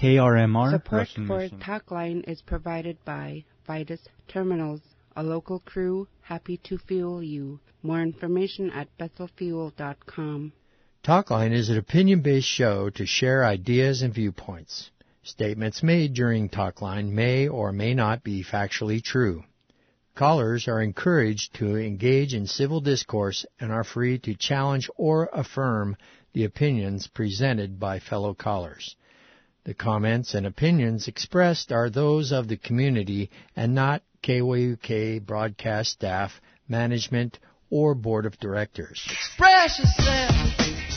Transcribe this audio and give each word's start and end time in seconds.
KRMR 0.00 0.70
Support 0.70 0.98
Russian 0.98 1.26
for 1.26 1.40
Mission. 1.40 1.60
Talkline 1.60 2.26
is 2.26 2.40
provided 2.40 2.96
by 3.04 3.44
Vitus 3.66 4.00
Terminals, 4.28 4.80
a 5.14 5.22
local 5.22 5.58
crew 5.58 6.08
happy 6.22 6.56
to 6.64 6.78
fuel 6.78 7.22
you. 7.22 7.60
More 7.82 8.00
information 8.00 8.70
at 8.70 8.88
bethelfuel.com. 8.96 10.54
Talkline 11.04 11.52
is 11.52 11.68
an 11.68 11.76
opinion 11.76 12.22
based 12.22 12.46
show 12.46 12.88
to 12.88 13.04
share 13.04 13.44
ideas 13.44 14.00
and 14.00 14.14
viewpoints. 14.14 14.90
Statements 15.22 15.82
made 15.82 16.14
during 16.14 16.48
Talkline 16.48 17.10
may 17.10 17.46
or 17.46 17.70
may 17.70 17.92
not 17.92 18.24
be 18.24 18.42
factually 18.42 19.04
true. 19.04 19.44
Callers 20.14 20.66
are 20.66 20.80
encouraged 20.80 21.52
to 21.56 21.76
engage 21.76 22.32
in 22.32 22.46
civil 22.46 22.80
discourse 22.80 23.44
and 23.60 23.70
are 23.70 23.84
free 23.84 24.18
to 24.20 24.34
challenge 24.34 24.88
or 24.96 25.28
affirm 25.34 25.94
the 26.32 26.44
opinions 26.44 27.06
presented 27.06 27.78
by 27.78 27.98
fellow 27.98 28.32
callers. 28.32 28.96
The 29.64 29.74
comments 29.74 30.34
and 30.34 30.46
opinions 30.46 31.06
expressed 31.06 31.70
are 31.70 31.90
those 31.90 32.32
of 32.32 32.48
the 32.48 32.56
community 32.56 33.30
and 33.54 33.74
not 33.74 34.02
KYUK 34.22 35.24
broadcast 35.26 35.92
staff, 35.92 36.40
management, 36.68 37.38
or 37.68 37.94
board 37.94 38.26
of 38.26 38.38
directors. 38.40 39.06
Express 39.10 39.78
yourself. 39.78 40.89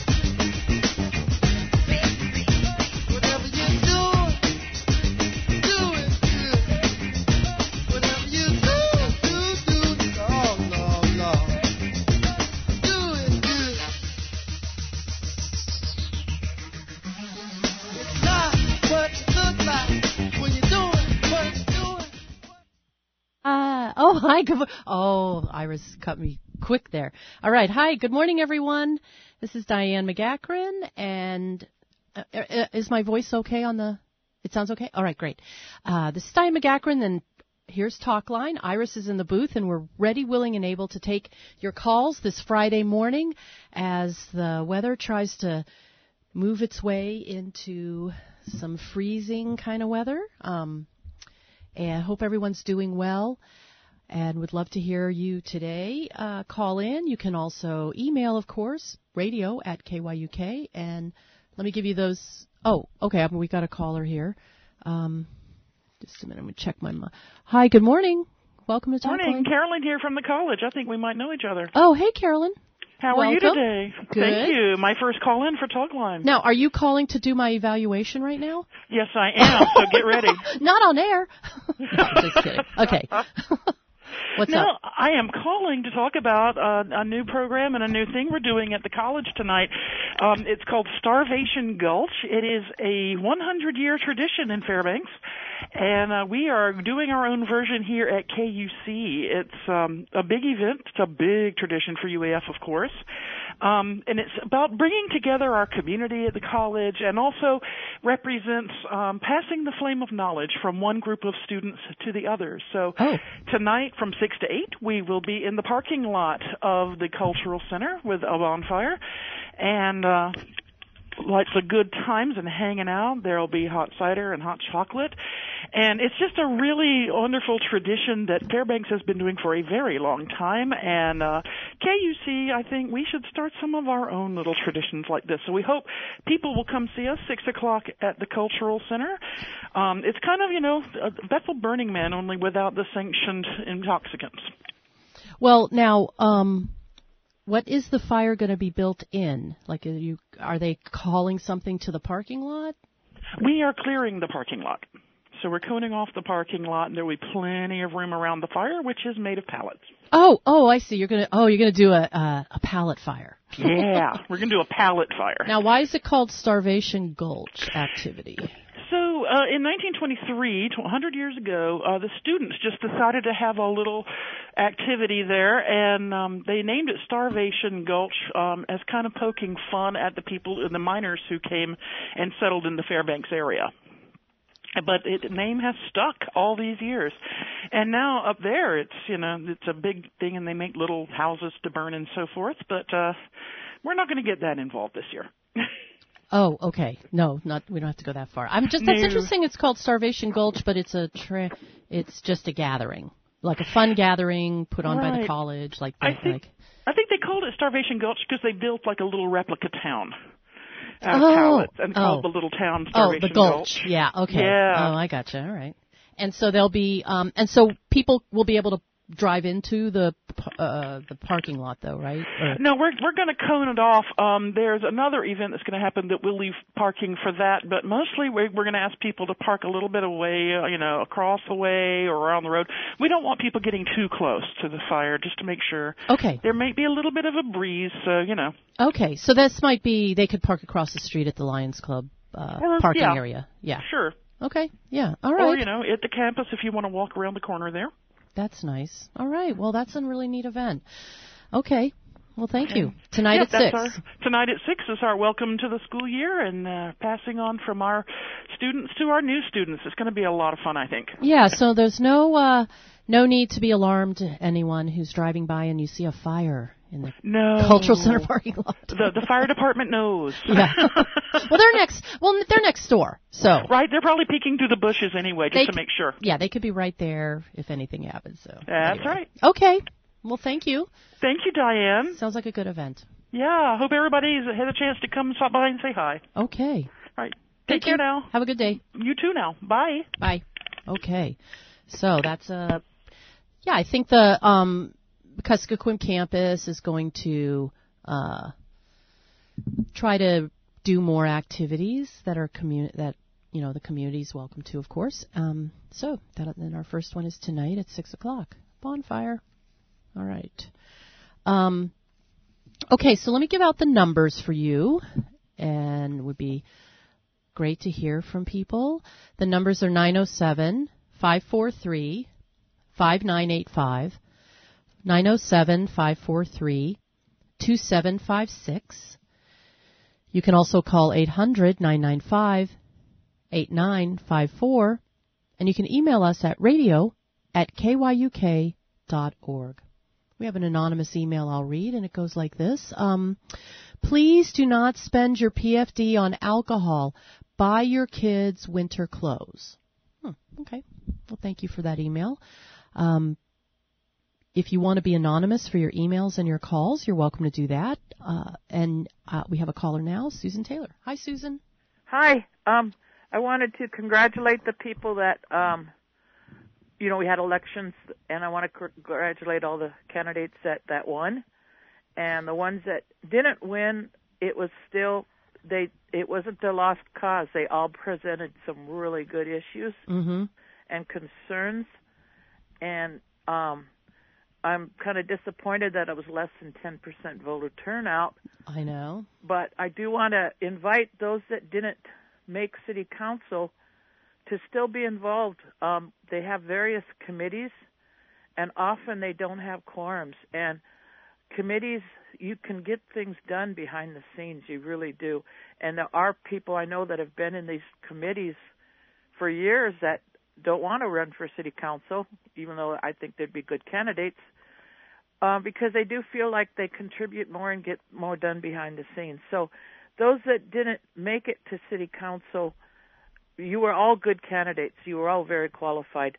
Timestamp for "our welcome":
255.02-255.56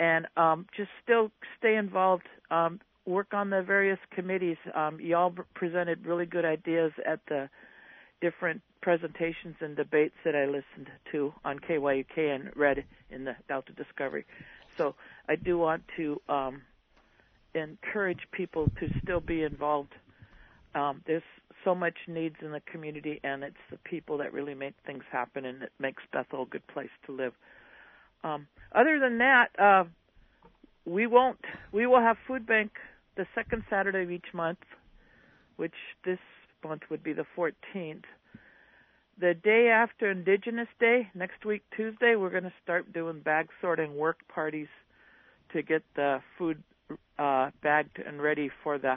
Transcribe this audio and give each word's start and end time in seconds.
and 0.00 0.26
um, 0.36 0.66
just 0.76 0.90
still 1.04 1.30
stay 1.58 1.76
involved. 1.76 2.24
Um, 2.50 2.80
work 3.06 3.32
on 3.32 3.50
the 3.50 3.62
various 3.62 3.98
committees. 4.12 4.56
Um, 4.74 4.98
you 5.00 5.16
all 5.16 5.34
presented 5.54 6.06
really 6.06 6.26
good 6.26 6.44
ideas 6.44 6.92
at 7.06 7.20
the 7.28 7.48
different 8.20 8.60
presentations 8.80 9.56
and 9.60 9.76
debates 9.76 10.14
that 10.24 10.34
I 10.34 10.46
listened 10.46 10.88
to 11.12 11.32
on 11.44 11.58
KYUK 11.58 12.16
and 12.16 12.50
read 12.56 12.84
in 13.10 13.24
the 13.24 13.34
Delta 13.48 13.72
Discovery. 13.72 14.24
So 14.78 14.94
I 15.28 15.36
do 15.36 15.58
want 15.58 15.82
to 15.96 16.20
um, 16.28 16.62
encourage 17.54 18.20
people 18.32 18.70
to 18.80 18.88
still 19.02 19.20
be 19.20 19.42
involved. 19.42 19.92
Um, 20.74 21.02
there's 21.06 21.22
so 21.64 21.74
much 21.74 21.94
needs 22.08 22.36
in 22.42 22.50
the 22.52 22.62
community, 22.70 23.20
and 23.22 23.44
it's 23.44 23.56
the 23.70 23.78
people 23.78 24.18
that 24.18 24.32
really 24.32 24.54
make 24.54 24.74
things 24.86 25.04
happen, 25.10 25.44
and 25.44 25.62
it 25.62 25.72
makes 25.78 26.02
Bethel 26.12 26.42
a 26.42 26.46
good 26.46 26.66
place 26.66 26.90
to 27.06 27.12
live. 27.12 27.32
Um, 28.24 28.46
other 28.74 28.98
than 28.98 29.18
that, 29.18 29.48
uh, 29.58 29.84
we 30.84 31.06
won't. 31.06 31.38
We 31.72 31.86
will 31.86 32.00
have 32.00 32.16
food 32.26 32.46
bank 32.46 32.72
the 33.16 33.26
second 33.34 33.64
Saturday 33.68 34.02
of 34.02 34.10
each 34.10 34.32
month, 34.32 34.58
which 35.56 35.74
this 36.04 36.18
month 36.64 36.82
would 36.90 37.02
be 37.02 37.12
the 37.12 37.26
14th. 37.36 38.04
The 39.20 39.34
day 39.34 39.68
after 39.68 40.10
Indigenous 40.10 40.68
Day, 40.80 41.08
next 41.14 41.44
week 41.44 41.62
Tuesday, 41.76 42.16
we're 42.16 42.30
going 42.30 42.44
to 42.44 42.52
start 42.62 42.92
doing 42.92 43.20
bag 43.20 43.48
sorting 43.60 43.96
work 43.96 44.16
parties 44.28 44.68
to 45.52 45.62
get 45.62 45.82
the 45.94 46.20
food 46.38 46.62
uh, 47.18 47.50
bagged 47.62 47.98
and 48.04 48.22
ready 48.22 48.50
for 48.62 48.78
the 48.78 48.96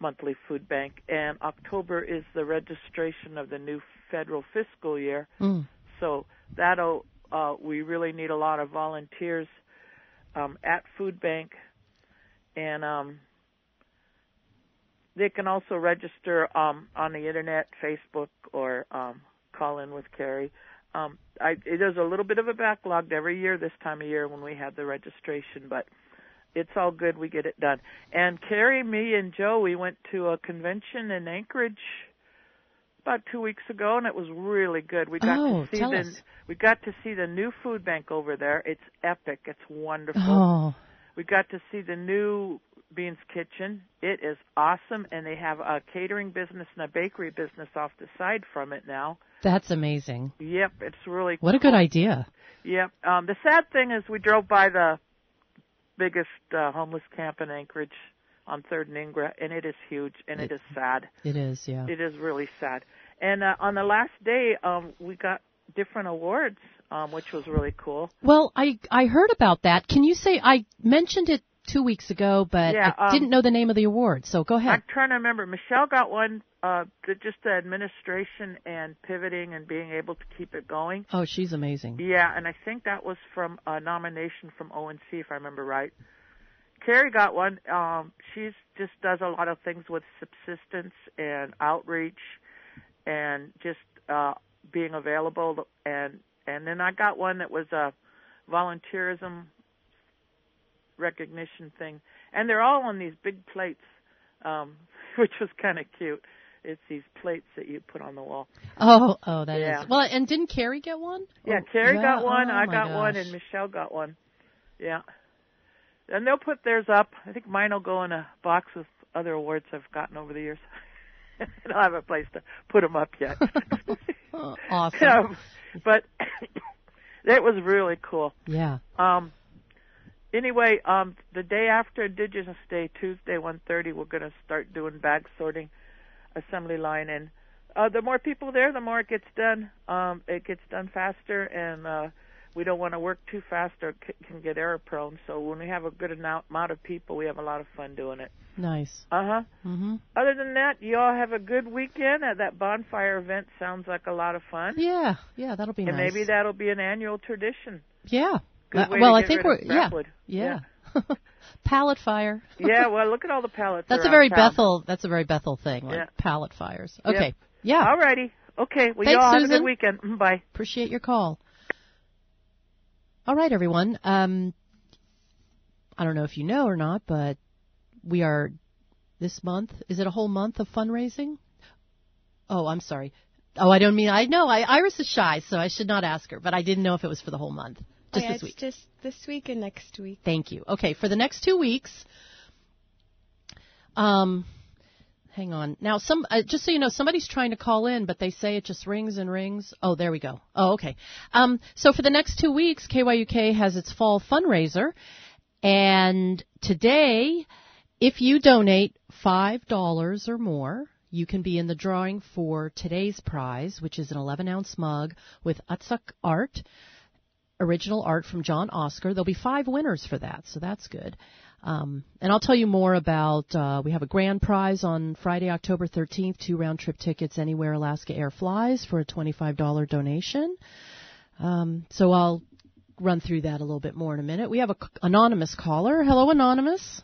monthly 0.00 0.34
food 0.48 0.68
bank. 0.68 1.02
And 1.08 1.38
October 1.42 2.02
is 2.02 2.24
the 2.34 2.44
registration 2.44 3.36
of 3.36 3.50
the 3.50 3.58
new 3.58 3.80
federal 4.10 4.44
fiscal 4.52 4.98
year. 4.98 5.28
Mm. 5.40 5.68
So 6.00 6.26
that'll 6.56 7.04
uh, 7.32 7.54
we 7.62 7.82
really 7.82 8.12
need 8.12 8.30
a 8.30 8.36
lot 8.36 8.58
of 8.60 8.70
volunteers 8.70 9.46
um, 10.34 10.58
at 10.64 10.82
food 10.98 11.20
bank, 11.20 11.52
and 12.56 12.84
um, 12.84 13.18
they 15.16 15.28
can 15.28 15.46
also 15.46 15.76
register 15.76 16.56
um, 16.56 16.88
on 16.96 17.12
the 17.12 17.26
internet, 17.28 17.68
Facebook, 17.82 18.28
or 18.52 18.86
um, 18.90 19.20
call 19.52 19.78
in 19.78 19.92
with 19.92 20.04
Carrie. 20.16 20.50
Um, 20.94 21.18
I, 21.40 21.54
there's 21.64 21.96
a 21.96 22.02
little 22.02 22.24
bit 22.24 22.38
of 22.38 22.48
a 22.48 22.54
backlog 22.54 23.12
every 23.12 23.40
year 23.40 23.56
this 23.56 23.72
time 23.82 24.00
of 24.00 24.08
year 24.08 24.26
when 24.26 24.42
we 24.42 24.54
have 24.56 24.74
the 24.74 24.84
registration, 24.84 25.68
but 25.68 25.86
it's 26.54 26.70
all 26.76 26.90
good. 26.90 27.16
We 27.18 27.28
get 27.28 27.46
it 27.46 27.58
done. 27.60 27.80
And 28.12 28.38
Carrie, 28.48 28.82
me, 28.82 29.14
and 29.14 29.32
Joe, 29.36 29.60
we 29.60 29.76
went 29.76 29.96
to 30.12 30.28
a 30.28 30.38
convention 30.38 31.10
in 31.10 31.28
Anchorage 31.28 31.78
about 33.02 33.20
two 33.32 33.40
weeks 33.40 33.62
ago, 33.70 33.96
and 33.96 34.06
it 34.06 34.14
was 34.14 34.26
really 34.30 34.82
good. 34.82 35.08
We 35.08 35.18
got 35.18 35.38
Oh, 35.38 35.64
to 35.64 35.70
see 35.76 35.80
the 35.80 36.00
us. 36.00 36.22
we 36.46 36.54
got 36.54 36.82
to 36.82 36.94
see 37.02 37.14
the 37.14 37.26
new 37.26 37.50
food 37.62 37.84
bank 37.84 38.10
over 38.10 38.36
there. 38.36 38.62
It's 38.66 38.80
epic. 39.02 39.40
It's 39.46 39.58
wonderful. 39.68 40.22
Oh, 40.22 40.74
We 41.16 41.24
got 41.24 41.48
to 41.50 41.60
see 41.72 41.80
the 41.80 41.96
new 41.96 42.60
Beans 42.94 43.18
Kitchen. 43.32 43.82
It 44.02 44.20
is 44.22 44.36
awesome, 44.56 45.06
and 45.12 45.24
they 45.24 45.36
have 45.36 45.60
a 45.60 45.80
catering 45.92 46.30
business 46.30 46.66
and 46.74 46.84
a 46.84 46.88
bakery 46.88 47.30
business 47.30 47.68
off 47.76 47.92
the 47.98 48.06
side 48.18 48.42
from 48.52 48.72
it 48.72 48.82
now. 48.86 49.18
that's 49.42 49.70
amazing. 49.70 50.32
Yep, 50.38 50.72
it's 50.82 51.06
really 51.06 51.38
What 51.40 51.54
a 51.54 51.58
good 51.58 51.72
idea. 51.74 52.26
Yep. 52.64 52.90
Um, 53.04 53.24
the 53.26 53.36
sad 53.42 53.70
thing 53.72 53.90
is 53.92 54.02
we 54.08 54.18
drove 54.18 54.46
by 54.46 54.68
the 54.68 54.98
biggest 56.00 56.28
uh, 56.56 56.72
homeless 56.72 57.02
camp 57.14 57.42
in 57.42 57.50
Anchorage 57.50 57.98
on 58.46 58.62
Third 58.62 58.88
and 58.88 58.96
Ingra, 58.96 59.32
and 59.38 59.52
it 59.52 59.66
is 59.66 59.74
huge, 59.90 60.14
and 60.26 60.40
it 60.40 60.50
is 60.50 60.60
sad. 60.74 61.08
It 61.24 61.36
is, 61.36 61.68
yeah. 61.68 61.86
It 61.86 62.00
is 62.00 62.16
really 62.16 62.48
sad. 62.58 62.84
And 63.20 63.44
uh, 63.44 63.54
on 63.60 63.74
the 63.74 63.84
last 63.84 64.12
day, 64.24 64.56
um, 64.64 64.94
we 64.98 65.14
got 65.14 65.42
different 65.76 66.08
awards, 66.08 66.58
um, 66.90 67.12
which 67.12 67.32
was 67.32 67.46
really 67.46 67.74
cool. 67.76 68.10
Well, 68.22 68.50
I 68.56 68.78
I 68.90 69.04
heard 69.06 69.30
about 69.30 69.62
that. 69.62 69.86
Can 69.86 70.02
you 70.02 70.14
say 70.14 70.40
I 70.42 70.64
mentioned 70.82 71.28
it 71.28 71.42
two 71.66 71.82
weeks 71.82 72.10
ago, 72.10 72.46
but 72.50 72.74
Yeah, 72.74 72.92
I 72.96 73.06
um, 73.06 73.12
didn't 73.12 73.30
know 73.30 73.42
the 73.42 73.50
name 73.50 73.70
of 73.70 73.76
the 73.76 73.84
award. 73.84 74.26
So 74.26 74.44
go 74.44 74.56
ahead. 74.56 74.72
I'm 74.72 74.82
trying 74.88 75.10
to 75.10 75.16
remember. 75.16 75.46
Michelle 75.46 75.86
got 75.86 76.10
one, 76.10 76.42
uh, 76.62 76.84
the, 77.06 77.14
just 77.14 77.36
the 77.44 77.50
administration 77.50 78.58
and 78.66 79.00
pivoting 79.02 79.54
and 79.54 79.66
being 79.66 79.92
able 79.92 80.14
to 80.14 80.24
keep 80.36 80.54
it 80.54 80.66
going. 80.66 81.06
Oh, 81.12 81.24
she's 81.24 81.52
amazing. 81.52 81.98
Yeah, 82.00 82.30
and 82.34 82.46
I 82.46 82.54
think 82.64 82.84
that 82.84 83.04
was 83.04 83.16
from 83.34 83.58
a 83.66 83.80
nomination 83.80 84.50
from 84.56 84.70
ONC, 84.72 85.00
if 85.12 85.26
I 85.30 85.34
remember 85.34 85.64
right. 85.64 85.92
Carrie 86.84 87.10
got 87.10 87.34
one. 87.34 87.60
Um, 87.70 88.12
she's 88.34 88.52
just 88.78 88.92
does 89.02 89.18
a 89.20 89.28
lot 89.28 89.48
of 89.48 89.58
things 89.64 89.84
with 89.88 90.02
subsistence 90.18 90.94
and 91.18 91.52
outreach, 91.60 92.14
and 93.06 93.52
just 93.62 93.78
uh, 94.08 94.34
being 94.72 94.94
available. 94.94 95.68
And 95.84 96.20
and 96.46 96.66
then 96.66 96.80
I 96.80 96.92
got 96.92 97.18
one 97.18 97.38
that 97.38 97.50
was 97.50 97.66
a 97.72 97.92
volunteerism 98.50 99.44
recognition 101.00 101.72
thing, 101.78 102.00
and 102.32 102.48
they're 102.48 102.62
all 102.62 102.82
on 102.82 102.98
these 102.98 103.14
big 103.24 103.44
plates, 103.46 103.82
um, 104.44 104.76
which 105.18 105.32
was 105.40 105.50
kind 105.60 105.78
of 105.78 105.86
cute. 105.98 106.22
It's 106.62 106.80
these 106.90 107.02
plates 107.22 107.46
that 107.56 107.68
you 107.68 107.80
put 107.80 108.02
on 108.02 108.14
the 108.14 108.22
wall. 108.22 108.46
Oh, 108.78 109.16
oh, 109.26 109.44
that 109.46 109.56
is 109.56 109.62
Yeah. 109.62 109.84
well. 109.88 110.00
And 110.00 110.26
didn't 110.26 110.48
Carrie 110.48 110.80
get 110.80 110.98
one? 110.98 111.24
Yeah, 111.46 111.60
Carrie 111.72 111.96
yeah? 111.96 112.02
got 112.02 112.24
one, 112.24 112.50
Oh, 112.50 112.54
I 112.54 112.66
got 112.66 112.90
one, 112.92 113.16
and 113.16 113.32
Michelle 113.32 113.66
got 113.68 113.92
one. 113.92 114.14
Yeah. 114.78 115.00
And 116.10 116.26
they'll 116.26 116.36
put 116.36 116.58
theirs 116.62 116.84
up. 116.92 117.12
I 117.26 117.32
think 117.32 117.46
mine 117.48 117.72
will 117.72 117.80
go 117.80 118.02
in 118.04 118.12
a 118.12 118.26
box 118.42 118.66
with 118.76 118.86
other 119.14 119.32
awards 119.32 119.64
I've 119.72 119.90
gotten 119.92 120.18
over 120.18 120.34
the 120.34 120.40
years. 120.40 120.58
I 121.40 121.46
don't 121.66 121.82
have 121.82 121.94
a 121.94 122.02
place 122.02 122.26
to 122.34 122.42
put 122.68 122.82
them 122.82 122.94
up 122.96 123.10
yet. 123.18 123.38
Oh, 124.32 124.54
awesome. 124.70 125.08
Um, 125.08 125.36
but 125.84 126.04
it 127.24 127.42
was 127.42 127.60
really 127.64 127.96
cool. 128.00 128.32
Yeah. 128.46 128.78
Um, 128.98 129.32
anyway, 130.32 130.80
um, 130.84 131.16
the 131.34 131.42
day 131.42 131.68
after 131.68 132.04
Indigenous 132.04 132.56
Day, 132.68 132.90
Tuesday, 133.00 133.36
1:30, 133.36 133.92
we're 133.92 134.04
going 134.04 134.22
to 134.22 134.32
start 134.44 134.72
doing 134.72 134.98
bag 134.98 135.26
sorting, 135.38 135.70
assembly 136.36 136.76
line, 136.76 137.08
and 137.08 137.30
uh, 137.76 137.88
the 137.88 138.02
more 138.02 138.18
people 138.18 138.52
there, 138.52 138.72
the 138.72 138.80
more 138.80 139.00
it 139.00 139.08
gets 139.08 139.24
done. 139.36 139.70
Um, 139.88 140.22
it 140.26 140.44
gets 140.44 140.60
done 140.70 140.90
faster, 140.92 141.44
and 141.44 141.86
uh, 141.86 142.08
we 142.54 142.64
don't 142.64 142.78
want 142.80 142.94
to 142.94 142.98
work 142.98 143.20
too 143.30 143.42
fast 143.48 143.74
or 143.82 143.94
c- 144.06 144.12
can 144.26 144.40
get 144.40 144.58
error 144.58 144.78
prone. 144.78 145.18
So 145.26 145.38
when 145.40 145.58
we 145.60 145.68
have 145.68 145.84
a 145.84 145.90
good 145.90 146.10
amount 146.10 146.44
of 146.72 146.82
people, 146.82 147.16
we 147.16 147.26
have 147.26 147.38
a 147.38 147.42
lot 147.42 147.60
of 147.60 147.66
fun 147.76 147.94
doing 147.94 148.18
it. 148.20 148.32
Nice. 148.56 149.06
Uh 149.12 149.24
huh. 149.24 149.42
Mhm. 149.64 150.00
Other 150.16 150.34
than 150.34 150.54
that, 150.54 150.82
you 150.82 150.98
all 150.98 151.14
have 151.14 151.32
a 151.32 151.38
good 151.38 151.68
weekend. 151.68 152.24
At 152.24 152.38
that 152.38 152.58
bonfire 152.58 153.18
event 153.18 153.46
sounds 153.58 153.86
like 153.86 154.06
a 154.08 154.12
lot 154.12 154.34
of 154.34 154.42
fun. 154.50 154.74
Yeah. 154.76 155.14
Yeah, 155.36 155.54
that'll 155.54 155.72
be 155.74 155.84
and 155.84 155.96
nice. 155.96 156.12
maybe 156.12 156.24
that'll 156.24 156.52
be 156.52 156.68
an 156.70 156.80
annual 156.80 157.18
tradition. 157.18 157.82
Yeah. 158.06 158.38
Uh, 158.74 158.86
well, 158.90 159.14
I 159.14 159.26
think 159.26 159.42
we're 159.44 159.60
yeah. 159.60 159.90
crapwood. 159.90 160.06
Yeah. 160.26 160.60
Pallet 161.64 161.98
fire. 161.98 162.42
yeah, 162.58 162.86
well, 162.92 163.08
look 163.08 163.24
at 163.24 163.30
all 163.30 163.42
the 163.42 163.48
pallets. 163.48 163.88
That's 163.88 164.06
a 164.06 164.10
very. 164.10 164.28
Bethel. 164.28 164.84
That's 164.86 165.04
a 165.04 165.08
very 165.08 165.24
Bethel 165.24 165.58
thing, 165.62 165.84
like 165.84 165.96
Yeah. 165.96 166.06
pallet 166.18 166.52
fires. 166.54 166.98
Okay. 167.04 167.34
Yeah. 167.62 167.84
All 167.86 167.96
righty. 167.96 168.32
Okay. 168.58 168.92
Well, 168.94 169.04
Thanks, 169.04 169.20
y'all 169.20 169.32
have 169.32 169.42
a 169.42 169.48
good 169.48 169.62
weekend. 169.64 170.00
Mm, 170.00 170.18
Bye. 170.18 170.42
Appreciate 170.52 170.90
your 170.90 171.00
call. 171.00 171.38
All 173.26 173.34
right, 173.34 173.52
everyone. 173.52 173.98
Um, 174.02 174.54
I 175.96 176.04
don't 176.04 176.14
know 176.14 176.24
if 176.24 176.36
you 176.36 176.44
know 176.44 176.66
or 176.66 176.76
not, 176.76 177.02
but 177.06 177.36
we 178.02 178.22
are 178.22 178.50
this 179.20 179.44
month. 179.44 179.72
Is 179.88 179.98
it 180.00 180.06
a 180.06 180.10
whole 180.10 180.28
month 180.28 180.58
of 180.58 180.68
fundraising? 180.68 181.36
Oh, 182.48 182.66
I'm 182.66 182.80
sorry. 182.80 183.12
Oh, 183.56 183.70
I 183.70 183.78
don't 183.78 183.94
mean 183.94 184.08
I 184.08 184.24
know. 184.24 184.48
I, 184.48 184.60
Iris 184.60 184.98
is 184.98 185.06
shy, 185.06 185.42
so 185.48 185.58
I 185.58 185.68
should 185.68 185.86
not 185.86 186.04
ask 186.04 186.30
her. 186.30 186.40
But 186.40 186.54
I 186.54 186.62
didn't 186.62 186.82
know 186.82 186.94
if 186.94 187.04
it 187.04 187.08
was 187.08 187.20
for 187.20 187.30
the 187.30 187.38
whole 187.38 187.52
month. 187.52 187.78
Just 188.12 188.24
yeah, 188.24 188.32
this 188.32 188.42
week. 188.42 188.56
Just 188.56 188.78
this 189.02 189.26
week 189.28 189.48
and 189.48 189.60
next 189.60 189.98
week. 189.98 190.18
Thank 190.24 190.50
you. 190.50 190.64
Okay, 190.66 190.94
for 190.94 191.08
the 191.08 191.16
next 191.16 191.42
two 191.42 191.58
weeks. 191.58 191.92
Um, 193.96 194.44
hang 195.32 195.52
on. 195.52 195.76
Now, 195.80 195.98
some 195.98 196.26
uh, 196.28 196.42
just 196.44 196.64
so 196.64 196.72
you 196.72 196.80
know, 196.80 196.88
somebody's 196.88 197.28
trying 197.28 197.50
to 197.50 197.56
call 197.56 197.86
in, 197.86 198.06
but 198.06 198.18
they 198.18 198.30
say 198.30 198.56
it 198.56 198.64
just 198.64 198.86
rings 198.86 199.16
and 199.16 199.30
rings. 199.30 199.72
Oh, 199.82 199.94
there 199.94 200.10
we 200.10 200.18
go. 200.18 200.40
Oh, 200.56 200.72
okay. 200.72 200.96
Um, 201.32 201.60
so 201.76 201.92
for 201.92 202.02
the 202.02 202.10
next 202.10 202.38
two 202.38 202.52
weeks, 202.52 202.88
KYUK 202.88 203.54
has 203.54 203.76
its 203.76 203.92
fall 203.92 204.20
fundraiser, 204.20 204.92
and 205.62 206.42
today, 206.62 207.46
if 208.00 208.20
you 208.20 208.40
donate 208.40 208.96
five 209.22 209.64
dollars 209.66 210.28
or 210.28 210.38
more. 210.38 210.86
You 211.12 211.26
can 211.26 211.42
be 211.42 211.58
in 211.58 211.66
the 211.66 211.74
drawing 211.74 212.22
for 212.36 212.70
today's 212.76 213.18
prize, 213.18 213.80
which 213.82 213.98
is 213.98 214.12
an 214.12 214.16
11 214.16 214.46
ounce 214.46 214.78
mug 214.78 215.14
with 215.42 215.60
Utsuck 215.68 216.12
art 216.22 216.62
original 217.60 218.02
art 218.02 218.24
from 218.24 218.42
John 218.42 218.70
Oscar. 218.70 219.14
There'll 219.14 219.24
be 219.24 219.34
five 219.34 219.66
winners 219.68 220.06
for 220.06 220.18
that, 220.18 220.44
so 220.46 220.60
that's 220.60 220.88
good. 220.88 221.16
Um, 221.62 222.04
and 222.20 222.32
I'll 222.32 222.40
tell 222.40 222.54
you 222.54 222.66
more 222.66 222.94
about. 222.94 223.54
Uh, 223.54 223.82
we 223.84 223.92
have 223.92 224.02
a 224.02 224.06
grand 224.06 224.40
prize 224.40 224.82
on 224.82 225.16
Friday, 225.22 225.50
October 225.50 225.86
13th, 225.86 226.38
two 226.38 226.56
round 226.56 226.78
trip 226.78 226.98
tickets 226.98 227.38
anywhere 227.38 227.74
Alaska 227.74 228.14
Air 228.14 228.30
flies 228.30 228.84
for 228.84 228.98
a 229.00 229.04
$25 229.04 229.88
donation. 229.88 230.56
Um, 231.38 231.86
so 231.90 232.12
I'll 232.12 232.42
run 232.98 233.20
through 233.20 233.42
that 233.42 233.60
a 233.60 233.64
little 233.64 233.80
bit 233.80 233.94
more 233.94 234.14
in 234.14 234.20
a 234.20 234.22
minute. 234.24 234.48
We 234.50 234.58
have 234.58 234.70
a 234.70 234.76
c- 234.80 234.88
anonymous 235.02 235.54
caller. 235.54 236.02
Hello, 236.02 236.30
anonymous. 236.30 237.02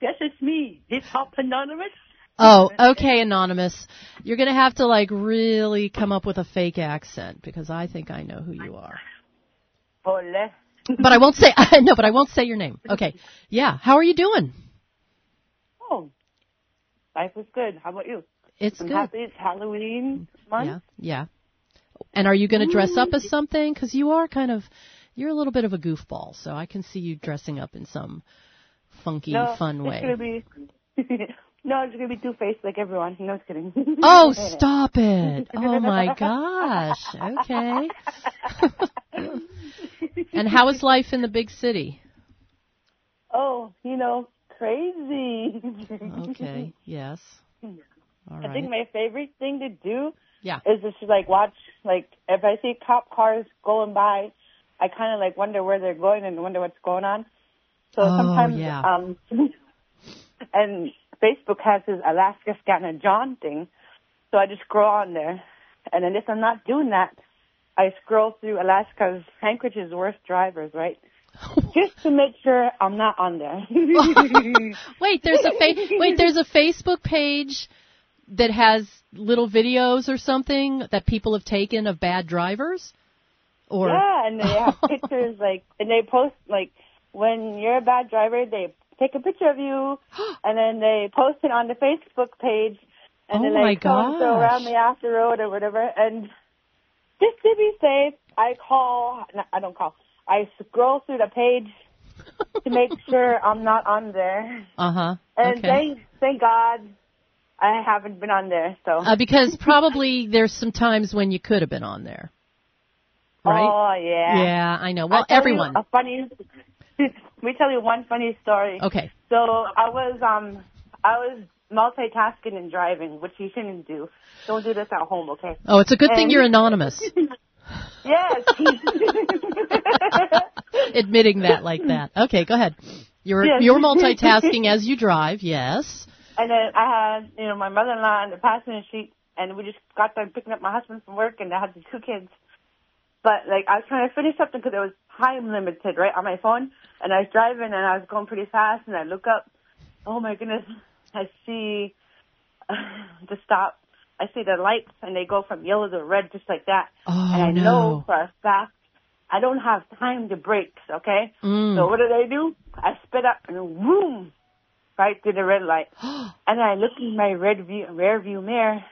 Yes, 0.00 0.14
it's 0.20 0.40
me. 0.40 0.82
It's 0.88 1.06
Hop 1.06 1.34
Anonymous. 1.36 1.92
Oh, 2.40 2.70
okay, 2.92 3.20
anonymous. 3.20 3.86
You're 4.24 4.36
gonna 4.36 4.54
have 4.54 4.74
to 4.76 4.86
like 4.86 5.10
really 5.10 5.90
come 5.90 6.12
up 6.12 6.24
with 6.26 6.38
a 6.38 6.44
fake 6.44 6.78
accent 6.78 7.42
because 7.42 7.70
I 7.70 7.86
think 7.86 8.10
I 8.10 8.22
know 8.22 8.40
who 8.40 8.52
you 8.52 8.76
are. 8.76 8.98
Hola. 10.04 10.50
But 10.98 11.12
I 11.12 11.18
won't 11.18 11.36
say 11.36 11.52
no. 11.80 11.94
But 11.94 12.04
I 12.04 12.10
won't 12.10 12.30
say 12.30 12.44
your 12.44 12.56
name. 12.56 12.80
Okay. 12.88 13.14
Yeah. 13.48 13.76
How 13.76 13.96
are 13.96 14.02
you 14.02 14.14
doing? 14.14 14.52
Oh, 15.88 16.10
life 17.14 17.32
is 17.36 17.46
good. 17.54 17.78
How 17.84 17.90
about 17.90 18.06
you? 18.06 18.24
It's 18.58 18.80
I'm 18.80 18.88
good. 18.88 18.96
happy 18.96 19.18
it's 19.18 19.34
Halloween 19.36 20.26
month. 20.50 20.66
Yeah. 20.66 20.78
Yeah. 20.98 21.26
And 22.14 22.26
are 22.26 22.34
you 22.34 22.48
going 22.48 22.66
to 22.66 22.72
dress 22.72 22.96
up 22.96 23.10
as 23.12 23.28
something? 23.28 23.72
Because 23.72 23.94
you 23.94 24.12
are 24.12 24.26
kind 24.26 24.50
of, 24.50 24.64
you're 25.14 25.28
a 25.28 25.34
little 25.34 25.52
bit 25.52 25.64
of 25.64 25.72
a 25.72 25.78
goofball. 25.78 26.34
So 26.34 26.52
I 26.52 26.66
can 26.66 26.82
see 26.82 27.00
you 27.00 27.16
dressing 27.16 27.58
up 27.58 27.74
in 27.74 27.86
some 27.86 28.22
funky, 29.04 29.32
no, 29.32 29.54
fun 29.58 29.80
it's 29.80 29.86
way. 29.86 30.00
gonna 30.00 30.16
be. 30.16 30.44
no, 31.64 31.82
it's 31.82 31.92
gonna 31.94 32.08
be 32.08 32.16
two 32.16 32.34
faced 32.38 32.64
like 32.64 32.78
everyone. 32.78 33.16
No, 33.18 33.36
just 33.36 33.46
kidding. 33.46 33.72
Oh, 34.02 34.32
stop 34.32 34.92
it! 34.96 35.48
Oh 35.56 35.80
my 35.80 36.14
gosh. 36.14 37.14
Okay. 37.14 37.90
and 40.32 40.48
how 40.48 40.68
is 40.68 40.82
life 40.82 41.12
in 41.12 41.22
the 41.22 41.28
big 41.28 41.50
city? 41.50 42.00
Oh, 43.32 43.72
you 43.82 43.96
know, 43.96 44.28
crazy. 44.58 45.62
Okay. 46.30 46.72
Yes. 46.84 47.20
All 47.62 48.38
I 48.44 48.48
think 48.52 48.70
my 48.70 48.88
favorite 48.92 49.30
thing 49.38 49.60
to 49.60 49.68
do 49.68 50.12
Yeah. 50.42 50.60
is 50.66 50.80
just 50.82 50.96
like 51.02 51.28
watch 51.28 51.54
like 51.84 52.08
if 52.28 52.44
I 52.44 52.56
see 52.62 52.74
cop 52.86 53.10
cars 53.10 53.46
going 53.62 53.92
by, 53.92 54.32
I 54.80 54.88
kind 54.88 55.14
of 55.14 55.20
like 55.20 55.36
wonder 55.36 55.62
where 55.62 55.78
they're 55.78 55.94
going 55.94 56.24
and 56.24 56.40
wonder 56.42 56.60
what's 56.60 56.78
going 56.84 57.04
on. 57.04 57.26
So 57.94 58.02
Oh, 58.02 58.16
sometimes 58.16 58.56
yeah. 58.56 58.82
um 58.82 59.16
and 60.54 60.90
Facebook 61.22 61.60
has 61.62 61.82
this 61.86 62.00
Alaska 62.06 62.56
Scanner 62.62 62.94
John 62.94 63.36
thing, 63.36 63.68
so 64.30 64.38
I 64.38 64.46
just 64.46 64.62
scroll 64.62 64.88
on 64.88 65.14
there, 65.14 65.42
and 65.92 66.04
then 66.04 66.16
if 66.16 66.24
I'm 66.28 66.40
not 66.40 66.64
doing 66.64 66.90
that, 66.90 67.10
I 67.76 67.94
scroll 68.04 68.36
through 68.40 68.60
Alaska's 68.60 69.22
Anchorage's 69.42 69.92
worst 69.92 70.18
drivers, 70.26 70.72
right? 70.74 70.98
Just 71.74 72.02
to 72.02 72.10
make 72.10 72.34
sure 72.42 72.70
I'm 72.80 72.96
not 72.96 73.18
on 73.18 73.38
there. 73.38 73.66
Wait, 75.00 75.22
there's 75.22 75.44
a 75.44 75.52
fa- 75.52 75.74
wait, 75.92 76.18
there's 76.18 76.36
a 76.36 76.44
Facebook 76.44 77.02
page 77.02 77.68
that 78.32 78.50
has 78.50 78.86
little 79.12 79.48
videos 79.48 80.08
or 80.08 80.18
something 80.18 80.82
that 80.90 81.06
people 81.06 81.34
have 81.34 81.44
taken 81.44 81.86
of 81.86 82.00
bad 82.00 82.26
drivers. 82.26 82.92
Or 83.68 83.88
Yeah, 83.88 84.26
and 84.26 84.40
they 84.40 84.48
have 84.48 84.76
pictures 84.88 85.36
like, 85.38 85.64
and 85.78 85.88
they 85.88 86.02
post 86.06 86.34
like 86.48 86.72
when 87.12 87.58
you're 87.58 87.78
a 87.78 87.82
bad 87.82 88.10
driver, 88.10 88.44
they 88.50 88.74
take 89.00 89.14
a 89.14 89.20
picture 89.20 89.50
of 89.50 89.58
you, 89.58 89.98
and 90.44 90.56
then 90.56 90.80
they 90.80 91.10
post 91.14 91.38
it 91.42 91.50
on 91.50 91.68
the 91.68 91.74
Facebook 91.74 92.38
page, 92.40 92.78
and 93.28 93.40
Oh 93.40 93.42
then 93.42 93.54
they 93.54 93.80
so 93.82 94.24
around 94.38 94.64
the 94.64 94.72
after 94.72 95.10
road 95.10 95.40
or 95.40 95.48
whatever. 95.48 95.88
And 95.96 96.28
just 97.20 97.36
to 97.42 97.54
be 97.56 97.72
safe, 97.80 98.14
I 98.36 98.54
call. 98.68 99.24
No, 99.34 99.42
I 99.52 99.60
don't 99.60 99.76
call. 99.76 99.94
I 100.28 100.48
scroll 100.68 101.00
through 101.06 101.18
the 101.18 101.30
page 101.34 101.72
to 102.64 102.70
make 102.70 102.90
sure 103.08 103.44
I'm 103.44 103.64
not 103.64 103.86
on 103.86 104.12
there. 104.12 104.66
uh 104.76 104.92
huh. 104.92 105.14
And 105.36 105.58
Okay. 105.58 105.68
thank 105.68 105.98
thank 106.20 106.40
God 106.40 106.80
I 107.58 107.82
haven't 107.84 108.20
been 108.20 108.30
on 108.30 108.48
there. 108.48 108.76
So. 108.84 108.92
Uh, 108.98 109.16
because 109.16 109.56
probably 109.60 110.28
there's 110.30 110.52
some 110.52 110.72
times 110.72 111.14
when 111.14 111.30
you 111.30 111.40
could 111.40 111.62
have 111.62 111.70
been 111.70 111.82
on 111.82 112.04
there. 112.04 112.30
Right? 113.44 113.64
Oh 113.64 113.94
yeah. 113.98 114.44
yeah, 114.44 114.78
I 114.80 114.92
know. 114.92 115.06
Well, 115.06 115.20
I'll 115.20 115.26
tell 115.26 115.36
you 115.36 115.40
everyone. 115.40 115.76
A 115.76 115.84
funny. 115.84 116.28
Let 117.36 117.42
me 117.42 117.54
tell 117.56 117.70
you 117.70 117.80
one 117.80 118.04
funny 118.08 118.38
story. 118.42 118.78
Okay. 118.82 119.10
So 119.28 119.36
I 119.36 119.88
was 119.90 120.20
um 120.22 120.64
I 121.02 121.18
was 121.18 121.42
multitasking 121.72 122.56
and 122.56 122.70
driving, 122.70 123.20
which 123.20 123.32
you 123.38 123.48
shouldn't 123.54 123.86
do. 123.86 124.08
Don't 124.46 124.64
do 124.64 124.74
this 124.74 124.88
at 124.92 125.06
home, 125.06 125.30
okay? 125.30 125.56
Oh, 125.66 125.78
it's 125.80 125.92
a 125.92 125.96
good 125.96 126.10
thing 126.14 126.30
you're 126.30 126.42
anonymous. 126.42 127.02
Yes. 128.04 128.42
admitting 130.94 131.40
that 131.40 131.62
like 131.62 131.86
that. 131.86 132.10
Okay, 132.16 132.44
go 132.44 132.54
ahead. 132.54 132.74
You're 133.22 133.44
Yes. 133.44 133.62
you're 133.62 133.78
multitasking 133.78 134.66
as 134.66 134.86
you 134.86 134.96
drive. 134.96 135.42
Yes. 135.42 136.06
And 136.38 136.50
then 136.50 136.72
I 136.74 136.86
had, 136.88 137.30
you 137.38 137.46
know, 137.46 137.56
my 137.56 137.68
mother-in-law 137.68 138.24
in 138.24 138.30
the 138.30 138.38
passenger 138.38 138.80
seat, 138.90 139.12
and 139.36 139.56
we 139.56 139.64
just 139.64 139.78
got 139.96 140.14
done 140.14 140.30
picking 140.34 140.52
up 140.52 140.62
my 140.62 140.72
husband 140.72 141.02
from 141.04 141.16
work, 141.16 141.36
and 141.38 141.52
I 141.52 141.60
had 141.60 141.74
the 141.74 141.82
two 141.92 142.00
kids. 142.00 142.28
But 143.22 143.46
like, 143.46 143.66
I 143.68 143.76
was 143.76 143.84
trying 143.88 144.08
to 144.08 144.14
finish 144.14 144.36
something 144.38 144.60
because 144.60 144.72
it 144.74 144.80
was 144.80 144.92
time 145.16 145.50
limited, 145.50 145.96
right, 145.96 146.12
on 146.16 146.24
my 146.24 146.36
phone. 146.36 146.70
And 147.02 147.12
I 147.12 147.20
was 147.20 147.28
driving, 147.32 147.64
and 147.64 147.74
I 147.74 147.98
was 147.98 148.06
going 148.08 148.26
pretty 148.26 148.48
fast, 148.50 148.86
and 148.86 148.96
I 148.96 149.04
look 149.04 149.26
up. 149.26 149.50
Oh 150.06 150.20
my 150.20 150.34
goodness! 150.34 150.64
I 151.14 151.28
see 151.46 151.94
the 152.68 153.36
stop. 153.44 153.78
I 154.18 154.26
see 154.34 154.42
the 154.42 154.60
lights, 154.60 154.90
and 155.02 155.16
they 155.16 155.24
go 155.24 155.42
from 155.46 155.64
yellow 155.64 155.88
to 155.88 156.04
red 156.04 156.30
just 156.32 156.48
like 156.48 156.66
that. 156.66 156.88
Oh 157.06 157.30
and 157.32 157.42
I 157.42 157.50
no. 157.52 157.62
know 157.62 158.02
for 158.06 158.14
a 158.14 158.32
fact 158.42 158.72
I 159.30 159.40
don't 159.40 159.58
have 159.58 159.82
time 159.98 160.28
to 160.28 160.36
brakes. 160.36 160.82
Okay. 160.90 161.32
Mm. 161.42 161.76
So 161.76 161.86
what 161.86 161.98
did 161.98 162.12
I 162.12 162.26
do? 162.28 162.54
I 162.74 162.98
sped 163.06 163.24
up 163.24 163.38
and 163.48 163.56
boom, 163.56 164.32
right 164.98 165.22
through 165.22 165.34
the 165.34 165.44
red 165.44 165.62
light. 165.62 165.88
And 166.46 166.60
I 166.60 166.74
look 166.74 166.92
in 166.98 167.16
my 167.16 167.32
red 167.34 167.64
view, 167.64 167.86
rear 167.92 168.18
view 168.18 168.40
mirror. 168.40 168.84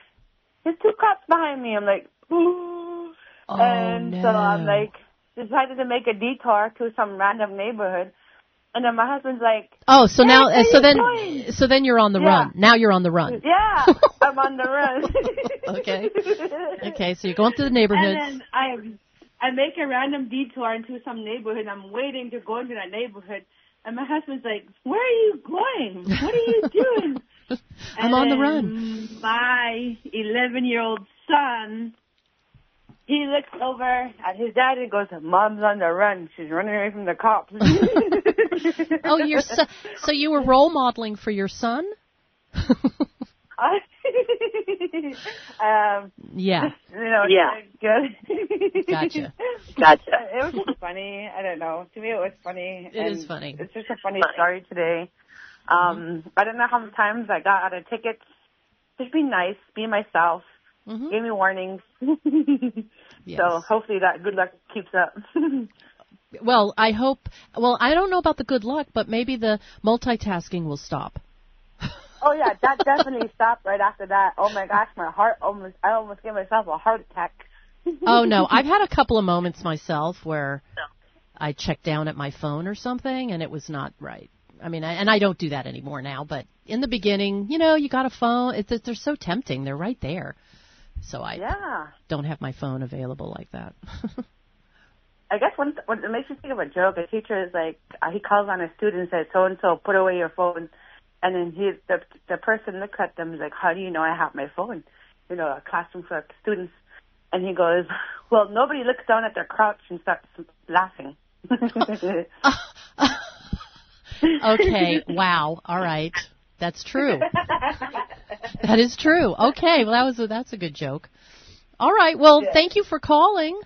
There's 0.63 0.77
two 0.81 0.93
cops 0.97 1.25
behind 1.27 1.61
me. 1.61 1.75
I'm 1.75 1.83
like, 1.83 2.07
ooh. 2.31 3.11
Oh, 3.49 3.57
and 3.57 4.13
so 4.13 4.29
I'm 4.29 4.65
like, 4.65 4.93
decided 5.43 5.77
to 5.77 5.85
make 5.85 6.07
a 6.07 6.13
detour 6.13 6.73
to 6.77 6.89
some 6.95 7.17
random 7.17 7.55
neighborhood. 7.57 8.11
And 8.75 8.85
then 8.85 8.95
my 8.95 9.07
husband's 9.11 9.41
like, 9.41 9.71
Oh, 9.87 10.05
so 10.05 10.23
now, 10.23 10.45
so 10.71 10.79
then, 10.81 10.97
going? 10.97 11.45
so 11.51 11.67
then 11.67 11.83
you're 11.83 11.99
on 11.99 12.13
the 12.13 12.19
Yeah. 12.19 12.27
run. 12.27 12.51
Now 12.55 12.75
you're 12.75 12.91
on 12.91 13.01
the 13.03 13.11
run. 13.11 13.41
yeah, 13.43 13.85
I'm 14.21 14.37
on 14.37 14.57
the 14.57 14.63
run. 14.63 15.03
Okay. 15.79 16.09
Okay, 16.83 17.13
so 17.13 17.27
you're 17.27 17.35
going 17.35 17.53
through 17.53 17.65
the 17.65 17.71
neighborhoods. 17.71 18.17
And 18.19 18.41
then 18.41 18.43
I 18.53 19.45
I 19.47 19.51
make 19.51 19.77
a 19.77 19.85
random 19.87 20.27
detour 20.29 20.73
into 20.73 20.97
some 21.05 21.23
neighborhood. 21.23 21.67
I'm 21.67 21.91
waiting 21.91 22.31
to 22.31 22.39
go 22.39 22.59
into 22.59 22.73
that 22.73 22.89
neighborhood. 22.91 23.45
And 23.85 23.95
my 23.95 24.05
husband's 24.07 24.43
like, 24.43 24.65
Where 24.83 24.99
are 24.99 25.17
you 25.25 25.39
going? 25.45 26.05
What 26.21 26.33
are 26.33 26.47
you 26.53 26.63
doing? 26.71 27.21
I'm 27.97 28.13
on 28.13 28.29
the 28.29 28.37
run. 28.37 29.19
My 29.21 29.95
11 30.11 30.65
year 30.65 30.81
old 30.81 31.01
son, 31.27 31.93
he 33.09 33.25
looks 33.27 33.49
over 33.59 33.83
at 33.83 34.35
his 34.35 34.53
dad 34.53 34.77
and 34.77 34.91
goes, 34.91 35.07
Mom's 35.19 35.63
on 35.63 35.79
the 35.79 35.87
run. 35.87 36.29
She's 36.37 36.51
running 36.51 36.75
away 36.75 36.91
from 36.91 37.05
the 37.05 37.15
cops. 37.15 37.51
Oh, 39.03 39.17
your 39.17 39.41
son. 39.41 39.67
So 39.97 40.11
you 40.11 40.29
were 40.31 40.43
role 40.43 40.69
modeling 40.69 41.15
for 41.15 41.31
your 41.31 41.47
son? 41.47 41.85
um, 42.53 42.75
Yeah. 46.35 46.69
you 46.91 46.99
know, 46.99 47.23
Yeah. 47.27 47.61
good. 47.81 48.15
Gotcha. 48.87 49.33
Gotcha. 49.79 50.11
It 50.33 50.43
was 50.43 50.53
just 50.53 50.79
funny. 50.79 51.27
I 51.35 51.41
don't 51.41 51.57
know. 51.59 51.87
To 51.93 51.99
me, 52.01 52.11
it 52.11 52.19
was 52.19 52.33
funny. 52.43 52.91
It 52.93 52.97
and 52.97 53.17
is 53.17 53.25
funny. 53.25 53.55
It's 53.57 53.73
just 53.73 53.89
a 53.89 53.95
funny 54.03 54.21
story 54.33 54.63
today. 54.69 55.09
Um, 55.67 56.23
I 56.37 56.43
don't 56.43 56.57
know 56.57 56.67
how 56.69 56.79
many 56.79 56.91
times 56.91 57.27
I 57.29 57.39
got 57.39 57.63
out 57.63 57.73
of 57.73 57.89
tickets. 57.89 58.21
Just 58.99 59.11
be 59.13 59.23
nice, 59.23 59.55
be 59.75 59.87
myself. 59.87 60.43
Mhm. 60.87 61.09
Gave 61.11 61.23
me 61.23 61.31
warnings. 61.31 61.81
Yes. 63.29 63.39
So 63.39 63.61
hopefully 63.67 63.99
that 63.99 64.23
good 64.23 64.33
luck 64.33 64.49
keeps 64.73 64.89
up. 64.93 65.15
Well, 66.43 66.75
I 66.77 66.91
hope. 66.91 67.27
Well, 67.57 67.75
I 67.81 67.95
don't 67.95 68.11
know 68.11 68.19
about 68.19 68.37
the 68.37 68.43
good 68.43 68.63
luck, 68.63 68.85
but 68.93 69.09
maybe 69.09 69.35
the 69.35 69.59
multitasking 69.83 70.65
will 70.65 70.77
stop. 70.77 71.19
oh 72.21 72.33
yeah, 72.33 72.53
that 72.61 72.77
definitely 72.85 73.31
stopped 73.33 73.65
right 73.65 73.81
after 73.81 74.05
that. 74.05 74.33
Oh 74.37 74.53
my 74.53 74.67
gosh, 74.67 74.89
my 74.95 75.09
heart 75.09 75.37
almost 75.41 75.73
I 75.83 75.93
almost 75.93 76.21
gave 76.21 76.35
myself 76.35 76.67
a 76.67 76.77
heart 76.77 77.03
attack. 77.09 77.33
Oh 78.05 78.25
no, 78.25 78.45
I've 78.47 78.67
had 78.67 78.83
a 78.83 78.95
couple 78.95 79.17
of 79.17 79.25
moments 79.25 79.63
myself 79.63 80.17
where 80.23 80.61
I 81.35 81.53
checked 81.53 81.83
down 81.83 82.07
at 82.07 82.15
my 82.15 82.29
phone 82.29 82.67
or 82.67 82.75
something 82.75 83.31
and 83.31 83.41
it 83.41 83.49
was 83.49 83.67
not 83.67 83.93
right. 83.99 84.29
I 84.61 84.69
mean, 84.69 84.83
I, 84.83 84.93
and 84.93 85.09
I 85.09 85.17
don't 85.17 85.37
do 85.37 85.49
that 85.49 85.65
anymore 85.65 86.03
now, 86.03 86.25
but 86.25 86.45
in 86.67 86.81
the 86.81 86.87
beginning, 86.87 87.47
you 87.49 87.57
know, 87.57 87.73
you 87.73 87.89
got 87.89 88.05
a 88.05 88.11
phone. 88.11 88.53
It's 88.53 88.81
they're 88.83 88.93
so 88.93 89.15
tempting. 89.15 89.63
They're 89.63 89.75
right 89.75 89.97
there. 89.99 90.35
So 91.01 91.21
I 91.21 91.35
Yeah. 91.35 91.87
don't 92.07 92.25
have 92.25 92.41
my 92.41 92.51
phone 92.51 92.81
available 92.83 93.33
like 93.37 93.51
that. 93.51 93.75
I 95.31 95.37
guess 95.37 95.51
when 95.57 95.75
when 95.85 96.03
it 96.03 96.09
makes 96.09 96.29
me 96.29 96.37
think 96.41 96.51
of 96.51 96.59
a 96.59 96.65
joke, 96.65 96.97
a 96.97 97.05
teacher 97.05 97.43
is 97.43 97.53
like 97.53 97.79
uh, 98.01 98.09
he 98.11 98.19
calls 98.19 98.49
on 98.49 98.61
a 98.61 98.71
student 98.77 99.01
and 99.01 99.09
says, 99.11 99.27
"So 99.31 99.45
and 99.45 99.57
so, 99.61 99.79
put 99.83 99.95
away 99.95 100.17
your 100.17 100.29
phone," 100.29 100.69
and 101.21 101.35
then 101.35 101.51
he 101.55 101.71
the 101.87 102.01
the 102.27 102.37
person 102.37 102.79
looks 102.79 102.97
at 102.99 103.15
them 103.15 103.27
and 103.27 103.35
is 103.35 103.41
like, 103.41 103.53
"How 103.53 103.73
do 103.73 103.79
you 103.79 103.91
know 103.91 104.01
I 104.01 104.15
have 104.15 104.33
my 104.33 104.47
phone?" 104.55 104.83
You 105.29 105.35
know, 105.35 105.45
a 105.45 105.61
classroom 105.69 106.03
full 106.07 106.17
of 106.17 106.23
students, 106.41 106.73
and 107.31 107.45
he 107.47 107.53
goes, 107.53 107.85
"Well, 108.31 108.49
nobody 108.49 108.83
looks 108.83 109.05
down 109.07 109.23
at 109.23 109.35
their 109.35 109.45
crouch 109.45 109.81
and 109.89 109.99
starts 110.01 110.25
laughing." 110.67 111.15
okay, 114.43 115.03
wow. 115.07 115.61
All 115.63 115.79
right. 115.79 116.13
That's 116.59 116.83
true. 116.83 117.19
That 118.63 118.79
is 118.79 118.95
true. 118.97 119.33
Okay, 119.35 119.83
well 119.85 119.91
that 119.93 120.03
was 120.03 120.19
a, 120.19 120.27
that's 120.27 120.53
a 120.53 120.57
good 120.57 120.75
joke. 120.75 121.09
All 121.79 121.93
right. 121.93 122.17
Well, 122.17 122.43
Yeah. 122.43 122.53
thank 122.53 122.75
you 122.75 122.83
for 122.83 122.99
calling. 122.99 123.59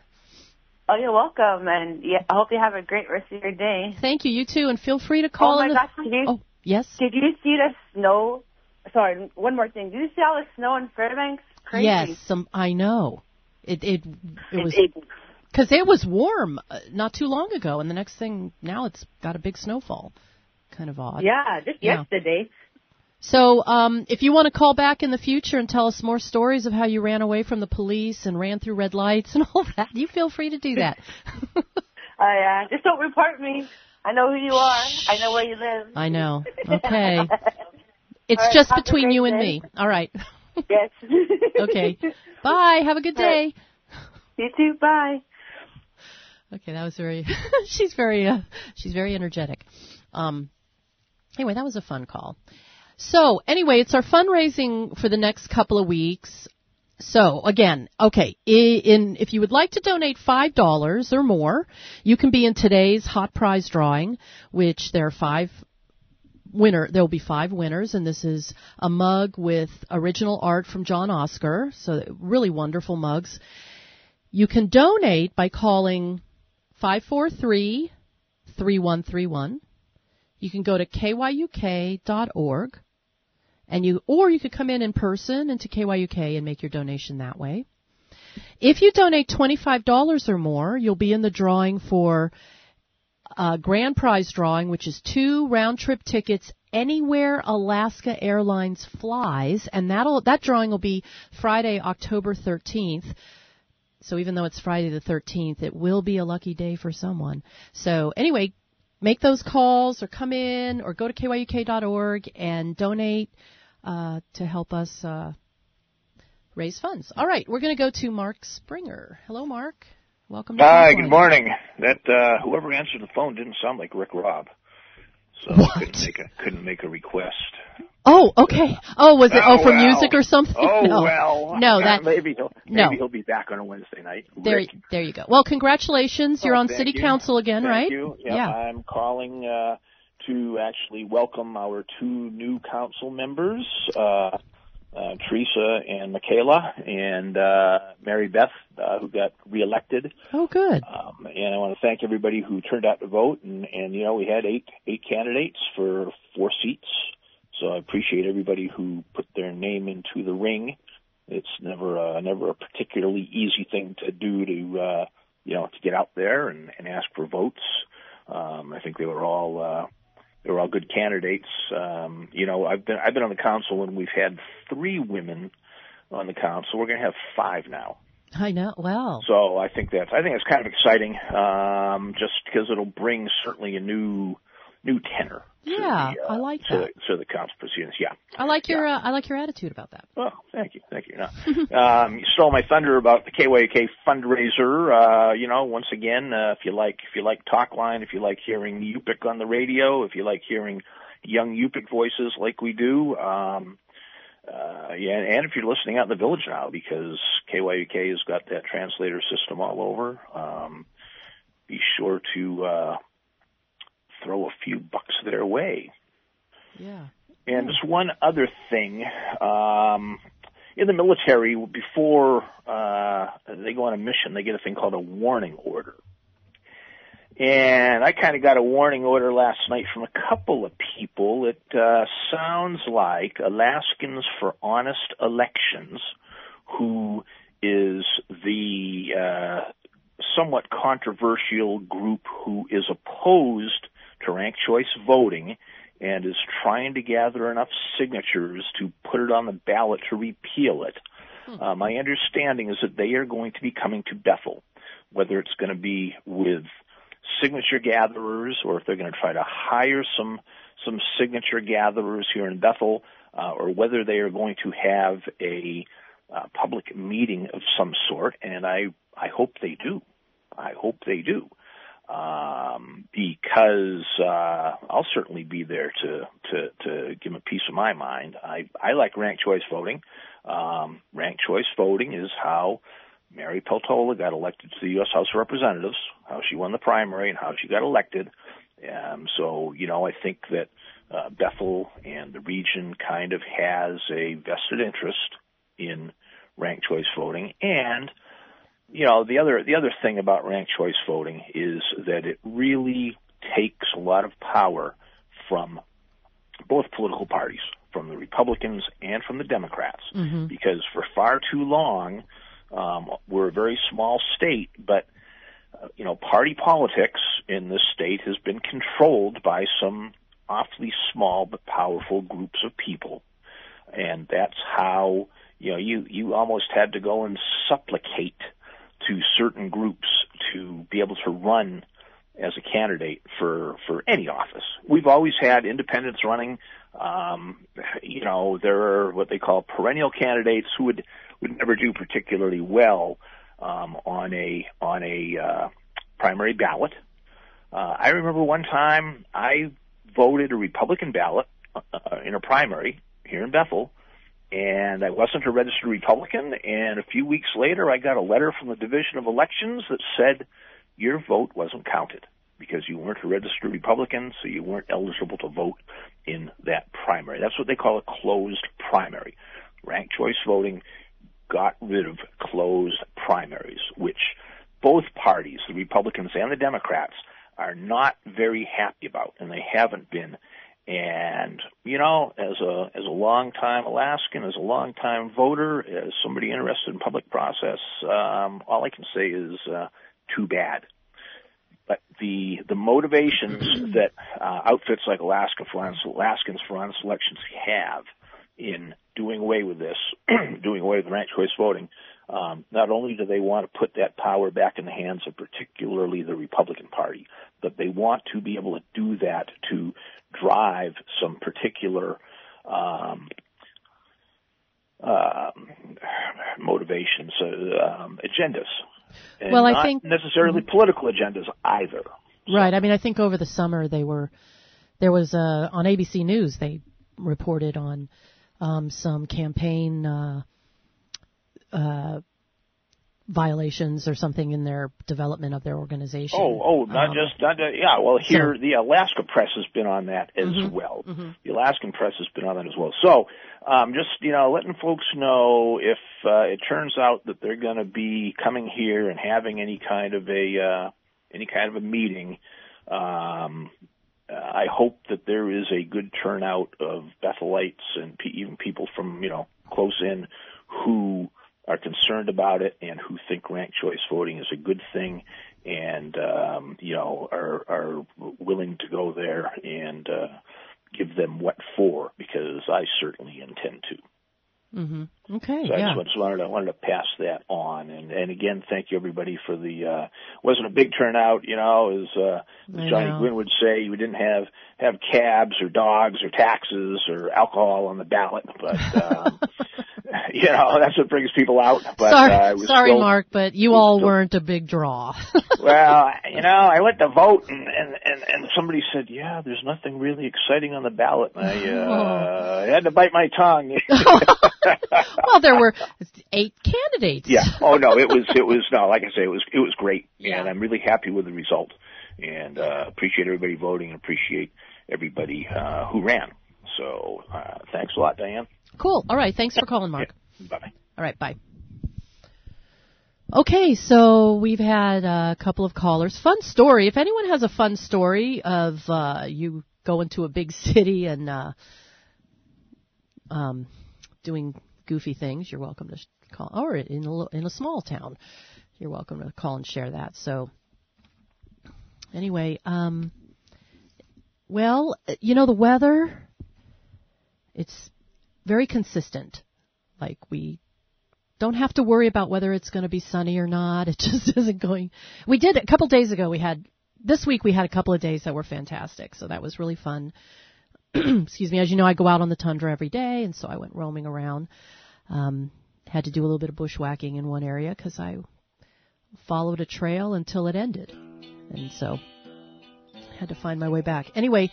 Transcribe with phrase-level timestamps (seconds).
[0.88, 3.96] Oh, you're welcome, and yeah, I hope you have a great rest of your day.
[4.02, 4.32] Thank you.
[4.32, 5.56] You too, and feel free to call.
[5.56, 6.86] oh my in the, did you, Oh, yes.
[7.00, 8.44] did you see the snow?
[8.92, 9.92] Sorry, one more thing.
[9.92, 11.42] Did you see all the snow in Fairbanks?
[11.64, 11.86] Crazy.
[11.86, 13.24] Yes, some I know.
[13.64, 14.04] It it
[14.52, 14.94] it was It-
[15.50, 19.06] because it was warm uh, not too long ago, and the next thing now it's
[19.22, 20.12] got a big snowfall.
[20.72, 21.24] Kind of odd.
[21.24, 22.00] Yeah, just Yeah.
[22.00, 22.50] yesterday.
[23.26, 26.20] So, um, if you want to call back in the future and tell us more
[26.20, 29.46] stories of how you ran away from the police and ran through red lights and
[29.56, 30.98] all that, you feel free to do that.
[32.20, 33.66] I uh, just don't report me.
[34.04, 34.86] I know who you are.
[35.08, 35.88] I know where you live.
[35.96, 36.44] I know.
[36.70, 37.28] Okay.
[38.26, 39.60] It's right, just between you and day.
[39.60, 39.62] me.
[39.76, 40.10] All right.
[40.70, 40.90] yes.
[41.60, 41.98] okay.
[42.42, 42.80] Bye.
[42.86, 43.54] Have a good All right.
[43.54, 43.62] day.
[44.38, 44.78] You too.
[44.80, 45.22] Bye.
[46.54, 47.28] Okay, that was very.
[47.68, 48.26] she's very.
[48.26, 48.40] Uh,
[48.76, 49.66] she's very energetic.
[50.14, 50.50] Um.
[51.38, 52.38] Anyway, that was a fun call.
[52.98, 56.48] So anyway, it's our fundraising for the next couple of weeks.
[57.00, 61.68] So again, okay, in if you would like to donate five dollars or more,
[62.04, 64.18] you can be in today's hot prize drawing,
[64.52, 65.50] which there are five
[66.54, 66.88] winner.
[66.90, 71.10] There will be five winners, and this is a mug with original art from John
[71.10, 71.72] Oscar.
[71.76, 73.40] So really wonderful mugs.
[74.32, 76.22] You can donate by calling
[76.80, 77.92] 543
[78.58, 79.60] 3131.
[80.40, 82.00] You can go to kyuk.org
[83.74, 87.18] and you or you could come in in person into KYUK and make your donation
[87.18, 87.66] that way.
[88.62, 92.32] If you donate $25 or more, you'll be in the drawing for
[93.36, 99.90] a grand prize drawing, which is two round trip tickets anywhere Alaska Airlines flies, and
[99.90, 101.04] that'll that drawing will be
[101.42, 103.16] Friday, October 13th.
[104.02, 107.42] So even though it's Friday the 13th, it will be a lucky day for someone.
[107.72, 108.54] So anyway,
[109.02, 113.32] make those calls or come in or go to kyuk.org and donate
[113.84, 115.34] uh, to help us uh,
[116.56, 117.12] raise funds.
[117.16, 119.20] All right, we're going to go to Mark Springer.
[119.28, 119.86] Hello, Mark.
[120.30, 121.50] Welcome to Hi, good morning.
[121.80, 124.48] That uh whoever answered the phone didn't sound like Rick Robb.
[125.46, 125.74] so What?
[125.78, 127.36] Couldn't make a couldn't make a request.
[128.06, 128.76] Oh, okay.
[128.98, 129.42] Oh, was it?
[129.46, 129.86] Oh, for well.
[129.86, 130.56] music or something?
[130.58, 131.04] Oh no.
[131.04, 131.56] well.
[131.60, 132.04] No, that.
[132.04, 132.86] maybe he'll no.
[132.86, 134.26] maybe he'll be back on a Wednesday night.
[134.42, 134.70] There, Rick.
[134.90, 135.26] there you go.
[135.28, 136.44] Well, congratulations.
[136.44, 137.02] You're Oh, on city you.
[137.02, 137.92] council again, Thank right?
[137.92, 138.16] you.
[138.20, 138.48] Yep, Yeah.
[138.48, 139.76] I'm calling uh,
[140.28, 144.38] to actually welcome our two new council members, uh,
[144.96, 150.14] uh, Teresa and Michaela, and uh, Mary Beth, uh, who got reelected.
[150.32, 150.84] Oh, good.
[150.84, 153.44] Um, and I want to thank everybody who turned out to vote.
[153.44, 156.88] And, and you know, we had eight eight candidates for four seats.
[157.60, 160.78] So I appreciate everybody who put their name into the ring.
[161.28, 165.06] It's never uh, never a particularly easy thing to do to uh,
[165.46, 167.62] you know to get out there and, and ask for votes.
[168.28, 169.86] Um, I think they were all uh,
[170.44, 171.48] they were all good candidates.
[171.76, 175.52] Um, you know, I've been I've been on the council and we've had three women
[176.12, 176.80] on the council.
[176.80, 177.98] We're going to have five now.
[178.36, 178.74] I know.
[178.78, 182.86] Well, So I think that's I think it's kind of exciting, um, just because it'll
[182.86, 184.36] bring certainly a new
[184.84, 185.44] new tenor.
[185.66, 186.92] Yeah, the, uh, I like to that.
[186.96, 187.94] the, to the council proceedings.
[188.00, 188.14] Yeah.
[188.38, 190.06] I like your uh, I like your attitude about that.
[190.16, 191.18] Well, thank you, thank you.
[191.18, 191.78] No.
[191.78, 195.32] um, you stole my thunder about the KYK fundraiser.
[195.32, 198.22] Uh, you know, once again, uh, if you like, if you like Talkline, if you
[198.22, 200.82] like hearing Yup'ik on the radio, if you like hearing
[201.24, 203.78] young Yup'ik voices like we do, um,
[204.48, 207.18] uh, yeah, and if you're listening out in the village now, because
[207.54, 210.86] KYUK has got that translator system all over, um,
[211.68, 212.98] be sure to uh,
[214.24, 215.92] throw a few bucks their way.
[216.80, 217.08] Yeah.
[217.46, 219.04] And just one other thing,
[219.42, 220.20] um,
[220.78, 224.94] in the military, before uh, they go on a mission, they get a thing called
[224.94, 225.96] a warning order.
[227.38, 231.48] And I kind of got a warning order last night from a couple of people.
[231.48, 236.00] It uh, sounds like Alaskans for Honest Elections,
[236.78, 237.26] who
[237.62, 239.72] is the uh,
[240.36, 243.88] somewhat controversial group who is opposed
[244.26, 245.58] to ranked choice voting
[246.02, 250.84] and is trying to gather enough signatures to put it on the ballot to repeal
[250.84, 250.98] it.
[251.60, 254.64] Uh, my understanding is that they are going to be coming to Bethel,
[255.12, 256.64] whether it's going to be with
[257.42, 260.40] signature gatherers or if they're going to try to hire some
[260.86, 263.04] some signature gatherers here in Bethel,
[263.38, 265.86] uh, or whether they are going to have a
[266.34, 268.36] uh, public meeting of some sort.
[268.42, 270.02] And I I hope they do.
[270.58, 271.50] I hope they do
[272.10, 277.94] um, because uh, I'll certainly be there to to to give a piece of my
[277.94, 278.36] mind.
[278.44, 280.02] I I like ranked choice voting.
[280.46, 282.82] Um, ranked choice voting is how
[283.34, 285.08] Mary Peltola got elected to the U.S.
[285.14, 285.96] House of Representatives,
[286.28, 288.30] how she won the primary, and how she got elected.
[288.84, 290.68] Um, so you know, I think that
[291.10, 295.38] uh, Bethel and the region kind of has a vested interest
[295.78, 296.12] in
[296.58, 298.12] ranked choice voting and
[298.94, 303.18] you know the other the other thing about ranked choice voting is that it really
[303.56, 304.96] takes a lot of power
[305.50, 305.82] from
[306.70, 307.60] both political parties,
[307.92, 310.46] from the Republicans and from the Democrats, Mm-hmm.
[310.48, 312.24] because for far too long
[312.72, 315.06] um, we're a very small state, but
[315.74, 320.14] uh, you know party politics in this state has been controlled by some
[320.48, 323.24] awfully small but powerful groups of people,
[323.92, 325.28] and that's how
[325.60, 328.42] you know you you almost had to go and supplicate
[329.08, 330.08] to certain groups
[330.54, 331.86] to be able to run
[332.40, 334.64] as a candidate for for any office.
[334.88, 336.58] We've always had independents running.
[337.00, 337.66] Um,
[338.02, 341.04] you know, there are what they call perennial candidates who would
[341.42, 343.18] would never do particularly well
[343.60, 345.70] um, on a on a uh,
[346.18, 346.94] primary ballot.
[347.72, 349.72] Uh, I remember one time I
[350.16, 353.92] voted a Republican ballot uh, in a primary here in Bethel,
[354.54, 356.54] and I wasn't a registered Republican.
[356.54, 360.00] And a few weeks later, I got a letter from the Division of Elections that
[360.16, 360.46] said
[360.96, 362.28] your vote wasn't counted
[362.60, 365.80] because you weren't a registered Republican, so you weren't eligible to vote
[366.28, 367.42] in that primary.
[367.42, 369.36] That's what they call a closed primary.
[369.84, 370.84] Ranked choice voting
[371.50, 374.20] got rid of closed primaries, which
[374.82, 377.14] both parties, the Republicans and the Democrats,
[377.58, 380.38] are not very happy about, and they haven't been.
[380.86, 386.52] And you know, as a as a longtime Alaskan, as a longtime voter, as somebody
[386.52, 389.88] interested in public process, um, all I can say is uh,
[390.36, 390.84] too bad.
[391.88, 398.04] But the the motivations that uh, outfits like Alaska for Alaskans for Honest Elections have
[398.58, 399.98] in doing away with this,
[400.64, 401.88] doing away with ranked choice voting,
[402.30, 405.36] um, not only do they want to put that power back in the hands of
[405.36, 407.28] particularly the Republican Party,
[407.62, 409.94] but they want to be able to do that to
[410.42, 412.18] drive some particular
[412.66, 413.28] um,
[415.04, 415.68] um,
[416.60, 418.66] motivations, uh, um, agendas.
[419.40, 422.04] And Well, I not think- necessarily political agendas either.
[422.52, 422.74] Right.
[422.74, 424.32] I mean, I think over the summer they were
[425.00, 426.82] there was uh, on ABC News they
[427.18, 428.10] reported on
[428.60, 430.06] um, some campaign
[431.74, 432.22] uh, uh,
[433.30, 436.38] violations or something in their development of their organization.
[436.42, 437.98] Oh, oh, not Um, just not just, yeah.
[438.00, 441.04] Well, here so- the Alaska press has been on that as Mhm, well.
[441.08, 441.34] mhm.
[441.44, 442.94] The Alaskan press has been on that as well.
[443.02, 443.30] So,
[443.66, 447.78] um, just you know, letting folks know if uh, it turns out that they're going
[447.78, 450.92] to be coming here and having any kind of a uh,
[451.34, 452.40] any kind of a meeting.
[452.90, 453.72] Um,
[454.30, 458.88] uh, I hope that there is a good turnout of Bethelites and pe- even people
[458.98, 460.28] from you know close in
[460.68, 461.30] who
[461.68, 465.24] are concerned about it and who think ranked choice voting is a good thing
[465.66, 468.06] and um, you know are are
[468.40, 470.28] willing to go there and uh,
[470.94, 473.98] give them what for because I certainly intend to.
[474.76, 475.64] hmm Okay.
[475.68, 475.94] So I yeah.
[475.96, 479.40] just, just wanted to wanted to pass that on and and again thank you everybody
[479.46, 480.08] for the uh
[480.44, 483.20] wasn't a big turnout you know as uh I Johnny.
[483.20, 484.44] Gwynn would say we didn't have
[484.78, 489.40] have cabs or dogs or taxes or alcohol on the ballot but um
[490.34, 493.74] you know that's what brings people out but sorry, uh, sorry, still, Mark, but you
[493.74, 495.16] all still- weren't a big draw.
[495.60, 499.64] well, you know, I went to vote and, and, and, and somebody said, yeah, there's
[499.64, 501.34] nothing really exciting on the ballot.
[501.36, 503.78] And I, uh, I had to bite my tongue.
[505.26, 505.74] Well, there were
[506.32, 507.30] eight candidates.
[507.30, 507.44] yeah.
[507.62, 510.10] Oh no, it was, it was, no, like I say, it was, it was great.
[510.18, 510.40] Yeah.
[510.40, 511.72] And I'm really happy with the result
[512.20, 514.52] and, uh, appreciate everybody voting and appreciate
[514.92, 516.32] everybody, uh, who ran.
[516.78, 518.48] So, uh, thanks a lot, Diane.
[518.78, 519.06] Cool.
[519.08, 519.36] All right.
[519.36, 520.10] Thanks for calling, Mark.
[520.40, 520.72] Bye bye.
[520.98, 521.18] All right.
[521.18, 521.36] Bye.
[523.36, 526.20] Okay, so we've had a couple of callers.
[526.20, 526.88] Fun story.
[526.88, 531.30] If anyone has a fun story of uh, you going to a big city and
[531.30, 531.52] uh,
[533.32, 533.68] um,
[534.24, 534.54] doing
[534.86, 535.98] goofy things, you're welcome to
[536.32, 536.52] call.
[536.54, 538.18] Or in a, in a small town,
[538.78, 540.16] you're welcome to call and share that.
[540.16, 540.50] So,
[542.14, 543.12] anyway, um,
[544.48, 546.28] well, you know the weather.
[547.54, 547.90] It's
[548.46, 549.42] very consistent.
[550.00, 550.60] Like we
[551.40, 553.88] don't have to worry about whether it's going to be sunny or not.
[553.94, 554.92] It just isn't going.
[555.28, 556.30] We did a couple days ago.
[556.30, 556.68] We had
[557.04, 557.44] this week.
[557.44, 560.14] We had a couple of days that were fantastic, so that was really fun.
[561.24, 561.60] Excuse me.
[561.60, 563.76] As you know, I go out on the tundra every day, and so I went
[563.76, 564.48] roaming around.
[565.10, 565.52] Um,
[565.88, 568.18] had to do a little bit of bushwhacking in one area because I
[569.28, 570.92] followed a trail until it ended,
[571.50, 571.98] and so
[573.20, 574.12] had to find my way back.
[574.16, 574.52] Anyway,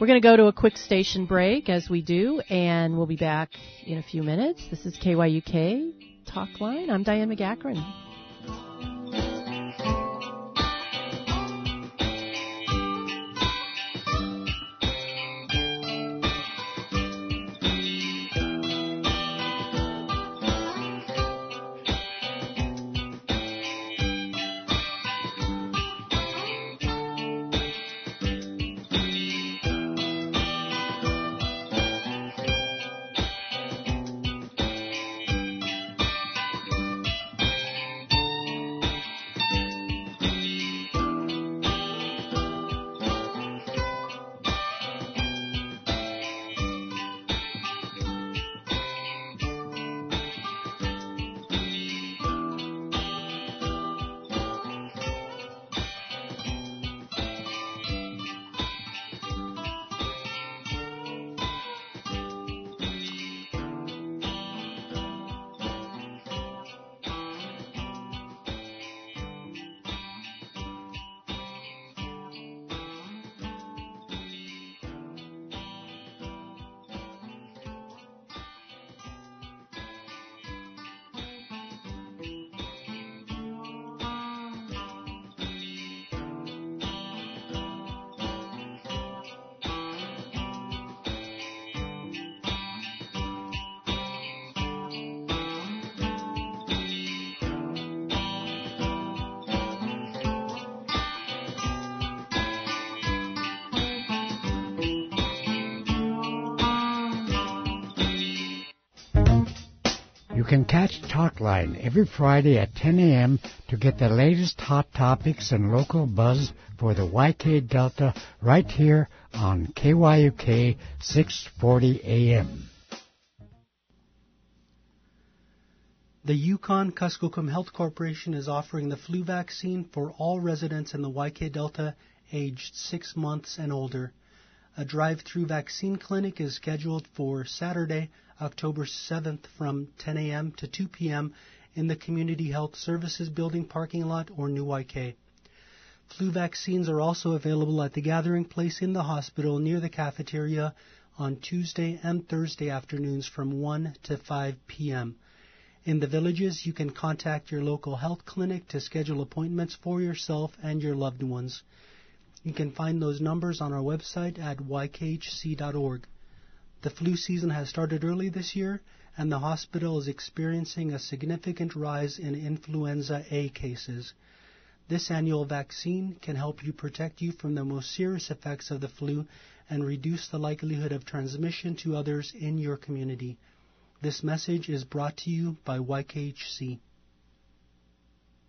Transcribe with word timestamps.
we're 0.00 0.06
going 0.06 0.20
to 0.20 0.26
go 0.26 0.36
to 0.36 0.46
a 0.46 0.52
quick 0.52 0.76
station 0.76 1.26
break 1.26 1.68
as 1.68 1.88
we 1.90 2.02
do, 2.02 2.40
and 2.48 2.96
we'll 2.96 3.06
be 3.06 3.16
back 3.16 3.50
in 3.84 3.98
a 3.98 4.02
few 4.02 4.22
minutes. 4.22 4.62
This 4.70 4.86
is 4.86 4.96
KYUK 4.98 6.26
Talk 6.26 6.60
Line. 6.60 6.90
I'm 6.90 7.02
Diane 7.02 7.28
McEachern. 7.34 9.01
Can 110.52 110.66
catch 110.66 111.00
Talkline 111.08 111.82
every 111.82 112.04
Friday 112.04 112.58
at 112.58 112.74
10 112.74 112.98
a.m. 112.98 113.40
to 113.68 113.76
get 113.78 113.98
the 113.98 114.10
latest 114.10 114.60
hot 114.60 114.86
topics 114.94 115.50
and 115.50 115.72
local 115.72 116.04
buzz 116.04 116.52
for 116.78 116.92
the 116.92 117.08
YK 117.08 117.66
Delta 117.70 118.12
right 118.42 118.66
here 118.70 119.08
on 119.32 119.68
KYUK 119.68 120.76
640 121.00 122.02
AM. 122.04 122.68
The 126.26 126.34
Yukon 126.34 126.92
Kuskokwim 126.92 127.50
Health 127.50 127.72
Corporation 127.72 128.34
is 128.34 128.46
offering 128.46 128.90
the 128.90 128.98
flu 128.98 129.24
vaccine 129.24 129.88
for 129.90 130.10
all 130.18 130.38
residents 130.38 130.92
in 130.92 131.00
the 131.00 131.10
YK 131.10 131.50
Delta 131.50 131.96
aged 132.30 132.74
six 132.74 133.16
months 133.16 133.56
and 133.56 133.72
older. 133.72 134.12
A 134.74 134.86
drive-through 134.86 135.44
vaccine 135.44 135.96
clinic 135.96 136.40
is 136.40 136.54
scheduled 136.54 137.06
for 137.08 137.44
Saturday, 137.44 138.08
October 138.40 138.86
7th 138.86 139.46
from 139.46 139.88
10 139.98 140.16
a.m. 140.16 140.52
to 140.52 140.66
2 140.66 140.88
p.m. 140.88 141.34
in 141.74 141.88
the 141.88 141.96
Community 141.96 142.50
Health 142.50 142.76
Services 142.76 143.28
Building 143.28 143.66
parking 143.66 144.06
lot 144.06 144.30
or 144.34 144.48
New 144.48 144.64
YK. 144.64 145.14
Flu 146.06 146.30
vaccines 146.30 146.88
are 146.88 147.02
also 147.02 147.32
available 147.32 147.82
at 147.82 147.92
the 147.92 148.00
gathering 148.00 148.46
place 148.46 148.80
in 148.80 148.94
the 148.94 149.02
hospital 149.02 149.58
near 149.58 149.78
the 149.78 149.90
cafeteria 149.90 150.74
on 151.18 151.36
Tuesday 151.36 152.00
and 152.02 152.26
Thursday 152.26 152.70
afternoons 152.70 153.26
from 153.26 153.60
1 153.60 153.96
to 154.04 154.16
5 154.16 154.56
p.m. 154.68 155.16
In 155.84 156.00
the 156.00 156.06
villages, 156.06 156.64
you 156.64 156.72
can 156.72 156.88
contact 156.88 157.50
your 157.50 157.62
local 157.62 157.96
health 157.96 158.24
clinic 158.24 158.68
to 158.68 158.80
schedule 158.80 159.20
appointments 159.20 159.74
for 159.74 160.00
yourself 160.00 160.56
and 160.62 160.82
your 160.82 160.96
loved 160.96 161.22
ones. 161.22 161.62
You 162.44 162.52
can 162.52 162.72
find 162.72 163.00
those 163.00 163.20
numbers 163.20 163.60
on 163.60 163.72
our 163.72 163.82
website 163.82 164.38
at 164.38 164.58
ykhc.org. 164.58 166.06
The 166.82 166.90
flu 166.90 167.16
season 167.16 167.50
has 167.50 167.68
started 167.68 168.04
early 168.04 168.28
this 168.28 168.56
year, 168.56 168.82
and 169.16 169.30
the 169.30 169.38
hospital 169.38 169.98
is 169.98 170.08
experiencing 170.08 170.92
a 170.92 170.98
significant 170.98 171.76
rise 171.76 172.18
in 172.18 172.34
influenza 172.34 173.24
A 173.30 173.48
cases. 173.50 174.12
This 174.88 175.10
annual 175.10 175.44
vaccine 175.44 176.16
can 176.20 176.34
help 176.34 176.64
you 176.64 176.72
protect 176.72 177.22
you 177.22 177.30
from 177.30 177.54
the 177.54 177.64
most 177.64 177.92
serious 177.92 178.30
effects 178.30 178.72
of 178.72 178.80
the 178.80 178.88
flu 178.88 179.26
and 179.70 179.84
reduce 179.84 180.26
the 180.28 180.38
likelihood 180.38 180.90
of 180.90 181.04
transmission 181.04 181.76
to 181.76 181.94
others 181.94 182.32
in 182.34 182.58
your 182.58 182.76
community. 182.76 183.38
This 184.00 184.24
message 184.24 184.68
is 184.68 184.82
brought 184.82 185.16
to 185.18 185.30
you 185.30 185.56
by 185.64 185.78
YKHC. 185.78 186.80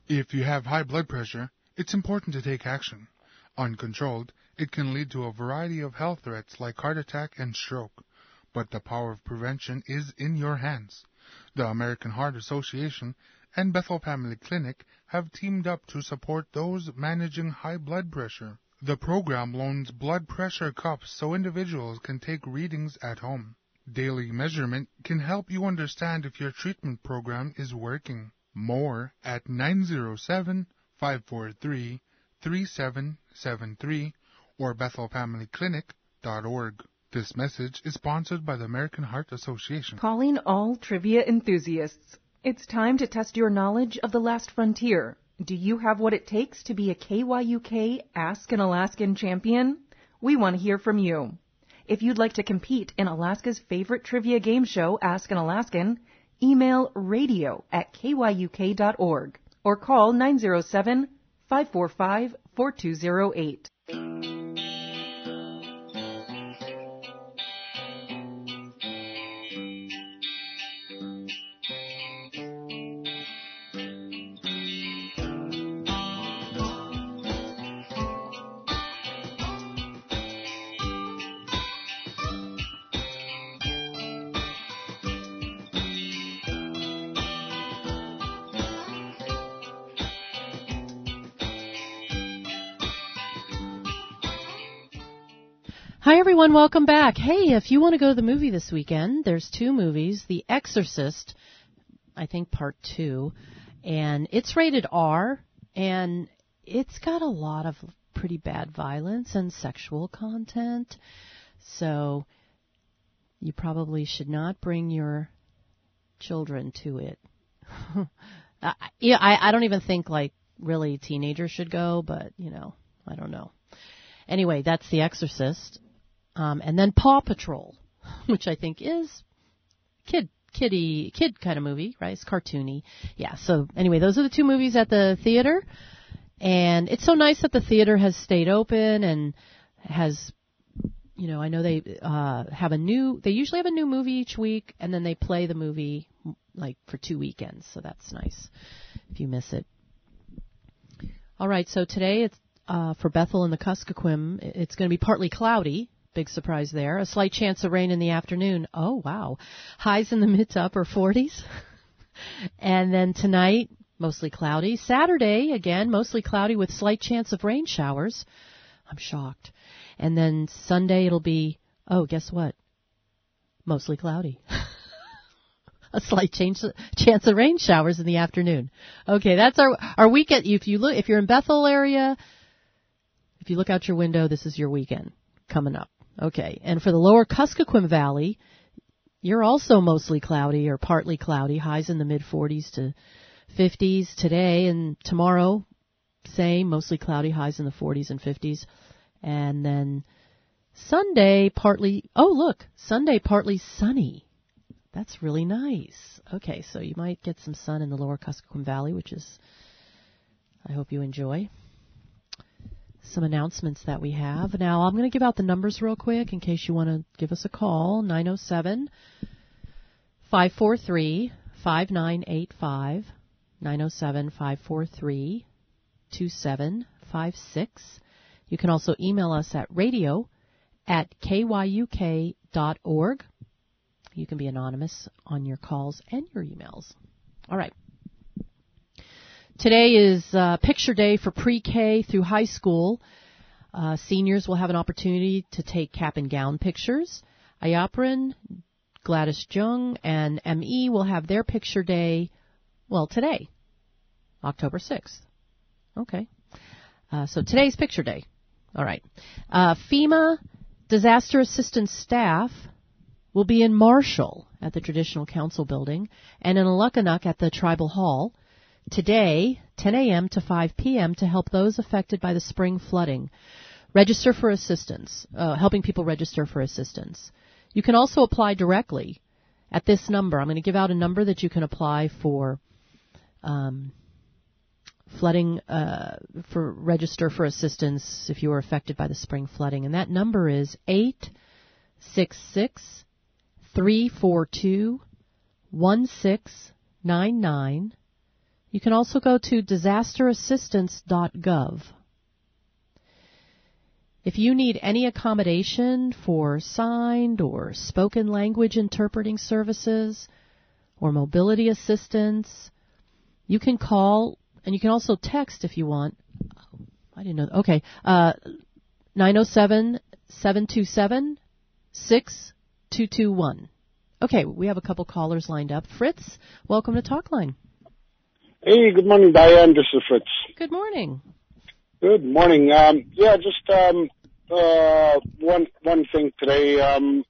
If 0.07 0.33
you 0.33 0.43
have 0.43 0.65
high 0.65 0.83
blood 0.83 1.07
pressure, 1.07 1.51
it's 1.77 1.93
important 1.93 2.33
to 2.33 2.41
take 2.41 2.65
action. 2.65 3.07
Uncontrolled, 3.55 4.33
it 4.57 4.71
can 4.71 4.93
lead 4.93 5.11
to 5.11 5.25
a 5.25 5.31
variety 5.31 5.79
of 5.79 5.93
health 5.93 6.21
threats 6.21 6.59
like 6.59 6.79
heart 6.79 6.97
attack 6.97 7.37
and 7.37 7.55
stroke. 7.55 8.03
But 8.51 8.71
the 8.71 8.79
power 8.79 9.11
of 9.11 9.23
prevention 9.23 9.83
is 9.85 10.11
in 10.17 10.35
your 10.35 10.57
hands. 10.57 11.05
The 11.53 11.67
American 11.67 12.11
Heart 12.11 12.35
Association 12.35 13.15
and 13.55 13.71
Bethel 13.71 13.99
Family 13.99 14.35
Clinic 14.35 14.85
have 15.05 15.31
teamed 15.31 15.67
up 15.67 15.85
to 15.85 16.01
support 16.01 16.47
those 16.51 16.91
managing 16.95 17.51
high 17.51 17.77
blood 17.77 18.11
pressure. 18.11 18.57
The 18.81 18.97
program 18.97 19.53
loans 19.53 19.91
blood 19.91 20.27
pressure 20.27 20.71
cups 20.71 21.11
so 21.11 21.35
individuals 21.35 21.99
can 21.99 22.19
take 22.19 22.47
readings 22.47 22.97
at 23.03 23.19
home. 23.19 23.55
Daily 23.91 24.31
measurement 24.31 24.89
can 25.03 25.19
help 25.19 25.51
you 25.51 25.65
understand 25.65 26.25
if 26.25 26.39
your 26.39 26.51
treatment 26.51 27.03
program 27.03 27.53
is 27.57 27.73
working. 27.73 28.31
More 28.55 29.13
at 29.23 29.47
907 29.47 30.65
543 30.97 32.01
3773 32.43 34.13
or 34.59 34.75
BethelFamilyClinic.org. 34.75 36.73
This 37.13 37.37
message 37.37 37.81
is 37.85 37.93
sponsored 37.93 38.45
by 38.45 38.57
the 38.57 38.65
American 38.65 39.05
Heart 39.05 39.31
Association. 39.31 39.97
Calling 39.97 40.37
all 40.39 40.75
trivia 40.75 41.23
enthusiasts. 41.25 42.17
It's 42.43 42.65
time 42.65 42.97
to 42.97 43.07
test 43.07 43.37
your 43.37 43.49
knowledge 43.49 43.97
of 44.03 44.11
the 44.11 44.19
last 44.19 44.51
frontier. 44.51 45.15
Do 45.41 45.55
you 45.55 45.77
have 45.77 46.01
what 46.01 46.13
it 46.13 46.27
takes 46.27 46.63
to 46.63 46.73
be 46.73 46.91
a 46.91 46.95
KYUK 46.95 48.01
Ask 48.13 48.51
an 48.51 48.59
Alaskan 48.59 49.15
champion? 49.15 49.77
We 50.19 50.35
want 50.35 50.57
to 50.57 50.61
hear 50.61 50.77
from 50.77 50.97
you. 50.97 51.37
If 51.87 52.01
you'd 52.01 52.17
like 52.17 52.33
to 52.33 52.43
compete 52.43 52.91
in 52.97 53.07
Alaska's 53.07 53.59
favorite 53.59 54.03
trivia 54.03 54.41
game 54.41 54.65
show, 54.65 54.99
Ask 55.01 55.31
an 55.31 55.37
Alaskan, 55.37 55.99
email 56.41 56.91
radio 56.93 57.63
at 57.71 57.93
kyuk.org 57.93 59.39
or 59.63 59.77
call 59.77 60.11
907 60.11 61.07
545 61.53 62.35
4208. 62.55 63.72
Hi 96.03 96.19
everyone, 96.19 96.51
welcome 96.51 96.85
back. 96.85 97.17
Hey, 97.17 97.53
if 97.53 97.71
you 97.71 97.79
want 97.79 97.93
to 97.93 97.97
go 97.97 98.09
to 98.09 98.13
the 98.13 98.21
movie 98.21 98.49
this 98.49 98.73
weekend, 98.73 99.23
there's 99.23 99.49
two 99.49 99.71
movies. 99.71 100.25
The 100.27 100.43
Exorcist, 100.49 101.33
I 102.13 102.25
think 102.25 102.51
part 102.51 102.75
two, 102.97 103.31
and 103.85 104.27
it's 104.29 104.57
rated 104.57 104.85
R, 104.91 105.39
and 105.77 106.27
it's 106.65 106.99
got 106.99 107.21
a 107.21 107.25
lot 107.27 107.65
of 107.65 107.77
pretty 108.13 108.35
bad 108.35 108.71
violence 108.75 109.33
and 109.33 109.53
sexual 109.53 110.09
content. 110.09 110.97
So 111.77 112.25
you 113.39 113.53
probably 113.53 114.03
should 114.03 114.27
not 114.27 114.59
bring 114.59 114.91
your 114.91 115.29
children 116.19 116.73
to 116.83 116.97
it. 116.97 117.19
I, 118.61 118.73
yeah, 118.99 119.19
I, 119.21 119.47
I 119.47 119.51
don't 119.53 119.63
even 119.63 119.79
think 119.79 120.09
like 120.09 120.33
really 120.59 120.97
teenagers 120.97 121.51
should 121.51 121.71
go, 121.71 122.03
but 122.05 122.33
you 122.37 122.49
know, 122.49 122.73
I 123.07 123.15
don't 123.15 123.31
know. 123.31 123.51
Anyway, 124.27 124.63
that's 124.63 124.89
The 124.89 124.99
Exorcist. 124.99 125.79
Um, 126.35 126.61
and 126.63 126.77
then 126.77 126.91
Paw 126.91 127.21
Patrol, 127.21 127.75
which 128.27 128.47
I 128.47 128.55
think 128.55 128.81
is 128.81 129.23
kid 130.05 130.29
kiddie 130.53 131.11
kid 131.11 131.39
kind 131.39 131.57
of 131.57 131.63
movie, 131.63 131.95
right? 131.99 132.13
It's 132.13 132.25
cartoony. 132.25 132.83
Yeah. 133.17 133.35
So 133.35 133.67
anyway, 133.75 133.99
those 133.99 134.17
are 134.17 134.23
the 134.23 134.29
two 134.29 134.43
movies 134.43 134.75
at 134.75 134.89
the 134.89 135.17
theater, 135.23 135.65
and 136.39 136.89
it's 136.89 137.05
so 137.05 137.13
nice 137.13 137.41
that 137.41 137.51
the 137.51 137.61
theater 137.61 137.97
has 137.97 138.15
stayed 138.15 138.49
open 138.49 139.03
and 139.03 139.33
has. 139.83 140.31
You 141.15 141.27
know, 141.27 141.43
I 141.43 141.49
know 141.49 141.61
they 141.61 141.99
uh, 142.01 142.45
have 142.51 142.71
a 142.71 142.77
new. 142.77 143.21
They 143.23 143.31
usually 143.31 143.59
have 143.59 143.67
a 143.67 143.71
new 143.71 143.85
movie 143.85 144.13
each 144.13 144.35
week, 144.35 144.73
and 144.79 144.91
then 144.91 145.03
they 145.03 145.13
play 145.13 145.45
the 145.45 145.53
movie 145.53 146.07
like 146.55 146.77
for 146.87 146.97
two 146.97 147.19
weekends. 147.19 147.67
So 147.71 147.81
that's 147.81 148.11
nice 148.11 148.49
if 149.11 149.19
you 149.19 149.27
miss 149.27 149.53
it. 149.53 149.65
All 151.39 151.47
right, 151.47 151.67
so 151.67 151.85
today 151.85 152.23
it's 152.23 152.37
uh, 152.67 152.93
for 152.95 153.09
Bethel 153.09 153.43
and 153.43 153.53
the 153.53 153.57
Kuskokwim. 153.57 154.39
It's 154.41 154.75
going 154.75 154.89
to 154.89 154.93
be 154.93 154.97
partly 154.97 155.29
cloudy, 155.29 155.89
Big 156.13 156.29
surprise 156.29 156.71
there. 156.71 156.99
A 156.99 157.05
slight 157.05 157.31
chance 157.31 157.63
of 157.63 157.71
rain 157.71 157.89
in 157.89 157.99
the 157.99 158.11
afternoon. 158.11 158.67
Oh, 158.73 159.01
wow. 159.03 159.37
Highs 159.79 160.11
in 160.11 160.19
the 160.19 160.27
mid 160.27 160.51
to 160.51 160.61
upper 160.61 160.85
40s. 160.85 161.41
and 162.59 162.93
then 162.93 163.13
tonight, 163.13 163.69
mostly 163.97 164.29
cloudy. 164.29 164.77
Saturday, 164.77 165.51
again, 165.53 165.89
mostly 165.89 166.21
cloudy 166.21 166.55
with 166.55 166.69
slight 166.69 167.01
chance 167.01 167.33
of 167.33 167.43
rain 167.43 167.65
showers. 167.65 168.25
I'm 168.89 168.97
shocked. 168.97 169.51
And 169.97 170.15
then 170.15 170.47
Sunday, 170.67 171.07
it'll 171.07 171.19
be, 171.19 171.57
oh, 171.87 172.05
guess 172.05 172.31
what? 172.31 172.53
Mostly 173.65 173.97
cloudy. 173.97 174.39
a 175.93 176.01
slight 176.01 176.31
change, 176.31 176.59
chance 176.95 177.27
of 177.27 177.35
rain 177.37 177.57
showers 177.57 177.99
in 177.99 178.05
the 178.05 178.17
afternoon. 178.17 178.69
Okay, 179.07 179.35
that's 179.35 179.57
our 179.57 179.77
our 179.97 180.09
weekend. 180.09 180.45
If 180.45 180.67
you 180.67 180.79
look, 180.79 180.95
if 180.95 181.07
you're 181.07 181.19
in 181.19 181.27
Bethel 181.27 181.65
area, 181.65 182.17
if 183.39 183.49
you 183.49 183.55
look 183.55 183.69
out 183.69 183.87
your 183.87 183.95
window, 183.95 184.27
this 184.27 184.45
is 184.45 184.57
your 184.57 184.69
weekend 184.69 185.11
coming 185.47 185.75
up. 185.75 185.89
Okay, 186.21 186.59
and 186.63 186.81
for 186.81 186.91
the 186.91 186.97
lower 186.97 187.25
Kuskokwim 187.25 187.89
Valley, 187.89 188.37
you're 189.21 189.43
also 189.43 189.81
mostly 189.81 190.19
cloudy 190.19 190.69
or 190.69 190.77
partly 190.77 191.17
cloudy, 191.17 191.57
highs 191.57 191.89
in 191.89 191.97
the 191.97 192.05
mid 192.05 192.21
40s 192.21 192.71
to 192.71 192.93
50s 193.57 194.13
today 194.15 194.67
and 194.67 194.97
tomorrow. 195.03 195.65
Same, 196.35 196.69
mostly 196.69 196.97
cloudy, 196.97 197.31
highs 197.31 197.59
in 197.59 197.65
the 197.65 197.71
40s 197.71 198.09
and 198.09 198.21
50s. 198.21 198.65
And 199.21 199.65
then 199.65 200.03
Sunday, 200.87 201.49
partly, 201.49 202.09
oh 202.15 202.31
look, 202.31 202.65
Sunday, 202.75 203.19
partly 203.19 203.59
sunny. 203.77 204.25
That's 204.93 205.23
really 205.23 205.45
nice. 205.45 206.21
Okay, 206.33 206.63
so 206.71 206.79
you 206.79 206.93
might 206.95 207.23
get 207.23 207.39
some 207.39 207.55
sun 207.55 207.81
in 207.81 207.89
the 207.89 207.97
lower 207.97 208.17
Kuskokwim 208.17 208.63
Valley, 208.63 208.93
which 208.93 209.11
is, 209.11 209.39
I 210.67 210.73
hope 210.73 210.91
you 210.91 211.01
enjoy 211.01 211.49
some 213.03 213.23
announcements 213.23 213.83
that 213.85 214.01
we 214.01 214.11
have. 214.11 214.59
Now, 214.59 214.81
I'm 214.81 214.93
going 214.95 215.09
to 215.09 215.13
give 215.13 215.21
out 215.21 215.35
the 215.35 215.43
numbers 215.43 215.81
real 215.81 215.95
quick 215.95 216.33
in 216.33 216.39
case 216.39 216.65
you 216.67 216.73
want 216.73 216.89
to 216.89 217.03
give 217.17 217.31
us 217.31 217.45
a 217.45 217.49
call. 217.49 218.01
907 218.01 218.89
543 220.31 221.31
5985. 221.63 223.05
907 223.61 224.29
543 224.29 225.45
2756. 226.11 227.99
You 228.49 228.57
can 228.57 228.69
also 228.69 228.95
email 228.99 229.31
us 229.31 229.55
at 229.55 229.67
radio 229.69 230.27
at 230.87 231.13
kyuk.org. 231.21 232.35
You 234.15 234.27
can 234.27 234.37
be 234.37 234.47
anonymous 234.47 235.07
on 235.25 235.45
your 235.45 235.57
calls 235.57 236.01
and 236.11 236.25
your 236.33 236.43
emails. 236.43 236.93
All 237.49 237.57
right. 237.57 237.73
Today 239.59 239.91
is 239.91 240.25
uh, 240.33 240.57
picture 240.57 240.95
day 240.95 241.15
for 241.15 241.29
pre-K 241.29 242.01
through 242.01 242.23
high 242.23 242.45
school. 242.45 242.99
Uh, 243.71 243.97
seniors 243.97 244.47
will 244.47 244.55
have 244.55 244.71
an 244.71 244.75
opportunity 244.75 245.45
to 245.51 245.61
take 245.61 245.93
cap 245.93 246.17
and 246.17 246.27
gown 246.29 246.57
pictures. 246.57 247.21
Ayaprun, 247.61 248.33
Gladys 249.03 249.45
Jung, 249.51 249.97
and 250.03 250.41
ME 250.43 250.89
will 250.89 251.03
have 251.03 251.27
their 251.27 251.43
picture 251.43 251.83
day, 251.83 252.31
well, 252.89 253.05
today, 253.05 253.47
October 254.43 254.79
6th. 254.79 255.19
Okay. 255.97 256.27
Uh, 257.11 257.27
so 257.27 257.43
today's 257.43 257.75
picture 257.75 258.03
day. 258.03 258.25
All 258.75 258.83
right. 258.83 259.03
Uh, 259.51 259.75
FEMA 259.91 260.39
disaster 260.89 261.39
assistance 261.39 261.91
staff 261.91 262.51
will 263.33 263.45
be 263.45 263.61
in 263.61 263.73
Marshall 263.73 264.47
at 264.61 264.73
the 264.73 264.81
Traditional 264.81 265.27
Council 265.27 265.63
building 265.63 266.09
and 266.41 266.57
in 266.57 266.65
Alakanuk 266.65 267.27
at 267.27 267.37
the 267.37 267.51
Tribal 267.51 267.87
Hall 267.87 268.33
today, 268.89 269.61
10 269.77 269.95
a.m. 269.95 270.29
to 270.29 270.41
5 270.41 270.77
p.m. 270.77 271.15
to 271.15 271.25
help 271.25 271.49
those 271.49 271.79
affected 271.79 272.21
by 272.21 272.33
the 272.33 272.39
spring 272.39 272.79
flooding. 272.79 273.29
Register 273.93 274.33
for 274.33 274.49
assistance, 274.49 275.27
uh, 275.37 275.55
helping 275.55 275.81
people 275.81 276.03
register 276.03 276.45
for 276.45 276.61
assistance. 276.61 277.31
You 277.73 277.83
can 277.83 277.95
also 277.95 278.23
apply 278.23 278.55
directly 278.55 279.21
at 279.71 279.85
this 279.85 280.09
number. 280.09 280.39
I'm 280.39 280.47
going 280.47 280.55
to 280.55 280.61
give 280.61 280.75
out 280.75 280.91
a 280.91 280.95
number 280.95 281.23
that 281.25 281.43
you 281.43 281.49
can 281.49 281.63
apply 281.63 282.09
for 282.21 282.59
um, 283.43 283.91
flooding, 285.19 285.59
uh, 285.69 286.17
for 286.51 286.71
register 286.71 287.29
for 287.29 287.45
assistance 287.45 288.29
if 288.29 288.43
you 288.43 288.49
were 288.49 288.57
affected 288.57 288.97
by 288.97 289.07
the 289.07 289.15
spring 289.15 289.47
flooding. 289.47 289.85
And 289.85 289.95
that 289.95 290.09
number 290.09 290.49
is 290.49 290.75
866 290.87 293.05
342 293.75 295.01
1699. 295.71 297.93
You 298.73 298.81
can 298.81 298.91
also 298.91 299.19
go 299.19 299.37
to 299.37 299.61
disasterassistance.gov. 299.61 301.81
If 304.25 304.39
you 304.39 304.55
need 304.55 304.79
any 304.81 305.05
accommodation 305.05 306.11
for 306.25 306.59
signed 306.59 307.39
or 307.39 307.73
spoken 307.73 308.25
language 308.25 308.75
interpreting 308.75 309.37
services 309.37 310.27
or 310.99 311.11
mobility 311.11 311.69
assistance, 311.69 312.71
you 313.45 313.59
can 313.59 313.77
call 313.77 314.39
and 314.65 314.73
you 314.73 314.81
can 314.81 314.89
also 314.89 315.15
text 315.21 315.63
if 315.63 315.77
you 315.77 315.85
want. 315.85 316.17
I 317.15 317.21
didn't 317.21 317.35
know. 317.35 317.49
Okay. 317.59 317.83
Uh, 318.03 318.33
907 319.13 319.99
727 320.29 321.37
6221. 321.91 323.69
Okay, 324.19 324.45
we 324.45 324.65
have 324.65 324.77
a 324.77 324.81
couple 324.81 325.05
callers 325.05 325.47
lined 325.47 325.71
up. 325.71 325.85
Fritz, 325.99 326.39
welcome 326.67 326.95
to 326.95 327.03
Talkline. 327.03 327.53
Hey, 328.65 328.93
good 328.93 329.05
morning, 329.05 329.33
Diane. 329.33 329.73
This 329.73 329.87
is 329.93 330.01
Fritz. 330.07 330.25
Good 330.57 330.71
morning. 330.71 331.21
Good 332.01 332.23
morning. 332.23 332.71
Um, 332.71 333.03
yeah, 333.11 333.35
just 333.35 333.69
um, 333.69 334.07
uh, 334.49 335.19
one 335.41 335.67
one 335.81 336.05
thing 336.13 336.31
today. 336.39 336.79
Um, 336.79 337.25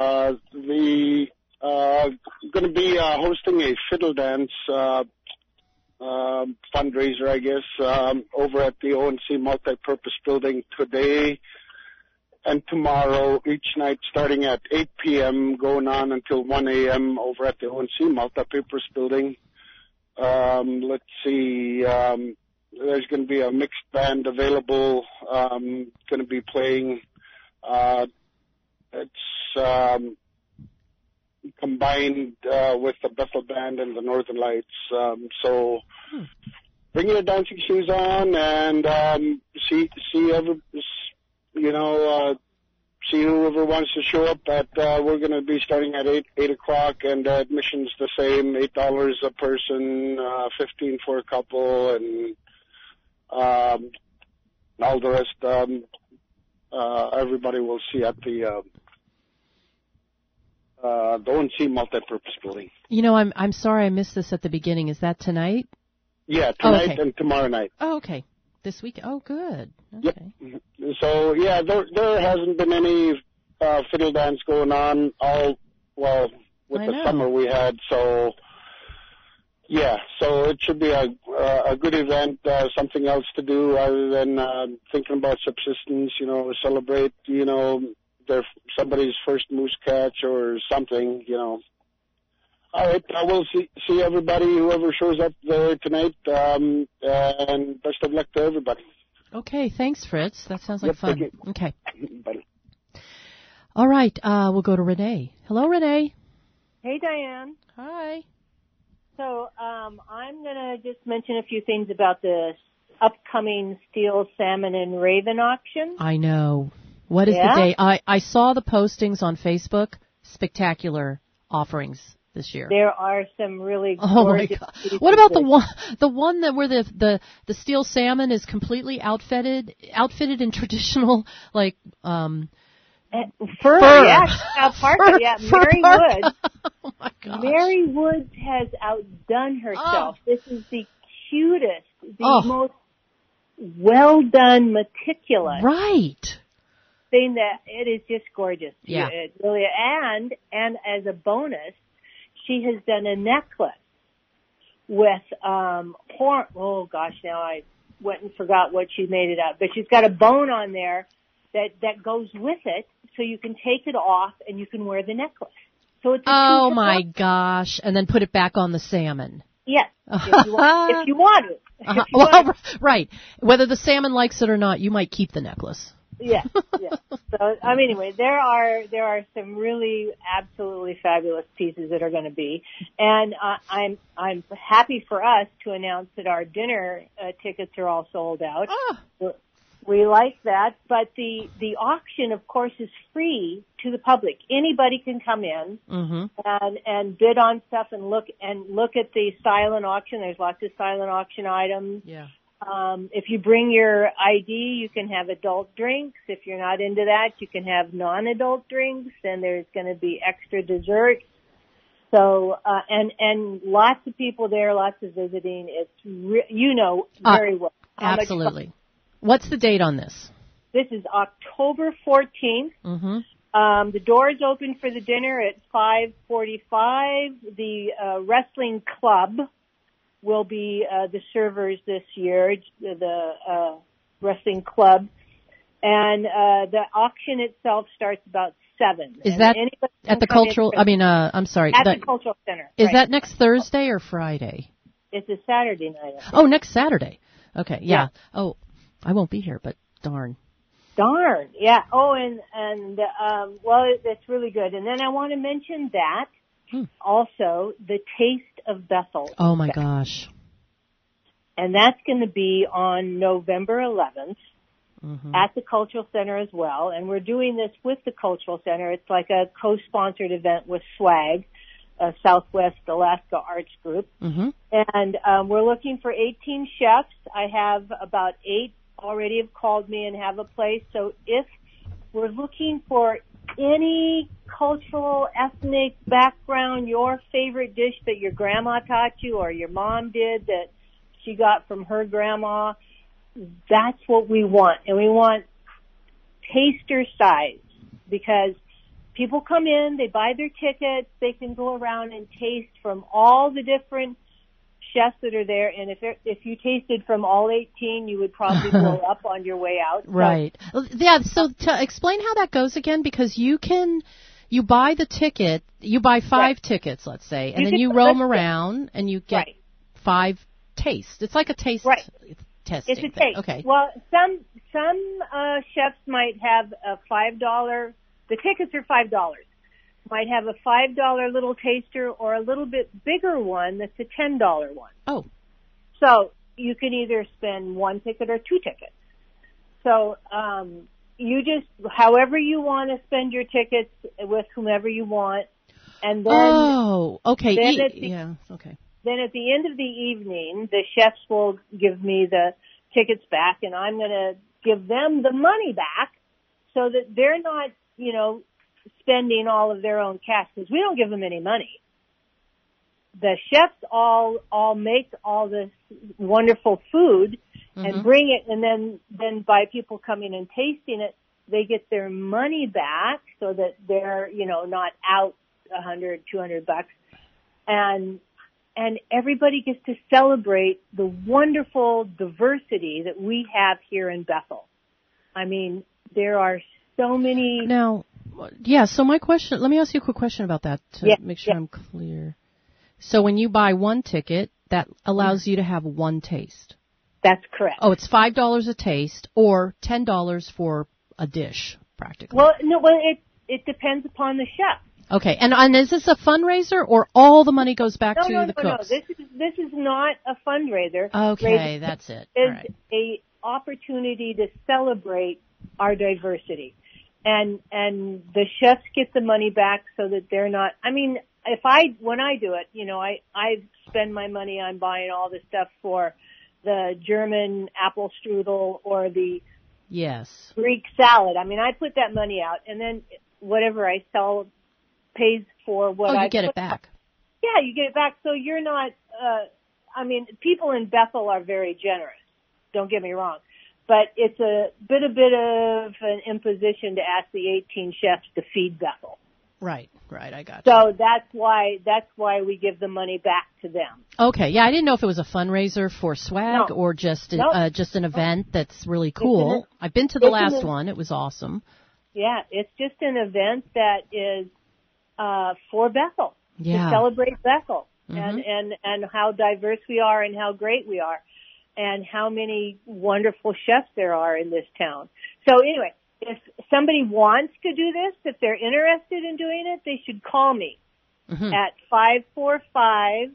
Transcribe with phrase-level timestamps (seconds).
[0.00, 1.26] uh, the
[1.60, 2.08] uh,
[2.50, 5.04] going to be uh, hosting a fiddle dance uh,
[6.00, 11.38] uh, fundraiser, I guess, um, over at the ONC Multipurpose Building today
[12.46, 17.18] and tomorrow, each night starting at 8 p.m., going on until 1 a.m.
[17.18, 19.36] over at the ONC Multipurpose Building.
[20.18, 21.84] Um, let's see.
[21.84, 22.36] Um,
[22.72, 25.04] there's going to be a mixed band available.
[25.30, 27.00] Um, going to be playing.
[27.62, 28.06] Uh,
[28.92, 30.16] it's um,
[31.60, 34.66] combined uh, with the Bethel Band and the Northern Lights.
[34.94, 35.80] Um, so
[36.92, 40.62] bring your dancing shoes on and um, see see every
[41.54, 42.34] you know uh,
[43.10, 44.40] see whoever wants to show up.
[44.46, 48.08] At uh, we're going to be starting at eight eight o'clock, and uh, admission's the
[48.18, 52.36] same, eight dollars a person, uh, fifteen for a couple, and
[53.30, 53.90] um,
[54.80, 55.34] all the rest.
[55.42, 55.84] Um,
[56.72, 58.60] uh, everybody will see at the uh,
[60.86, 62.70] uh, the ONC multipurpose building.
[62.88, 64.88] You know, I'm I'm sorry I missed this at the beginning.
[64.88, 65.66] Is that tonight?
[66.26, 67.02] Yeah, tonight okay.
[67.02, 67.72] and tomorrow night.
[67.80, 68.24] Oh, okay.
[68.62, 68.98] This week.
[69.04, 69.70] Oh, good.
[70.00, 70.18] Yep.
[71.00, 73.22] So yeah, there there hasn't been any
[73.60, 75.58] uh, fiddle dance going on all
[75.96, 76.30] well
[76.68, 77.04] with I the know.
[77.04, 77.76] summer we had.
[77.88, 78.32] So
[79.68, 82.38] yeah, so it should be a uh, a good event.
[82.44, 86.12] Uh, something else to do other than uh, thinking about subsistence.
[86.20, 87.14] You know, celebrate.
[87.24, 87.82] You know,
[88.28, 88.46] their
[88.78, 91.24] somebody's first moose catch or something.
[91.26, 91.60] You know.
[92.74, 98.02] All right, I will see see everybody, whoever shows up there tonight, um, and best
[98.02, 98.84] of luck to everybody.
[99.32, 100.44] Okay, thanks, Fritz.
[100.48, 101.18] That sounds like Yep, fun.
[101.18, 101.74] thank Okay.
[102.24, 102.44] Bye.
[103.74, 105.32] All right, uh, we'll go to Renee.
[105.46, 106.14] Hello, Renee.
[106.82, 107.56] Hey, Diane.
[107.76, 108.22] Hi.
[109.16, 112.52] So um, I'm going to just mention a few things about the
[113.00, 115.96] upcoming steel salmon and raven auction.
[115.98, 116.70] I know.
[117.08, 117.54] What is Yeah?
[117.54, 117.74] the day?
[117.78, 119.94] I, I saw the postings on Facebook.
[120.22, 121.20] Spectacular
[121.50, 122.00] offerings
[122.36, 122.68] this year.
[122.70, 124.72] There are some really Oh my god!
[125.00, 125.64] What about the one,
[125.98, 131.26] the one that where the the the steel salmon is completely outfitted, outfitted in traditional
[131.52, 132.48] like um
[133.60, 133.80] fur?
[133.80, 134.04] fur.
[134.04, 134.26] Yeah,
[134.58, 134.96] alpaca.
[135.12, 136.20] Fur- yeah, fur Mary parka.
[136.20, 136.36] Woods.
[136.84, 137.42] oh my gosh!
[137.42, 140.16] Mary Woods has outdone herself.
[140.24, 140.86] This is the
[141.30, 142.42] cutest, the Oh.
[142.44, 142.72] most
[143.58, 146.38] well done, meticulous Right.
[147.10, 148.74] thing that it is just gorgeous.
[148.84, 149.08] Yeah.
[149.10, 151.72] It really and and as a bonus,
[152.46, 153.72] she has done a necklace
[154.88, 157.62] with um horn oh gosh, now I
[158.00, 159.58] went and forgot what she made it out.
[159.58, 161.06] But she's got a bone on there
[161.52, 162.86] that that goes with it
[163.16, 165.50] so you can take it off and you can wear the necklace.
[166.02, 167.80] So it's Oh my gosh!
[167.82, 169.42] And then put it back on the salmon.
[169.66, 171.62] Yes, if you want, if you want it.
[171.78, 172.00] Uh-huh.
[172.00, 172.78] If you Well, want it.
[172.80, 173.08] right.
[173.40, 175.92] Whether the salmon likes it or not, you might keep the necklace.
[176.18, 176.42] Yeah,
[176.80, 176.96] yeah.
[177.30, 182.10] So, I mean, anyway, there are there are some really absolutely fabulous pieces that are
[182.10, 182.62] going to be,
[182.98, 187.86] and uh, I'm I'm happy for us to announce that our dinner uh, tickets are
[187.86, 188.68] all sold out.
[189.86, 194.38] We like that, but the the auction, of course, is free to the public.
[194.50, 196.24] Anybody can come in Mm-hmm.
[196.44, 200.20] and and bid on stuff and look and look at the silent auction.
[200.20, 202.02] There's lots of silent auction items.
[202.04, 202.26] Yeah.
[202.60, 206.18] Um, if you bring your ID, you can have adult drinks.
[206.26, 210.20] If you're not into that, you can have non-adult drinks, and there's going to be
[210.26, 211.18] extra dessert.
[212.10, 215.68] So, uh, and and lots of people there, lots of visiting.
[215.68, 217.72] It's re- you know Uh, very well.
[217.98, 218.72] how Absolutely.
[219.20, 220.30] What's the date on this?
[220.72, 222.72] This is October 14th.
[222.84, 223.58] Mm-hmm.
[223.58, 227.56] Um, the doors open for the dinner at 5:45.
[227.56, 229.48] The uh, wrestling club
[230.26, 232.56] will be uh, the servers this year.
[232.80, 233.76] The uh,
[234.20, 235.06] wrestling club,
[235.82, 239.16] and uh, the auction itself starts about seven.
[239.24, 239.56] Is And that
[240.06, 240.74] at the cultural?
[240.76, 241.72] I mean, uh, I'm sorry.
[241.72, 242.70] at that- the cultural center.
[242.76, 242.94] is right.
[242.94, 244.70] that next Thursday or Friday?
[245.12, 246.14] It's a Saturday night.
[246.32, 247.20] Oh, next Saturday.
[247.56, 247.78] Okay.
[247.80, 248.08] Yeah.
[248.12, 248.20] Yeah.
[248.34, 248.56] Oh,
[249.02, 250.36] I won't be here, but darn.
[250.96, 251.48] Darn.
[251.58, 251.82] Yeah.
[251.92, 254.74] Oh, and and um, well, it, it's really good.
[254.74, 256.26] And then I want to mention that
[256.70, 256.84] Hmm.
[257.00, 260.28] also the Taste of Bethel, Oh my gosh.
[261.56, 264.36] and that's going to be on November 11th.
[265.04, 265.34] Mm-hmm.
[265.34, 266.88] at the Cultural Center as well.
[266.88, 268.90] And we're doing this with the Cultural Center.
[268.90, 271.44] It's like a co-sponsored event with SWAG,
[272.00, 274.08] uh, Southwest Alaska Arts Group.
[274.22, 274.48] Mm-hmm.
[274.72, 277.14] And um, we're looking for 18 chefs.
[277.32, 280.82] I have about eight already have called me and have a place.
[280.92, 281.46] So if
[282.12, 283.18] we're looking for
[283.58, 290.10] any cultural, ethnic background, your favorite dish that your grandma taught you or your mom
[290.10, 290.66] did that
[291.24, 292.74] she got from her grandma,
[293.68, 294.80] that's what we want.
[294.86, 295.44] And we want
[296.52, 297.58] taster size
[298.08, 298.54] because
[299.14, 303.50] people come in, they buy their tickets, they can go around and taste from all
[303.50, 304.16] the different
[304.92, 305.68] chefs that are there.
[305.68, 309.44] And if it- if you tasted from all 18, you would probably blow up on
[309.44, 310.04] your way out.
[310.04, 310.56] So- Right.
[310.94, 311.18] Yeah.
[311.22, 314.00] So to explain how that goes again, because you can,
[314.48, 318.22] you buy the ticket, you buy five tickets, let's say, and You then you roam
[318.22, 319.56] around and you get Right.
[320.04, 320.38] five
[320.76, 321.20] tastes.
[321.22, 322.02] It's like a taste Right.
[322.64, 322.96] testing.
[322.96, 323.34] It's a thing.
[323.34, 323.38] taste.
[323.40, 323.62] Okay.
[323.64, 324.40] Well, some
[324.72, 325.00] some
[325.32, 327.94] uh, chefs might have a five dollar.
[328.28, 329.44] The tickets are five dollars.
[330.10, 334.04] Might have a five dollar little taster or a little bit bigger one that's a
[334.16, 334.92] ten dollar one.
[335.06, 335.24] Oh.
[336.00, 338.92] So you can either spend one ticket or two tickets.
[339.82, 340.88] So um,
[341.18, 343.90] you just however you want to spend your tickets
[344.20, 345.46] with whomever you want,
[346.02, 347.20] and then oh.
[347.24, 347.56] Okay.
[347.56, 348.34] then E- the- yeah.
[348.50, 348.76] Okay.
[349.04, 352.54] then at the end of the evening, the chefs will give me the
[352.94, 356.12] tickets back and I'm going to give them the money back
[356.74, 358.42] so that they're not, you know,
[359.06, 361.80] spending all of their own cash because we don't give them any money.
[363.18, 365.70] The chefs all, all make all this
[366.18, 367.38] wonderful food
[367.76, 367.84] Mm-hmm.
[367.84, 371.14] and bring it and then, then by people coming and tasting it,
[371.46, 375.34] they get their money back so that they're, you know, not out
[375.76, 376.88] a hundred, two hundred bucks.
[377.68, 378.18] And
[378.78, 384.64] and everybody gets to celebrate the wonderful diversity that we have here in Bethel.
[385.34, 385.84] I mean,
[386.14, 386.60] there are
[386.96, 387.66] so many.
[387.66, 388.05] Now,
[388.62, 388.84] yeah.
[388.86, 389.60] So my question.
[389.60, 391.58] Let me ask you a quick question about that to Yeah, make sure yeah.
[391.58, 392.36] I'm clear.
[392.98, 396.74] So when you buy one ticket, that allows you to have one taste.
[397.22, 397.78] That's correct.
[397.82, 400.86] Oh, it's five dollars a taste or ten dollars for
[401.18, 402.36] a dish, practically.
[402.36, 403.18] Well, no, well, it
[403.48, 404.80] it depends upon the chef.
[405.10, 408.32] Okay, and and is this a fundraiser or all the money goes back No, to
[408.32, 408.90] no, the no, cooks?
[408.90, 408.96] no.
[408.98, 411.12] This is this is not a fundraiser.
[411.32, 412.28] Okay, Raise- that's it.
[412.34, 412.40] it.
[412.40, 412.74] Is All right.
[412.92, 415.40] a opportunity to celebrate
[415.78, 416.74] our diversity,
[417.26, 420.72] and and the chefs get the money back so that they're not.
[420.82, 424.60] I mean, if I when I do it, you know, I I spend my money
[424.60, 426.14] on buying all the stuff for
[426.64, 429.42] the German apple strudel or the
[429.88, 430.52] Yes.
[430.56, 431.36] Greek salad.
[431.36, 433.02] I mean, I put that money out, and then
[433.38, 434.46] whatever I sell
[435.14, 436.88] pays for what oh, you I get it back.
[437.42, 438.16] yeah, you get it back.
[438.22, 438.92] So you're not.
[439.20, 439.44] Uh,
[439.94, 442.14] I mean, people in Bethel are very generous.
[442.72, 443.38] Don't get me wrong,
[443.88, 448.42] but it's a bit a bit of an imposition to ask the 18 chefs to
[448.52, 449.18] feed Bethel.
[449.58, 450.34] Right, right.
[450.34, 450.72] I got you.
[450.72, 454.04] So that's why that's why we give the money back to them.
[454.18, 456.74] Okay, yeah, I didn't know if it was a fundraiser for swag No.
[456.74, 457.50] or just an, Nope.
[457.54, 459.52] uh, just an event that's really cool.
[459.54, 461.62] an- I've been to the an last e- one; it was awesome.
[462.12, 464.46] Yeah, it's just an event that is
[465.18, 466.84] uh, for Bethel Yeah.
[466.84, 468.18] to celebrate Bethel Mhm.
[468.18, 471.20] and and and how diverse we are and how great we are
[471.76, 475.08] and how many wonderful chefs there are in this town.
[475.48, 476.38] So anyway, if
[476.70, 480.78] somebody wants to do this, if they're interested in doing it, they should call me
[481.30, 481.52] Mhm.
[481.52, 483.30] at five four five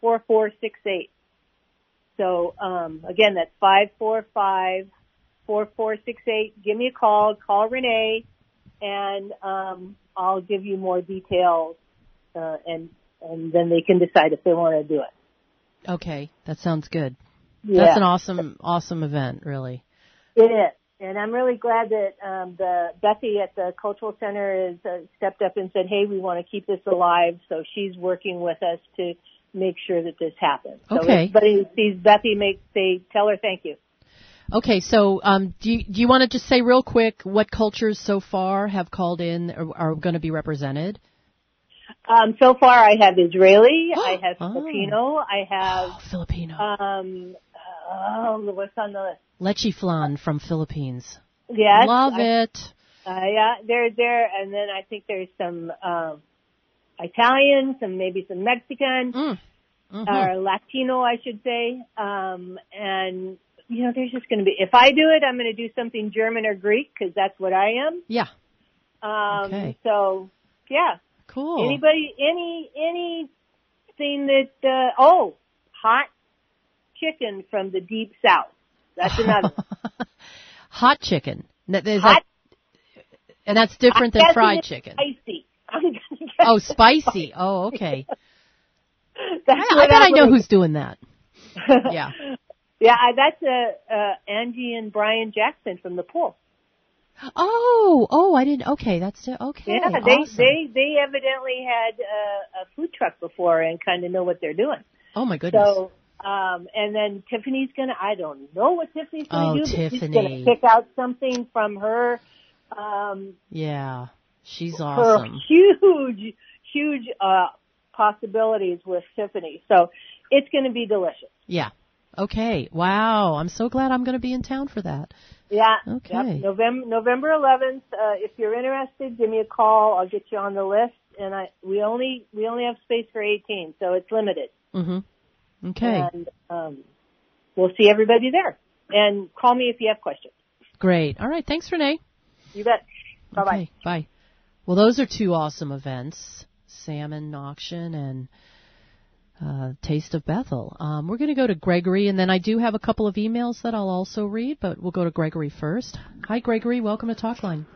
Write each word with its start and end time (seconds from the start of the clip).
four 0.00 0.20
four 0.26 0.50
six 0.60 0.78
eight. 0.86 1.10
So 2.16 2.54
um, 2.58 3.04
again, 3.08 3.34
that's 3.34 3.50
five 3.60 3.90
four 3.98 4.26
five 4.34 4.88
four 5.46 5.66
four 5.76 5.96
six 6.04 6.22
eight. 6.26 6.60
Give 6.62 6.76
me 6.76 6.88
a 6.88 6.92
call. 6.92 7.34
Call 7.34 7.68
Renee, 7.68 8.24
and 8.80 9.32
um, 9.42 9.96
I'll 10.16 10.40
give 10.40 10.64
you 10.64 10.76
more 10.76 11.00
details, 11.00 11.76
uh, 12.34 12.56
and 12.66 12.90
and 13.20 13.52
then 13.52 13.68
they 13.68 13.82
can 13.82 13.98
decide 13.98 14.32
if 14.32 14.42
they 14.44 14.52
want 14.52 14.74
to 14.80 14.82
do 14.82 15.00
it. 15.02 15.14
Okay, 15.88 16.30
that 16.46 16.58
sounds 16.58 16.88
good. 16.88 17.16
Yeah. 17.64 17.84
That's 17.84 17.96
an 17.96 18.02
awesome, 18.02 18.56
awesome 18.60 19.02
event, 19.02 19.42
really. 19.44 19.84
It 20.34 20.42
is, 20.44 20.72
and 21.00 21.18
I'm 21.18 21.32
really 21.32 21.56
glad 21.56 21.90
that 21.90 22.12
um, 22.26 22.54
the 22.56 22.90
Becky 23.00 23.38
at 23.42 23.54
the 23.54 23.74
Cultural 23.80 24.16
Center 24.18 24.68
has 24.68 24.76
uh, 24.84 25.04
stepped 25.16 25.42
up 25.42 25.56
and 25.56 25.70
said, 25.72 25.86
"Hey, 25.88 26.06
we 26.08 26.18
want 26.18 26.44
to 26.44 26.50
keep 26.50 26.66
this 26.66 26.80
alive." 26.86 27.38
So 27.48 27.62
she's 27.74 27.96
working 27.96 28.40
with 28.40 28.62
us 28.62 28.78
to 28.96 29.14
make 29.54 29.76
sure 29.86 30.02
that 30.02 30.18
this 30.18 30.32
happens. 30.38 30.80
So 30.88 31.00
Okay. 31.00 31.24
anybody 31.24 31.66
sees 31.76 31.96
Bethy, 31.96 32.36
make 32.36 32.60
say 32.74 33.02
tell 33.12 33.28
her 33.28 33.36
thank 33.36 33.64
you. 33.64 33.76
Okay, 34.52 34.80
so 34.80 35.20
um, 35.22 35.54
do 35.60 35.72
you, 35.72 35.84
do 35.84 36.00
you 36.00 36.08
want 36.08 36.22
to 36.22 36.28
just 36.28 36.46
say 36.46 36.60
real 36.60 36.82
quick 36.82 37.22
what 37.22 37.50
cultures 37.50 37.98
so 37.98 38.20
far 38.20 38.68
have 38.68 38.90
called 38.90 39.20
in 39.20 39.50
or 39.50 39.76
are 39.76 39.94
going 39.94 40.12
to 40.12 40.20
be 40.20 40.30
represented? 40.30 40.98
Um, 42.08 42.36
so 42.40 42.54
far, 42.58 42.84
I 42.84 42.96
have 43.00 43.14
Israeli, 43.18 43.90
I 43.96 44.18
have 44.22 44.36
Filipino, 44.38 45.16
I 45.18 45.46
have 45.48 45.90
Oh, 45.92 45.98
Filipino. 46.10 46.56
Um, 46.58 47.36
oh, 47.90 48.40
what's 48.54 48.72
on 48.76 48.92
the 48.92 49.00
list? 49.02 49.20
Leche 49.38 49.74
flan 49.78 50.16
from 50.16 50.38
Philippines. 50.40 51.18
Yes, 51.48 51.86
Love 51.86 52.14
I- 52.16 52.42
it. 52.42 52.58
Uh, 53.04 53.20
yeah, 53.34 53.54
they're 53.66 53.90
there, 53.90 54.28
and 54.40 54.52
then 54.54 54.68
I 54.70 54.82
think 54.82 55.04
there's 55.08 55.28
some 55.36 55.72
um, 55.82 56.22
Italian, 57.00 57.76
some 57.80 57.98
maybe 57.98 58.24
some 58.28 58.44
Mexican, 58.44 59.12
Mhm. 59.12 59.38
or 59.92 60.36
Latino, 60.40 61.00
I 61.02 61.16
should 61.24 61.40
say. 61.42 61.82
Um, 61.96 62.58
and 62.72 63.38
you 63.68 63.84
know, 63.84 63.92
there's 63.92 64.12
just 64.12 64.28
going 64.28 64.38
to 64.38 64.44
be. 64.44 64.54
If 64.56 64.70
I 64.72 64.90
do 64.92 65.10
it, 65.10 65.24
I'm 65.26 65.36
going 65.36 65.52
to 65.54 65.68
do 65.68 65.72
something 65.74 66.12
German 66.14 66.46
or 66.46 66.54
Greek 66.54 66.92
because 66.96 67.12
that's 67.14 67.34
what 67.40 67.52
I 67.52 67.86
am. 67.88 68.02
Yeah. 68.06 68.28
Um, 69.02 69.46
Okay. 69.52 69.76
So 69.82 70.30
yeah. 70.70 70.98
Cool. 71.32 71.64
Anybody, 71.64 72.14
any, 72.18 72.70
anything 72.76 74.26
that? 74.26 74.50
Uh, 74.62 74.90
oh, 74.98 75.34
hot 75.70 76.06
chicken 76.98 77.44
from 77.50 77.70
the 77.70 77.80
deep 77.80 78.12
south. 78.24 78.52
That's 78.96 79.18
another. 79.18 79.52
Hot 80.68 81.00
chicken. 81.00 81.44
Is 81.68 82.02
Hot- 82.02 82.22
that- 82.22 82.24
and 83.46 83.56
that's 83.56 83.76
different 83.76 84.14
than 84.14 84.24
fried 84.32 84.62
chicken. 84.62 84.94
Spicy. 84.94 85.46
Oh, 86.38 86.56
it's 86.56 86.68
spicy. 86.68 87.32
Oh, 87.36 87.66
okay. 87.68 88.06
I, 89.16 89.38
I 89.48 89.86
bet 89.86 89.92
I 89.92 90.06
I'm 90.06 90.12
know 90.12 90.28
who's 90.28 90.48
doing 90.48 90.74
that. 90.74 90.98
Yeah. 91.68 92.10
Yeah, 92.80 92.94
I, 92.94 93.12
that's 93.14 93.42
uh, 93.42 93.94
uh, 93.94 94.14
Angie 94.26 94.74
and 94.74 94.92
Brian 94.92 95.32
Jackson 95.32 95.78
from 95.80 95.94
the 95.94 96.02
pool. 96.02 96.36
Oh, 97.36 98.06
oh, 98.10 98.34
I 98.34 98.44
didn't. 98.44 98.66
Okay, 98.66 98.98
that's 98.98 99.28
okay. 99.28 99.64
Yeah, 99.66 100.00
they 100.04 100.10
awesome. 100.10 100.36
they 100.36 100.70
they 100.74 100.96
evidently 101.00 101.64
had 101.66 102.00
uh, 102.00 102.62
a 102.62 102.66
food 102.74 102.92
truck 102.92 103.20
before 103.20 103.60
and 103.60 103.78
kind 103.84 104.04
of 104.04 104.10
know 104.10 104.24
what 104.24 104.40
they're 104.40 104.54
doing. 104.54 104.82
Oh 105.14 105.24
my 105.24 105.36
goodness. 105.38 105.62
So, 105.64 105.92
um, 106.26 106.66
and 106.74 106.94
then 106.94 107.22
Tiffany's 107.30 107.70
gonna. 107.76 107.94
I 108.00 108.14
don't 108.16 108.54
know 108.54 108.72
what 108.72 108.92
Tiffany's 108.92 109.28
gonna 109.28 109.52
Oh, 109.52 109.54
do. 109.54 109.60
but 109.60 109.68
She's 109.70 110.00
Tiffany. 110.00 110.44
gonna 110.44 110.56
pick 110.56 110.64
out 110.64 110.86
something 110.96 111.46
from 111.52 111.76
her. 111.76 112.20
Um, 112.76 113.34
yeah, 113.50 114.06
she's 114.42 114.80
awesome. 114.80 115.38
huge, 115.48 116.34
huge 116.72 117.04
uh, 117.20 117.48
possibilities 117.92 118.80
with 118.84 119.04
Tiffany. 119.16 119.62
So 119.68 119.90
it's 120.30 120.48
going 120.50 120.64
to 120.64 120.70
be 120.70 120.86
delicious. 120.86 121.28
Yeah. 121.46 121.70
Okay. 122.16 122.68
Wow. 122.72 123.34
I'm 123.34 123.48
so 123.48 123.68
glad 123.68 123.90
I'm 123.90 124.04
going 124.04 124.14
to 124.14 124.20
be 124.20 124.32
in 124.32 124.42
town 124.42 124.68
for 124.68 124.82
that. 124.82 125.12
Yeah. 125.52 125.76
Okay. 125.86 126.14
Yep. 126.14 126.42
November 126.42 126.86
November 126.86 127.28
11th. 127.28 127.82
Uh, 127.92 128.16
if 128.16 128.30
you're 128.38 128.54
interested, 128.54 129.18
give 129.18 129.28
me 129.28 129.38
a 129.38 129.44
call. 129.44 129.98
I'll 129.98 130.08
get 130.08 130.24
you 130.30 130.38
on 130.38 130.54
the 130.54 130.64
list. 130.64 130.94
And 131.20 131.34
I 131.34 131.50
we 131.62 131.82
only 131.82 132.24
we 132.32 132.48
only 132.48 132.64
have 132.64 132.76
space 132.84 133.06
for 133.12 133.22
18, 133.22 133.74
so 133.78 133.92
it's 133.92 134.10
limited. 134.10 134.48
Mm-hmm. 134.74 135.68
Okay. 135.68 136.02
And 136.12 136.28
um, 136.48 136.78
we'll 137.54 137.72
see 137.78 137.90
everybody 137.90 138.30
there. 138.30 138.58
And 138.90 139.28
call 139.34 139.54
me 139.54 139.64
if 139.64 139.76
you 139.78 139.88
have 139.92 140.00
questions. 140.00 140.32
Great. 140.78 141.20
All 141.20 141.28
right. 141.28 141.46
Thanks, 141.46 141.70
Renee. 141.70 142.00
You 142.54 142.64
bet. 142.64 142.86
Bye 143.34 143.44
bye. 143.44 143.50
Okay, 143.50 143.70
bye. 143.84 144.06
Well, 144.64 144.76
those 144.76 144.98
are 145.00 145.06
two 145.06 145.34
awesome 145.34 145.70
events: 145.70 146.46
salmon 146.66 147.34
auction 147.34 147.94
and 147.94 148.28
uh, 149.40 149.72
Taste 149.82 150.14
of 150.14 150.24
Bethel. 150.24 150.76
Um, 150.78 151.08
we're 151.08 151.16
going 151.16 151.28
to 151.28 151.34
go 151.34 151.46
to 151.46 151.54
Gregory, 151.54 152.08
and 152.08 152.18
then 152.18 152.30
I 152.30 152.38
do 152.38 152.58
have 152.58 152.74
a 152.74 152.78
couple 152.78 153.06
of 153.06 153.14
emails 153.16 153.62
that 153.62 153.74
I'll 153.74 153.88
also 153.88 154.26
read, 154.26 154.58
but 154.60 154.80
we'll 154.80 154.92
go 154.92 155.04
to 155.04 155.10
Gregory 155.10 155.50
first. 155.50 155.98
Hi, 156.26 156.38
Gregory. 156.40 156.80
Welcome 156.80 157.08
to 157.08 157.14
Talkline. 157.14 157.66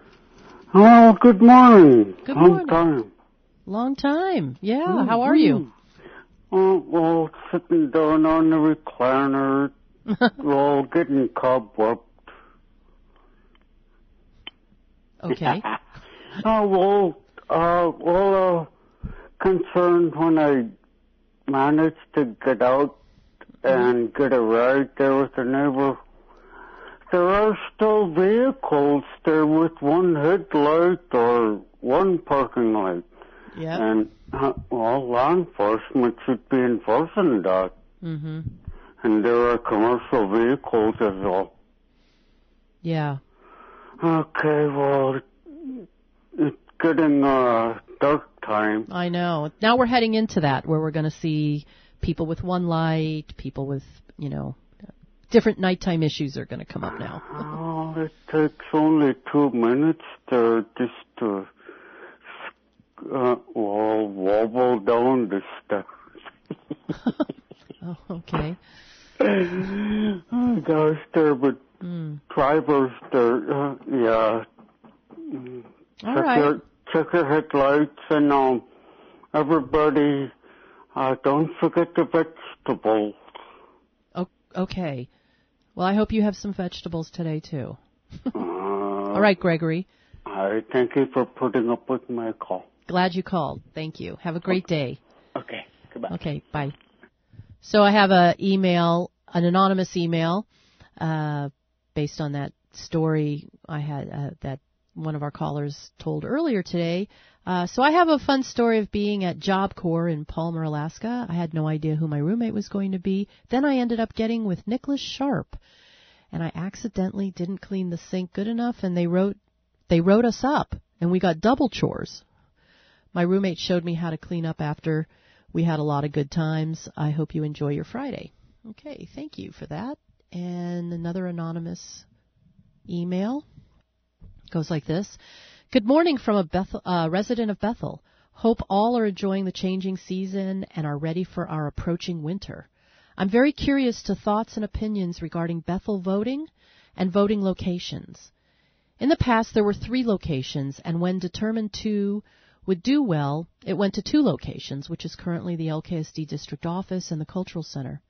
Oh, 0.74 1.16
good 1.20 1.40
morning. 1.40 2.14
Good 2.24 2.36
Long 2.36 2.48
morning. 2.48 2.66
time. 2.66 3.12
Long 3.66 3.96
time. 3.96 4.56
Yeah. 4.60 5.06
How 5.06 5.22
are 5.22 5.34
you? 5.34 5.72
Oh, 6.52 6.78
well, 6.86 7.30
sitting 7.50 7.90
down 7.90 8.24
on 8.24 8.50
the 8.50 8.56
recliner, 8.56 9.72
well, 10.38 10.84
getting 10.84 11.28
cobwebbed. 11.28 12.00
Okay. 15.24 15.62
oh, 16.44 16.66
well, 16.68 17.18
uh, 17.50 17.90
well, 17.98 18.60
uh, 19.04 19.10
concerned 19.40 20.14
when 20.14 20.38
I 20.38 20.66
managed 21.46 21.96
to 22.14 22.36
get 22.44 22.62
out 22.62 22.96
and 23.62 24.12
get 24.14 24.32
a 24.32 24.40
ride 24.40 24.90
there 24.96 25.16
with 25.16 25.36
a 25.38 25.44
neighbor. 25.44 25.96
There 27.12 27.28
are 27.28 27.58
still 27.74 28.08
vehicles 28.12 29.04
there 29.24 29.46
with 29.46 29.80
one 29.80 30.14
headlight 30.16 31.00
or 31.12 31.60
one 31.80 32.18
parking 32.18 32.72
light. 32.72 33.04
Yeah. 33.56 33.80
And, 33.80 34.10
uh, 34.32 34.52
well, 34.70 35.08
law 35.08 35.32
enforcement 35.32 36.16
should 36.24 36.48
be 36.48 36.58
enforcing 36.58 37.42
that. 37.42 37.72
Mhm. 38.02 38.44
And 39.02 39.24
there 39.24 39.50
are 39.50 39.58
commercial 39.58 40.28
vehicles 40.28 40.96
as 41.00 41.14
well. 41.14 41.52
Yeah. 42.82 43.18
Okay, 44.02 44.66
well, 44.66 45.20
it's 46.38 46.56
getting, 46.80 47.24
uh, 47.24 47.78
dark 48.00 48.35
time. 48.46 48.86
I 48.90 49.08
know. 49.08 49.50
Now 49.60 49.76
we're 49.76 49.86
heading 49.86 50.14
into 50.14 50.40
that 50.40 50.66
where 50.66 50.80
we're 50.80 50.90
going 50.92 51.04
to 51.04 51.10
see 51.10 51.66
people 52.00 52.26
with 52.26 52.42
one 52.42 52.66
light, 52.66 53.36
people 53.36 53.66
with, 53.66 53.82
you 54.18 54.28
know, 54.28 54.54
different 55.30 55.58
nighttime 55.58 56.02
issues 56.02 56.36
are 56.36 56.44
going 56.46 56.60
to 56.60 56.64
come 56.64 56.84
up 56.84 56.98
now. 56.98 57.22
Oh, 57.58 57.94
it 58.00 58.12
takes 58.30 58.64
only 58.72 59.14
two 59.32 59.50
minutes 59.50 60.02
to 60.30 60.66
just 60.76 60.92
to, 61.18 61.46
uh, 63.14 63.36
well, 63.54 64.06
wobble 64.08 64.80
down 64.80 65.28
the 65.28 65.40
steps. 65.64 65.88
oh, 67.82 67.96
okay. 68.10 68.56
oh, 69.20 70.60
gosh, 70.66 70.98
there, 71.14 71.34
but 71.34 71.56
Mm. 71.82 72.20
drivers, 72.34 72.90
there, 73.12 73.52
uh, 73.52 73.74
yeah. 73.92 74.44
All 76.04 76.14
right. 76.14 76.60
Check 76.92 77.06
your 77.12 77.26
headlights 77.26 77.98
and 78.10 78.32
um, 78.32 78.62
everybody, 79.34 80.30
uh, 80.94 81.16
don't 81.24 81.50
forget 81.60 81.94
the 81.94 82.04
vegetables. 82.04 83.14
Okay. 84.56 85.08
Well, 85.74 85.86
I 85.86 85.94
hope 85.94 86.12
you 86.12 86.22
have 86.22 86.34
some 86.36 86.54
vegetables 86.54 87.10
today 87.10 87.40
too. 87.40 87.76
Uh, 88.34 88.38
All 88.38 89.20
right, 89.20 89.38
Gregory. 89.38 89.86
I 90.24 90.64
thank 90.72 90.96
you 90.96 91.06
for 91.12 91.26
putting 91.26 91.68
up 91.68 91.88
with 91.90 92.08
my 92.08 92.32
call. 92.32 92.64
Glad 92.86 93.14
you 93.14 93.22
called. 93.22 93.60
Thank 93.74 94.00
you. 94.00 94.16
Have 94.22 94.36
a 94.36 94.40
great 94.40 94.66
day. 94.66 94.98
Okay, 95.36 95.66
goodbye. 95.92 96.08
Okay, 96.12 96.42
bye. 96.52 96.72
So 97.60 97.82
I 97.82 97.90
have 97.90 98.10
a 98.10 98.34
email, 98.40 99.10
an 99.32 99.44
anonymous 99.44 99.96
email, 99.96 100.46
uh, 100.98 101.50
based 101.94 102.20
on 102.20 102.32
that 102.32 102.52
story 102.72 103.48
I 103.68 103.80
had 103.80 104.08
uh, 104.08 104.30
that 104.42 104.60
one 104.96 105.14
of 105.14 105.22
our 105.22 105.30
callers 105.30 105.90
told 105.98 106.24
earlier 106.24 106.62
today. 106.62 107.08
Uh, 107.46 107.66
so 107.66 107.82
I 107.82 107.92
have 107.92 108.08
a 108.08 108.18
fun 108.18 108.42
story 108.42 108.78
of 108.80 108.90
being 108.90 109.22
at 109.22 109.38
Job 109.38 109.76
Corps 109.76 110.08
in 110.08 110.24
Palmer, 110.24 110.64
Alaska. 110.64 111.26
I 111.28 111.34
had 111.34 111.54
no 111.54 111.68
idea 111.68 111.94
who 111.94 112.08
my 112.08 112.18
roommate 112.18 112.54
was 112.54 112.68
going 112.68 112.92
to 112.92 112.98
be. 112.98 113.28
Then 113.50 113.64
I 113.64 113.76
ended 113.76 114.00
up 114.00 114.14
getting 114.14 114.44
with 114.44 114.66
Nicholas 114.66 115.00
Sharp, 115.00 115.56
and 116.32 116.42
I 116.42 116.50
accidentally 116.54 117.30
didn't 117.30 117.60
clean 117.60 117.90
the 117.90 117.98
sink 117.98 118.32
good 118.32 118.48
enough, 118.48 118.76
and 118.82 118.96
they 118.96 119.06
wrote 119.06 119.36
they 119.88 120.00
wrote 120.00 120.24
us 120.24 120.40
up, 120.42 120.74
and 121.00 121.12
we 121.12 121.20
got 121.20 121.40
double 121.40 121.68
chores. 121.68 122.24
My 123.12 123.22
roommate 123.22 123.58
showed 123.58 123.84
me 123.84 123.94
how 123.94 124.10
to 124.10 124.18
clean 124.18 124.44
up 124.44 124.60
after 124.60 125.06
we 125.52 125.62
had 125.62 125.78
a 125.78 125.84
lot 125.84 126.04
of 126.04 126.10
good 126.10 126.30
times. 126.30 126.88
I 126.96 127.10
hope 127.10 127.34
you 127.34 127.44
enjoy 127.44 127.70
your 127.70 127.84
Friday. 127.84 128.32
Okay, 128.70 129.08
thank 129.14 129.38
you 129.38 129.52
for 129.52 129.66
that. 129.66 129.98
And 130.32 130.92
another 130.92 131.26
anonymous 131.26 132.04
email 132.88 133.44
goes 134.50 134.70
like 134.70 134.84
this. 134.84 135.18
Good 135.72 135.84
morning 135.84 136.18
from 136.18 136.36
a 136.36 136.44
Bethel, 136.44 136.80
uh, 136.84 137.08
resident 137.10 137.50
of 137.50 137.58
Bethel. 137.58 138.02
Hope 138.32 138.60
all 138.68 138.96
are 138.98 139.06
enjoying 139.06 139.44
the 139.44 139.52
changing 139.52 139.96
season 139.96 140.64
and 140.74 140.86
are 140.86 140.98
ready 140.98 141.24
for 141.24 141.48
our 141.48 141.66
approaching 141.66 142.22
winter. 142.22 142.68
I'm 143.16 143.28
very 143.28 143.52
curious 143.52 144.02
to 144.04 144.14
thoughts 144.14 144.56
and 144.56 144.64
opinions 144.64 145.22
regarding 145.22 145.60
Bethel 145.60 146.00
voting 146.00 146.46
and 146.96 147.10
voting 147.10 147.42
locations. 147.42 148.30
In 148.98 149.08
the 149.08 149.16
past, 149.16 149.54
there 149.54 149.64
were 149.64 149.74
three 149.74 150.04
locations, 150.04 150.78
and 150.80 151.00
when 151.00 151.18
determined 151.18 151.72
two 151.72 152.22
would 152.66 152.82
do 152.82 153.02
well, 153.02 153.46
it 153.64 153.74
went 153.74 153.94
to 153.94 154.02
two 154.02 154.22
locations, 154.22 154.88
which 154.88 155.04
is 155.04 155.16
currently 155.16 155.56
the 155.56 155.68
LKSD 155.68 156.26
district 156.26 156.66
office 156.66 157.10
and 157.10 157.20
the 157.20 157.26
cultural 157.26 157.62
center. 157.62 158.02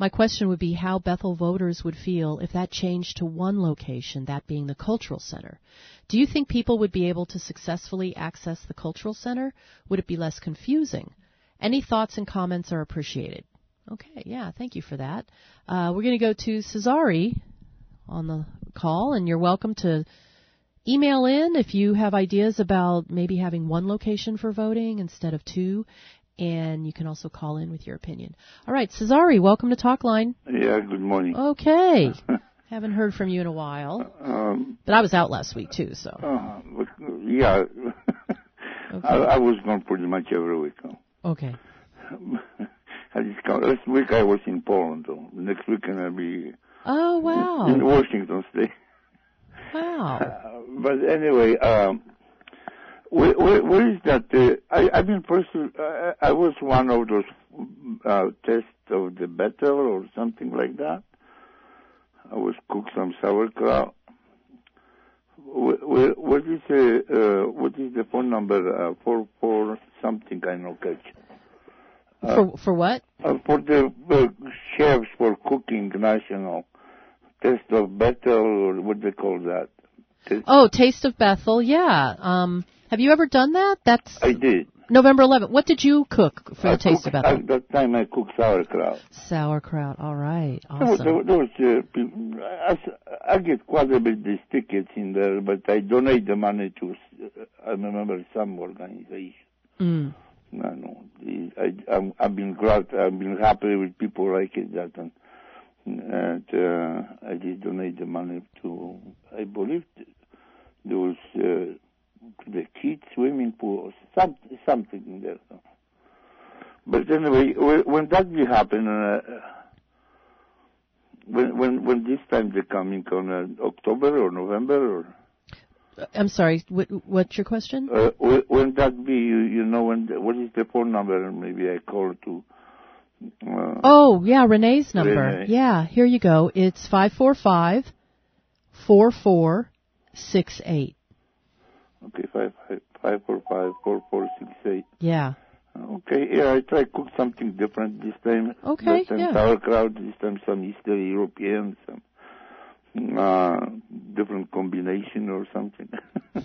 My 0.00 0.08
question 0.08 0.48
would 0.48 0.58
be 0.58 0.72
how 0.72 0.98
Bethel 0.98 1.34
voters 1.34 1.84
would 1.84 1.94
feel 1.94 2.38
if 2.38 2.54
that 2.54 2.70
changed 2.70 3.18
to 3.18 3.26
one 3.26 3.60
location, 3.60 4.24
that 4.24 4.46
being 4.46 4.66
the 4.66 4.74
cultural 4.74 5.20
center. 5.20 5.60
Do 6.08 6.18
you 6.18 6.26
think 6.26 6.48
people 6.48 6.78
would 6.78 6.90
be 6.90 7.10
able 7.10 7.26
to 7.26 7.38
successfully 7.38 8.16
access 8.16 8.58
the 8.66 8.72
cultural 8.72 9.12
center? 9.12 9.52
Would 9.90 9.98
it 9.98 10.06
be 10.06 10.16
less 10.16 10.40
confusing? 10.40 11.12
Any 11.60 11.82
thoughts 11.82 12.16
and 12.16 12.26
comments 12.26 12.72
are 12.72 12.80
appreciated. 12.80 13.44
Okay, 13.92 14.22
yeah, 14.24 14.52
thank 14.56 14.74
you 14.74 14.80
for 14.80 14.96
that. 14.96 15.26
Uh, 15.68 15.92
we're 15.94 16.02
going 16.02 16.18
to 16.18 16.24
go 16.24 16.32
to 16.32 16.62
Cesari 16.62 17.36
on 18.08 18.26
the 18.26 18.46
call, 18.72 19.12
and 19.12 19.28
you're 19.28 19.36
welcome 19.36 19.74
to 19.74 20.06
email 20.88 21.26
in 21.26 21.56
if 21.56 21.74
you 21.74 21.92
have 21.92 22.14
ideas 22.14 22.58
about 22.58 23.10
maybe 23.10 23.36
having 23.36 23.68
one 23.68 23.86
location 23.86 24.38
for 24.38 24.50
voting 24.50 24.98
instead 24.98 25.34
of 25.34 25.44
two. 25.44 25.84
And 26.40 26.86
you 26.86 26.92
can 26.94 27.06
also 27.06 27.28
call 27.28 27.58
in 27.58 27.70
with 27.70 27.86
your 27.86 27.94
opinion. 27.96 28.34
All 28.66 28.72
right, 28.72 28.90
Cesari, 28.90 29.38
welcome 29.40 29.68
to 29.70 29.76
Talkline. 29.76 30.34
Yeah, 30.50 30.80
good 30.80 31.00
morning. 31.00 31.36
Okay. 31.36 32.12
Haven't 32.70 32.92
heard 32.92 33.12
from 33.14 33.28
you 33.28 33.42
in 33.42 33.46
a 33.46 33.52
while. 33.52 34.10
Um, 34.22 34.78
But 34.86 34.94
I 34.94 35.02
was 35.02 35.12
out 35.12 35.30
last 35.30 35.54
week 35.54 35.70
too, 35.70 35.90
so. 35.94 36.10
uh, 36.10 36.60
but, 36.78 36.88
yeah, 37.26 37.64
I, 39.04 39.16
I 39.16 39.38
was 39.38 39.56
gone 39.66 39.82
pretty 39.82 40.06
much 40.06 40.26
every 40.32 40.58
week. 40.58 40.72
Okay. 41.24 41.54
I 43.14 43.22
just 43.22 43.42
come, 43.44 43.60
last 43.60 43.86
week 43.86 44.10
I 44.12 44.22
was 44.22 44.40
in 44.46 44.62
Poland. 44.62 45.04
Though. 45.08 45.28
Next 45.34 45.68
weekend 45.68 46.00
I'll 46.00 46.10
be 46.10 46.52
Oh 46.86 47.18
wow. 47.18 47.66
in 47.66 47.84
Washington 47.84 48.44
State. 48.52 48.70
Wow. 49.74 50.16
Uh, 50.18 50.60
but 50.78 51.04
anyway, 51.06 51.56
um, 51.58 52.02
where, 53.10 53.34
where, 53.34 53.62
where 53.62 53.90
is 53.90 53.98
that? 54.04 54.24
Uh, 54.32 54.56
I, 54.74 54.90
I 54.98 55.02
mean, 55.02 55.22
personally, 55.22 55.70
I, 55.78 56.14
I 56.22 56.32
was 56.32 56.54
one 56.60 56.90
of 56.90 57.08
those 57.08 57.24
uh, 58.04 58.26
tests 58.44 58.66
of 58.90 59.16
the 59.16 59.26
battle 59.26 59.78
or 59.78 60.06
something 60.14 60.52
like 60.52 60.76
that. 60.78 61.02
I 62.30 62.36
was 62.36 62.54
cook 62.68 62.86
some 62.94 63.14
sauerkraut. 63.20 63.94
Wh- 65.36 65.80
wh- 65.82 66.18
What 66.18 66.46
is 66.46 66.60
the 66.68 67.02
uh, 67.46 67.50
what 67.50 67.78
is 67.78 67.92
the 67.94 68.04
phone 68.04 68.30
number 68.30 68.90
uh, 68.90 68.94
for 69.02 69.26
for 69.40 69.78
something 70.00 70.40
I 70.48 70.54
know 70.54 70.78
catch? 70.80 71.04
Uh, 72.22 72.34
for 72.34 72.58
for 72.58 72.74
what? 72.74 73.02
uh, 73.24 73.38
for 73.44 73.60
the 73.60 73.92
uh, 74.10 74.26
chefs 74.76 75.08
for 75.18 75.36
cooking 75.36 75.90
national 75.96 76.64
test 77.42 77.64
of 77.70 77.98
battle 77.98 78.34
or 78.34 78.80
what 78.80 79.00
do 79.00 79.10
they 79.10 79.16
call 79.16 79.40
that. 79.40 79.68
Oh, 80.46 80.68
Taste 80.68 81.04
of 81.04 81.16
Bethel. 81.18 81.60
Yeah. 81.60 82.14
Um, 82.18 82.64
have 82.90 82.98
you 83.00 83.12
ever 83.12 83.26
done 83.26 83.52
that? 83.52 83.76
That's 83.84 84.18
I 84.20 84.32
did. 84.32 84.66
November 84.90 85.22
11th. 85.22 85.50
What 85.50 85.66
did 85.66 85.84
you 85.84 86.04
cook 86.10 86.56
for 86.56 86.68
I 86.68 86.72
the 86.72 86.78
Taste 86.78 87.04
cook- 87.04 87.14
of 87.14 87.22
Bethel? 87.22 87.38
At 87.38 87.46
that 87.46 87.70
time 87.72 87.94
I 87.94 88.04
cooked 88.06 88.32
sauerkraut. 88.36 88.98
Sauerkraut. 89.28 90.00
All 90.00 90.16
right. 90.16 90.58
Awesome. 90.68 91.24
there 91.24 91.38
was, 91.38 91.48
uh, 91.60 92.74
I, 93.28 93.38
get 93.38 93.64
quite 93.66 93.92
a 93.92 94.00
bit 94.00 94.24
these 94.24 94.40
tickets 94.50 94.88
in 94.96 95.12
there, 95.12 95.40
but 95.40 95.60
I 95.68 95.78
donate 95.78 96.26
the 96.26 96.34
money 96.34 96.72
to, 96.80 96.96
uh, 97.24 97.44
I 97.64 97.70
remember 97.70 98.24
some 98.34 98.58
organization. 98.58 99.34
Mm. 99.78 100.14
No, 100.50 100.68
no. 100.70 101.04
I, 101.56 101.74
I'm, 101.94 102.12
I've 102.18 102.34
been 102.34 102.54
glad, 102.54 102.92
I've 102.92 103.16
been 103.16 103.36
happy 103.36 103.76
with 103.76 103.96
people 103.96 104.32
like 104.32 104.56
it 104.56 104.74
that, 104.74 104.90
and, 104.96 105.12
and 105.86 106.44
uh, 106.52 107.02
I 107.28 107.34
did 107.34 107.62
donate 107.62 108.00
the 108.00 108.06
money 108.06 108.42
to, 108.62 108.98
I 109.38 109.44
believe, 109.44 109.84
those. 110.84 111.14
uh, 111.36 111.74
the 112.46 112.66
kids 112.80 113.02
swimming 113.14 113.52
pool, 113.52 113.86
or 113.86 113.94
some, 114.14 114.36
something 114.66 115.02
in 115.06 115.22
there. 115.22 115.38
But 116.86 117.10
anyway, 117.10 117.54
when, 117.56 117.80
when 117.80 118.08
that 118.08 118.28
will 118.28 118.46
happen, 118.46 118.88
uh, 118.88 119.20
when 121.26 121.56
when 121.56 121.84
when 121.84 122.04
this 122.04 122.18
time 122.30 122.52
they 122.52 122.62
coming 122.62 123.04
on 123.12 123.30
uh, 123.30 123.64
October 123.64 124.18
or 124.24 124.30
November 124.30 124.98
or 124.98 125.06
I'm 126.14 126.28
sorry. 126.28 126.64
What, 126.68 126.88
what's 127.06 127.36
your 127.36 127.44
question? 127.44 127.88
uh, 127.92 128.10
when, 128.18 128.74
that 128.74 129.04
be? 129.04 129.12
You, 129.12 129.38
you 129.40 129.64
know 129.64 129.84
when? 129.84 130.06
The, 130.06 130.20
what 130.20 130.36
is 130.36 130.50
the 130.54 130.64
phone 130.64 130.92
number? 130.92 131.26
And 131.26 131.40
maybe 131.40 131.68
I 131.68 131.78
call 131.78 132.14
to. 132.24 132.44
Uh, 133.46 133.80
Oh, 133.84 134.24
yeah, 134.24 134.46
Renee's 134.46 134.94
number. 134.94 135.14
Renee. 135.14 135.46
Yeah, 135.48 135.86
here 135.86 136.06
you 136.06 136.18
go. 136.18 136.50
It's 136.54 136.88
five 136.88 137.12
four 137.12 137.34
five 137.34 137.84
four 138.86 139.10
four 139.10 139.70
six 140.14 140.60
eight. 140.64 140.96
Okay, 142.06 142.26
five 142.32 142.52
five 142.68 142.80
five 143.02 143.20
four 143.26 143.42
five 143.48 143.72
four 143.84 144.02
four 144.10 144.28
six 144.38 144.50
eight. 144.66 144.84
Yeah. 145.00 145.34
Okay, 145.78 146.28
yeah, 146.32 146.52
I 146.52 146.60
try 146.60 146.84
cook 146.84 147.08
something 147.16 147.52
different 147.52 148.02
this 148.02 148.14
time. 148.24 148.54
Okay, 148.64 149.00
This 149.00 149.08
time 149.08 149.18
yeah. 149.20 149.32
sauerkraut, 149.32 149.94
this 149.94 150.14
time 150.20 150.40
some 150.44 150.64
Eastern 150.64 151.10
European, 151.10 151.76
some 151.86 153.18
uh, 153.18 153.66
different 154.14 154.50
combination 154.50 155.28
or 155.28 155.46
something. 155.52 155.88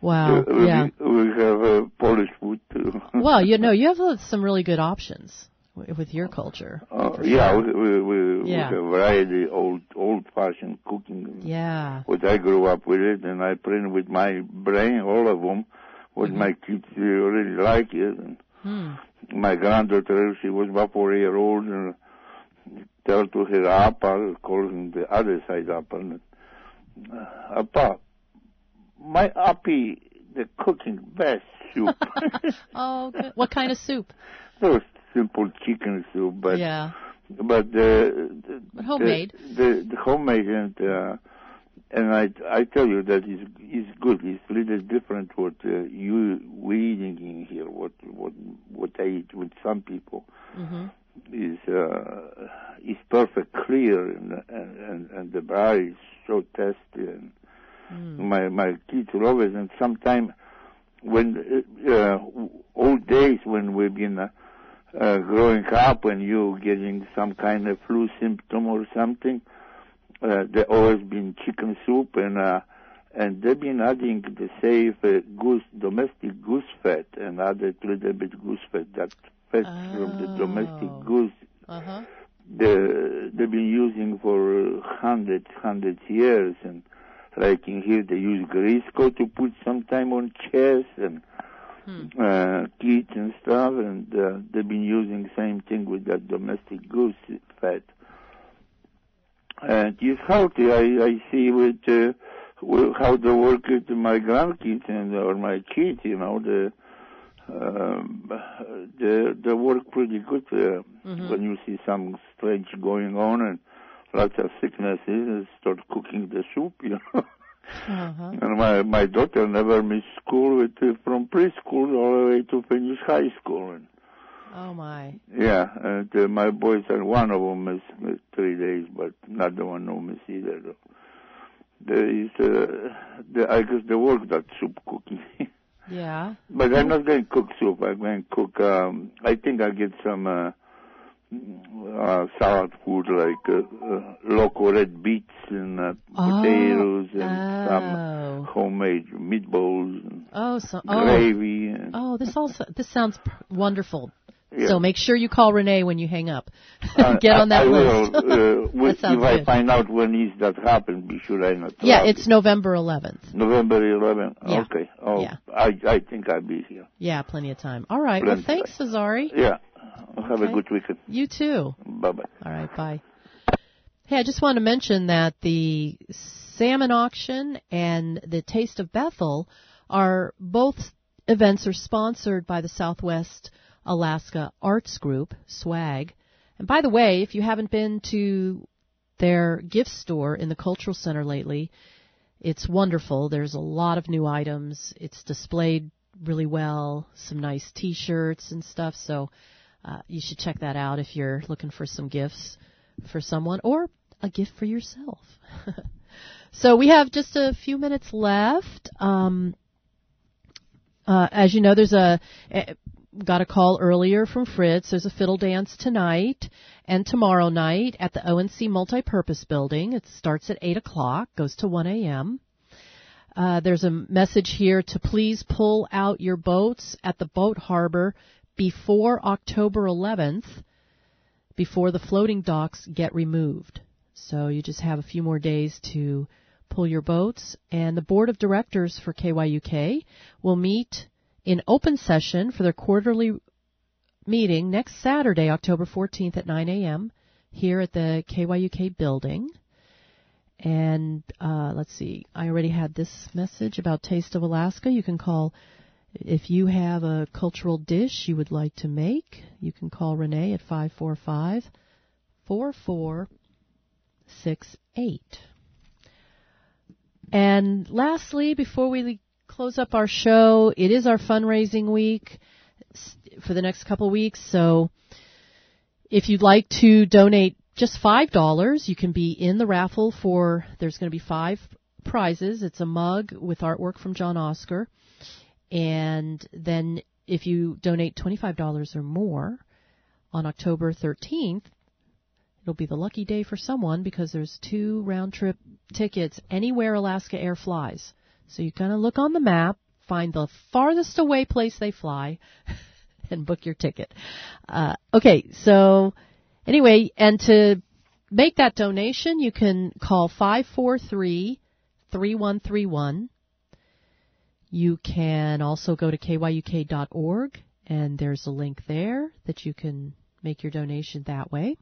Wow. 0.00 0.40
Uh, 0.40 0.44
we, 0.52 0.66
yeah. 0.66 0.88
we 1.00 1.28
have 1.28 1.62
uh, 1.62 1.82
Polish 1.98 2.28
food 2.38 2.60
too. 2.70 3.00
Well, 3.14 3.42
you 3.42 3.56
know, 3.56 3.70
you 3.80 3.88
have 3.88 4.00
uh, 4.00 4.18
some 4.18 4.44
really 4.44 4.62
good 4.62 4.78
options 4.78 5.48
with 5.74 6.14
your 6.14 6.28
culture. 6.28 6.82
Uh, 6.90 7.10
yeah, 7.22 7.50
sure. 7.50 7.62
we, 7.62 8.00
we, 8.00 8.00
we, 8.42 8.50
Yeah. 8.50 8.70
we 8.70 8.76
have 8.76 8.84
variety, 8.84 9.46
old 9.48 9.80
old 9.96 10.24
fashioned 10.34 10.78
cooking. 10.84 11.40
Yeah. 11.42 12.02
What 12.06 12.24
I 12.24 12.36
grew 12.38 12.66
up 12.66 12.86
with 12.86 13.00
it, 13.00 13.24
and 13.24 13.42
I 13.42 13.54
print 13.54 13.90
with 13.90 14.08
my 14.08 14.40
brain, 14.40 15.00
all 15.00 15.28
of 15.28 15.40
them. 15.40 15.66
What 16.14 16.30
Mm-hmm. 16.30 16.38
my 16.38 16.52
kids 16.52 16.84
really 16.96 17.50
like 17.62 17.92
it. 17.92 18.16
And 18.18 18.36
Hmm. 18.62 18.92
my 19.32 19.56
granddaughter, 19.56 20.36
she 20.40 20.48
was 20.48 20.68
about 20.68 20.92
four 20.92 21.12
year 21.14 21.36
old, 21.36 21.64
and 21.66 21.94
tell 23.06 23.26
to 23.26 23.44
her 23.44 23.66
appa, 23.68 24.34
calling 24.42 24.92
the 24.92 25.10
other 25.12 25.42
side 25.46 25.68
appa, 25.68 25.96
and, 25.96 26.20
uh, 27.12 27.58
appa, 27.60 27.98
my 28.98 29.30
appy, 29.36 30.00
the 30.34 30.48
cooking 30.58 30.98
best 31.16 31.42
soup. 31.74 31.96
Oh, 32.76 33.10
good. 33.10 33.32
what 33.34 33.50
kind 33.50 33.70
of 33.72 33.78
soup? 33.78 34.12
Those 34.60 34.80
simple 35.14 35.50
chicken 35.64 36.04
soup, 36.12 36.34
but 36.40 36.58
yeah. 36.60 36.90
but 37.30 37.72
the, 37.72 38.30
the 38.46 38.62
But 38.74 38.84
homemade. 38.84 39.32
the, 39.32 39.54
the, 39.54 39.86
the 39.90 39.96
homemade 39.96 40.46
and 40.48 40.80
uh, 40.80 41.16
and 41.90 42.14
I 42.14 42.30
I 42.50 42.64
tell 42.64 42.86
you 42.86 43.02
that 43.02 43.24
is 43.24 43.40
is 43.72 43.86
good. 44.00 44.20
It's 44.24 44.42
a 44.50 44.52
little 44.52 44.80
different 44.80 45.36
what 45.36 45.54
uh, 45.64 45.84
you 45.84 46.40
we 46.52 46.92
eating 46.92 47.18
in 47.20 47.44
here. 47.46 47.68
What 47.68 47.92
what 48.04 48.32
what 48.72 48.90
I 48.98 49.06
eat 49.06 49.34
with 49.34 49.52
some 49.62 49.82
people 49.82 50.24
Mm-hmm. 50.58 50.86
is 51.32 51.58
uh, 51.68 52.48
is 52.84 52.96
perfect 53.10 53.52
clear 53.66 54.10
and 54.10 54.42
and 54.48 54.76
and, 54.78 55.10
and 55.10 55.32
the 55.32 55.40
bar 55.40 55.78
is 55.80 55.94
so 56.26 56.44
tasty 56.56 57.06
and 57.10 57.30
Mm. 57.92 58.18
my 58.18 58.48
my 58.48 58.76
kids 58.90 59.10
love 59.12 59.40
it 59.40 59.52
and 59.52 59.68
sometimes 59.78 60.30
when 61.02 61.64
uh, 61.86 61.92
uh, 61.92 62.18
old 62.74 63.06
days 63.06 63.38
when 63.44 63.74
we've 63.74 63.94
been 63.94 64.18
uh, 64.18 64.28
uh, 65.00 65.18
growing 65.18 65.64
up 65.66 66.04
when 66.04 66.20
you 66.20 66.58
getting 66.62 67.06
some 67.14 67.34
kind 67.34 67.66
of 67.68 67.78
flu 67.86 68.08
symptom 68.20 68.66
or 68.66 68.86
something 68.94 69.40
uh, 70.22 70.44
there 70.50 70.64
always 70.70 71.02
been 71.02 71.34
chicken 71.44 71.76
soup 71.84 72.16
and 72.16 72.38
uh, 72.38 72.60
and 73.14 73.42
they've 73.42 73.60
been 73.60 73.80
adding 73.80 74.22
the 74.22 74.48
safe 74.60 74.94
uh, 75.04 75.20
goose 75.40 75.62
domestic 75.78 76.40
goose 76.42 76.64
fat 76.82 77.06
and 77.16 77.40
added 77.40 77.76
little 77.84 78.12
bit 78.12 78.32
goose 78.44 78.60
fat 78.72 78.86
that 78.94 79.12
fat 79.50 79.66
from 79.90 80.16
the 80.16 80.26
domestic 80.28 80.90
goose 81.04 81.32
Uh 81.68 81.80
huh. 81.80 82.02
the, 82.58 83.30
they've 83.34 83.50
been 83.50 83.70
using 83.70 84.18
for 84.18 84.80
hundreds, 84.84 85.46
hundreds 85.62 86.00
years, 86.08 86.54
and 86.62 86.82
like 87.36 87.66
in 87.66 87.82
here 87.82 88.02
they 88.02 88.16
use 88.16 88.46
Crisco 88.48 89.16
to 89.16 89.26
put 89.26 89.52
sometime 89.64 90.12
on 90.12 90.32
chest 90.50 90.86
and 90.96 91.22
uh, 92.20 92.66
teeth 92.80 93.06
and 93.14 93.34
stuff, 93.42 93.72
and 93.72 94.14
uh, 94.14 94.38
they've 94.52 94.66
been 94.68 94.82
using 94.82 95.30
same 95.36 95.60
thing 95.60 95.84
with 95.84 96.04
that 96.06 96.28
domestic 96.28 96.88
goose 96.88 97.14
fat. 97.60 97.82
And 99.62 99.96
it's 100.00 100.20
healthy. 100.26 100.72
I, 100.72 101.04
I 101.04 101.22
see 101.30 101.50
with, 101.50 101.76
uh, 101.88 102.12
with 102.60 102.94
how 102.98 103.16
they 103.16 103.30
work 103.30 103.66
with 103.68 103.88
my 103.90 104.18
grandkids 104.18 104.88
and 104.88 105.14
or 105.14 105.34
my 105.34 105.62
kids, 105.74 106.00
you 106.02 106.18
know, 106.18 106.38
the 106.38 106.72
um, 107.48 108.30
they 108.98 109.26
they 109.44 109.52
work 109.52 109.90
pretty 109.90 110.18
good 110.18 110.44
uh, 110.52 110.82
Mhm. 111.06 111.28
when 111.30 111.42
you 111.42 111.58
see 111.66 111.78
some 111.84 112.16
strange 112.36 112.68
going 112.80 113.16
on 113.16 113.42
and 113.42 113.58
lots 114.14 114.34
of 114.38 114.50
sicknesses 114.60 115.00
and 115.06 115.46
start 115.60 115.78
cooking 115.90 116.28
the 116.28 116.42
soup, 116.54 116.72
you 116.82 116.90
know. 116.90 116.98
Uh-huh. 117.88 118.32
and 118.40 118.58
my 118.58 118.82
my 118.82 119.06
daughter 119.06 119.46
never 119.46 119.82
missed 119.82 120.06
school 120.24 120.58
with 120.58 120.72
uh, 120.82 120.94
from 121.04 121.26
preschool 121.26 121.94
all 121.96 122.20
the 122.20 122.26
way 122.36 122.42
to 122.42 122.62
finish 122.68 122.98
high 123.06 123.30
school. 123.40 123.72
And, 123.72 123.86
Oh 124.56 124.72
my. 124.72 125.14
yeah, 125.36 125.68
and 125.82 126.14
uh, 126.14 126.28
my 126.28 126.50
boys 126.50 126.84
are 126.88 127.02
one 127.04 127.30
of 127.32 127.40
them 127.40 127.64
missed 127.64 128.20
three 128.34 128.54
days, 128.56 128.86
but 128.96 129.12
not 129.26 129.56
the 129.56 129.66
one 129.66 129.86
who 129.86 130.00
missed 130.00 130.20
either. 130.28 130.60
Though. 130.60 130.76
There 131.86 132.08
is, 132.08 132.30
uh, 132.38 132.94
the, 133.32 133.46
I 133.50 133.62
guess 133.62 133.82
the 133.86 133.98
work 133.98 134.28
that 134.28 134.44
soup 134.60 134.80
cooking. 134.86 135.20
Yeah. 135.90 136.36
But 136.48 136.74
I'm 136.74 136.88
not 136.88 137.04
going 137.04 137.24
to 137.24 137.30
cook 137.30 137.48
soup. 137.60 137.82
I'm 137.82 137.98
going 137.98 138.22
to 138.22 138.28
cook. 138.30 138.58
Um, 138.58 139.10
I 139.22 139.34
think 139.34 139.60
I'll 139.60 139.70
get 139.70 139.92
some 140.02 140.26
uh, 140.26 140.52
uh, 141.98 142.26
salad 142.38 142.72
food 142.84 143.06
like 143.08 143.48
uh, 143.48 143.58
uh, 143.84 144.14
local 144.24 144.72
red 144.72 145.02
beets 145.02 145.30
and 145.48 145.78
uh, 145.80 145.92
potatoes 146.14 147.08
and 147.14 147.22
oh. 147.22 147.66
some 147.68 148.44
homemade 148.46 149.06
meatballs 149.12 150.02
and 150.10 150.26
Oh, 150.32 150.58
so 150.58 150.80
oh. 150.86 151.02
gravy. 151.04 151.68
And, 151.68 151.90
Oh, 151.94 152.16
this 152.16 152.36
also 152.36 152.64
this 152.74 152.88
sounds 152.88 153.18
wonderful. 153.50 154.10
Yeah. 154.56 154.68
So 154.68 154.78
make 154.80 154.96
sure 154.96 155.16
you 155.16 155.28
call 155.28 155.52
Renee 155.52 155.82
when 155.82 155.98
you 155.98 156.08
hang 156.08 156.30
up. 156.30 156.50
uh, 156.96 157.16
Get 157.20 157.32
on 157.32 157.50
I, 157.50 157.64
that 157.64 157.66
I 157.66 157.70
list. 157.70 158.12
Will, 158.12 158.32
uh, 158.32 158.94
That 159.04 159.18
if 159.18 159.22
I 159.22 159.44
find 159.44 159.70
out 159.70 159.88
when 159.90 160.14
is 160.14 160.38
that 160.40 160.56
happen, 160.56 161.02
be 161.02 161.18
sure 161.24 161.44
I 161.44 161.54
not. 161.54 161.74
yeah, 161.82 162.04
it's 162.04 162.26
November 162.26 162.74
11th. 162.74 163.34
November 163.34 163.80
11th. 163.80 164.36
Yeah. 164.46 164.60
Okay. 164.62 164.90
Oh, 165.02 165.20
Yeah. 165.20 165.36
I 165.54 165.78
I 165.86 165.98
think 166.00 166.28
I'll 166.28 166.40
be 166.40 166.62
here. 166.68 166.86
Yeah, 166.98 167.22
plenty 167.22 167.50
of 167.50 167.58
time. 167.58 167.86
All 167.90 168.00
right. 168.00 168.24
Well, 168.24 168.42
thanks, 168.44 168.70
Cesari. 168.78 169.30
Yeah. 169.34 169.58
Have 170.16 170.42
a 170.42 170.46
good 170.46 170.70
weekend. 170.70 170.98
You 171.08 171.26
too. 171.26 171.74
Bye 171.86 172.12
bye. 172.12 172.22
All 172.44 172.52
right, 172.52 172.76
bye. 172.76 173.00
Hey, 174.06 174.16
I 174.18 174.22
just 174.22 174.42
want 174.42 174.56
to 174.56 174.60
mention 174.60 175.08
that 175.08 175.34
the 175.40 175.96
salmon 176.56 176.90
auction 176.90 177.58
and 177.70 178.20
the 178.26 178.42
Taste 178.42 178.78
of 178.78 178.92
Bethel 178.92 179.48
are 179.90 180.34
both 180.38 180.76
events 181.26 181.66
are 181.66 181.72
sponsored 181.72 182.46
by 182.46 182.60
the 182.60 182.68
Southwest 182.68 183.50
Alaska 183.86 184.52
Arts 184.62 184.98
Group, 184.98 185.34
SWAG. 185.46 186.12
And 186.58 186.68
by 186.68 186.80
the 186.80 186.88
way, 186.88 187.22
if 187.22 187.34
you 187.34 187.42
haven't 187.42 187.70
been 187.70 188.00
to 188.10 188.66
their 189.18 189.58
gift 189.58 189.90
store 189.90 190.34
in 190.34 190.48
the 190.48 190.56
Cultural 190.56 190.94
Center 190.94 191.24
lately, 191.24 191.70
it's 192.40 192.68
wonderful. 192.68 193.28
There's 193.28 193.54
a 193.54 193.60
lot 193.60 193.98
of 193.98 194.08
new 194.08 194.26
items. 194.26 194.92
It's 194.96 195.22
displayed 195.24 195.90
really 196.22 196.46
well, 196.46 197.06
some 197.14 197.40
nice 197.40 197.70
t-shirts 197.74 198.52
and 198.52 198.64
stuff. 198.64 198.94
So 198.94 199.30
uh, 199.84 200.00
you 200.06 200.20
should 200.22 200.38
check 200.38 200.60
that 200.60 200.76
out 200.76 200.98
if 200.98 201.16
you're 201.16 201.42
looking 201.48 201.70
for 201.70 201.86
some 201.86 202.08
gifts 202.08 202.56
for 203.12 203.20
someone 203.20 203.60
or 203.64 203.88
a 204.22 204.28
gift 204.28 204.52
for 204.58 204.64
yourself. 204.64 205.18
so 206.52 206.76
we 206.76 206.88
have 206.88 207.10
just 207.10 207.36
a 207.36 207.54
few 207.64 207.78
minutes 207.78 208.12
left. 208.12 208.90
Um, 209.00 209.54
uh, 211.06 211.28
as 211.30 211.54
you 211.54 211.60
know, 211.60 211.74
there's 211.74 211.92
a 211.92 212.20
got 213.18 213.40
a 213.40 213.46
call 213.46 213.78
earlier 213.80 214.26
from 214.26 214.46
Fritz. 214.46 214.90
There's 214.90 215.06
a 215.06 215.10
fiddle 215.10 215.36
dance 215.36 215.76
tonight 215.76 216.48
and 216.86 217.06
tomorrow 217.06 217.48
night 217.48 217.96
at 218.00 218.12
the 218.12 218.24
ONC 218.24 218.68
Multipurpose 218.70 219.46
Building. 219.46 219.92
It 219.92 220.04
starts 220.18 220.50
at 220.50 220.58
8 220.60 220.76
o'clock, 220.78 221.28
goes 221.36 221.54
to 221.56 221.68
1 221.68 221.86
a.m. 221.86 222.40
Uh, 223.36 223.60
there's 223.60 223.84
a 223.84 223.90
message 223.90 224.54
here 224.56 224.82
to 224.82 224.98
please 224.98 225.44
pull 225.48 225.88
out 225.92 226.20
your 226.20 226.36
boats 226.36 226.96
at 227.04 227.18
the 227.18 227.26
boat 227.26 227.58
harbor 227.58 228.14
before 228.56 229.24
October 229.24 229.82
11th, 229.82 230.46
before 231.56 231.90
the 231.90 231.98
floating 231.98 232.42
docks 232.42 232.86
get 232.86 233.14
removed. 233.14 233.80
So 234.14 234.48
you 234.48 234.62
just 234.62 234.80
have 234.80 234.98
a 234.98 235.02
few 235.02 235.22
more 235.22 235.38
days 235.38 235.78
to 235.92 236.26
pull 236.68 236.86
your 236.86 237.02
boats. 237.02 237.56
And 237.70 237.96
the 237.96 238.02
board 238.02 238.28
of 238.28 238.38
directors 238.38 239.00
for 239.04 239.12
KYUK 239.12 240.04
will 240.42 240.56
meet 240.56 241.08
in 241.44 241.62
open 241.68 241.96
session 241.96 242.50
for 242.52 242.62
their 242.62 242.72
quarterly 242.72 243.32
meeting 244.26 244.70
next 244.70 245.02
Saturday, 245.02 245.50
October 245.50 245.84
14th 245.84 246.38
at 246.38 246.46
9 246.46 246.68
a.m. 246.68 247.10
here 247.50 247.80
at 247.80 247.92
the 247.92 248.22
KYUK 248.28 248.96
building. 248.96 249.50
And 250.58 251.22
uh, 251.40 251.72
let's 251.74 251.94
see, 251.94 252.24
I 252.34 252.48
already 252.48 252.70
had 252.70 252.94
this 252.94 253.28
message 253.34 253.78
about 253.78 254.02
Taste 254.02 254.34
of 254.34 254.40
Alaska. 254.42 254.90
You 254.90 255.02
can 255.02 255.18
call 255.18 255.52
if 256.14 256.48
you 256.48 256.64
have 256.66 257.02
a 257.02 257.28
cultural 257.32 257.76
dish 257.76 258.28
you 258.28 258.36
would 258.36 258.50
like 258.50 258.74
to 258.76 258.88
make. 258.88 259.42
You 259.60 259.72
can 259.72 259.90
call 259.90 260.16
Renee 260.16 260.54
at 260.54 260.60
545 260.60 261.64
4468. 262.46 265.20
And 267.32 267.88
lastly, 267.90 268.54
before 268.54 268.88
we 268.90 269.18
close 269.54 269.78
up 269.78 269.94
our 269.94 270.08
show, 270.08 270.72
it 270.76 270.90
is 270.90 271.06
our 271.06 271.16
fundraising 271.16 271.86
week 271.92 272.40
for 273.46 273.54
the 273.54 273.62
next 273.62 273.84
couple 273.84 274.10
weeks. 274.10 274.40
So 274.50 274.90
if 276.10 276.28
you'd 276.28 276.42
like 276.42 276.68
to 276.80 277.06
donate 277.06 277.56
just 277.76 278.02
$5, 278.02 278.88
you 278.88 278.96
can 278.96 279.12
be 279.12 279.30
in 279.30 279.58
the 279.58 279.66
raffle 279.66 280.10
for, 280.10 280.66
there's 280.80 280.98
going 280.98 281.06
to 281.06 281.14
be 281.14 281.20
five 281.20 281.60
prizes. 282.04 282.64
It's 282.64 282.80
a 282.80 282.86
mug 282.86 283.32
with 283.32 283.60
artwork 283.60 283.96
from 283.98 284.14
John 284.14 284.36
Oscar. 284.36 284.88
And 285.70 286.44
then 286.52 287.02
if 287.28 287.46
you 287.46 287.78
donate 287.80 288.16
$25 288.16 288.96
or 288.96 289.02
more 289.04 289.60
on 290.32 290.46
October 290.46 290.92
13th, 290.92 291.62
it'll 292.62 292.74
be 292.74 292.86
the 292.86 292.96
lucky 292.96 293.24
day 293.24 293.44
for 293.44 293.56
someone 293.56 294.02
because 294.02 294.32
there's 294.32 294.58
two 294.68 295.02
round 295.02 295.32
trip 295.32 295.56
tickets 295.92 296.40
anywhere 296.50 296.94
Alaska 296.94 297.40
Air 297.40 297.54
flies. 297.54 298.12
So 298.48 298.62
you 298.62 298.72
kind 298.72 298.92
of 298.92 299.00
look 299.00 299.18
on 299.18 299.32
the 299.32 299.40
map, 299.40 299.78
find 300.08 300.32
the 300.32 300.48
farthest 300.72 301.18
away 301.18 301.44
place 301.44 301.78
they 301.78 301.90
fly, 301.90 302.38
and 303.30 303.46
book 303.46 303.64
your 303.64 303.74
ticket. 303.74 304.12
Uh, 304.68 304.96
okay, 305.12 305.46
so 305.52 306.14
anyway, 306.66 307.10
and 307.16 307.40
to 307.40 307.82
make 308.30 308.56
that 308.56 308.74
donation, 308.74 309.40
you 309.40 309.52
can 309.52 309.92
call 310.00 310.28
543 310.28 311.60
3131. 312.12 313.28
You 314.70 314.96
can 314.98 315.62
also 315.62 315.94
go 315.94 316.10
to 316.10 316.18
kyuk.org, 316.18 317.62
and 317.86 318.18
there's 318.18 318.46
a 318.46 318.50
link 318.50 318.82
there 318.88 319.30
that 319.46 319.64
you 319.64 319.72
can 319.72 320.14
make 320.42 320.62
your 320.62 320.70
donation 320.70 321.22
that 321.26 321.52
way. 321.52 321.76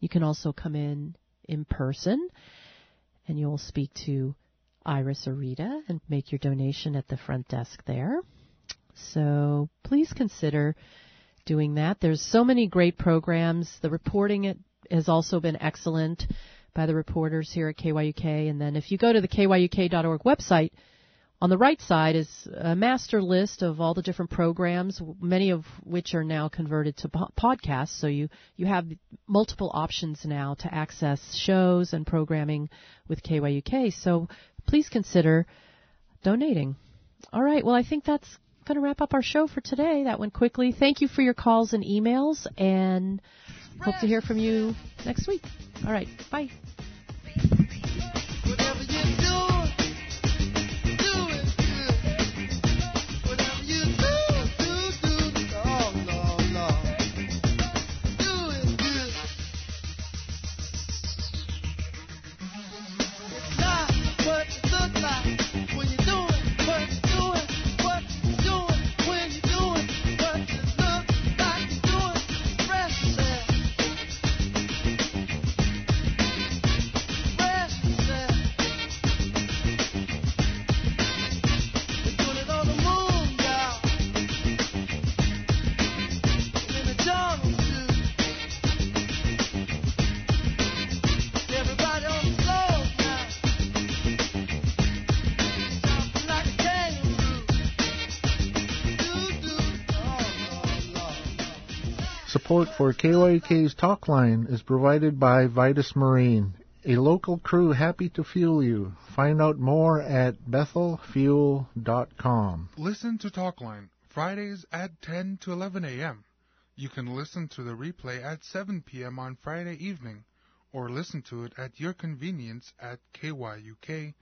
You 0.00 0.08
can 0.08 0.22
also 0.22 0.52
come 0.52 0.74
in 0.74 1.16
in 1.44 1.64
person, 1.64 2.28
and 3.28 3.38
you'll 3.38 3.58
speak 3.58 3.92
to 4.06 4.34
Iris 4.84 5.26
or 5.26 5.34
Rita 5.34 5.82
and 5.88 6.00
make 6.08 6.32
your 6.32 6.38
donation 6.38 6.96
at 6.96 7.08
the 7.08 7.16
front 7.16 7.48
desk 7.48 7.82
there. 7.86 8.20
So 9.12 9.68
please 9.84 10.12
consider 10.12 10.76
doing 11.46 11.74
that. 11.74 12.00
There's 12.00 12.22
so 12.22 12.44
many 12.44 12.66
great 12.66 12.98
programs. 12.98 13.78
The 13.82 13.90
reporting 13.90 14.44
it 14.44 14.58
has 14.90 15.08
also 15.08 15.40
been 15.40 15.60
excellent 15.60 16.26
by 16.74 16.86
the 16.86 16.94
reporters 16.94 17.50
here 17.52 17.68
at 17.68 17.76
KYUK. 17.76 18.50
And 18.50 18.60
then 18.60 18.76
if 18.76 18.90
you 18.90 18.98
go 18.98 19.12
to 19.12 19.20
the 19.20 19.28
kyuk.org 19.28 20.22
website, 20.22 20.70
on 21.42 21.48
the 21.48 21.56
right 21.56 21.80
side 21.80 22.16
is 22.16 22.28
a 22.54 22.76
master 22.76 23.22
list 23.22 23.62
of 23.62 23.80
all 23.80 23.94
the 23.94 24.02
different 24.02 24.30
programs, 24.30 25.00
many 25.20 25.50
of 25.50 25.64
which 25.82 26.14
are 26.14 26.24
now 26.24 26.50
converted 26.50 26.98
to 26.98 27.08
po- 27.08 27.30
podcasts. 27.38 27.98
So 27.98 28.08
you, 28.08 28.28
you 28.56 28.66
have 28.66 28.86
multiple 29.26 29.70
options 29.72 30.20
now 30.26 30.54
to 30.58 30.74
access 30.74 31.34
shows 31.34 31.94
and 31.94 32.06
programming 32.06 32.68
with 33.08 33.22
KYUK. 33.22 33.94
So 33.94 34.28
please 34.70 34.88
consider 34.88 35.46
donating. 36.22 36.76
All 37.32 37.42
right. 37.42 37.64
Well, 37.64 37.74
I 37.74 37.82
think 37.82 38.04
that's 38.04 38.38
going 38.64 38.76
to 38.76 38.80
wrap 38.80 39.00
up 39.00 39.14
our 39.14 39.22
show 39.22 39.48
for 39.48 39.60
today. 39.60 40.04
That 40.04 40.20
went 40.20 40.32
quickly. 40.32 40.72
Thank 40.72 41.00
you 41.00 41.08
for 41.08 41.22
your 41.22 41.34
calls 41.34 41.72
and 41.72 41.84
emails 41.84 42.46
and 42.56 43.20
hope 43.80 43.98
to 44.00 44.06
hear 44.06 44.20
from 44.20 44.38
you 44.38 44.74
next 45.04 45.26
week. 45.26 45.42
All 45.84 45.92
right. 45.92 46.08
Bye. 46.30 46.50
Support 102.50 102.74
for 102.76 102.92
KYK's 102.92 103.74
Talk 103.74 104.08
Line 104.08 104.48
is 104.50 104.60
provided 104.62 105.20
by 105.20 105.46
Vitus 105.46 105.94
Marine, 105.94 106.54
a 106.84 106.96
local 106.96 107.38
crew 107.38 107.70
happy 107.70 108.08
to 108.08 108.24
fuel 108.24 108.60
you. 108.60 108.96
Find 109.14 109.40
out 109.40 109.60
more 109.60 110.02
at 110.02 110.34
bethelfuel.com. 110.50 111.68
Listen 112.76 113.18
to 113.18 113.30
Talkline 113.30 113.90
Fridays 114.08 114.66
at 114.72 115.00
10 115.00 115.38
to 115.42 115.52
11 115.52 115.84
a.m. 115.84 116.24
You 116.74 116.88
can 116.88 117.14
listen 117.14 117.46
to 117.50 117.62
the 117.62 117.76
replay 117.76 118.20
at 118.20 118.42
7 118.42 118.82
p.m. 118.82 119.20
on 119.20 119.36
Friday 119.36 119.76
evening, 119.76 120.24
or 120.72 120.90
listen 120.90 121.22
to 121.30 121.44
it 121.44 121.52
at 121.56 121.78
your 121.78 121.92
convenience 121.92 122.72
at 122.80 122.98
kyuk.org. 123.14 124.14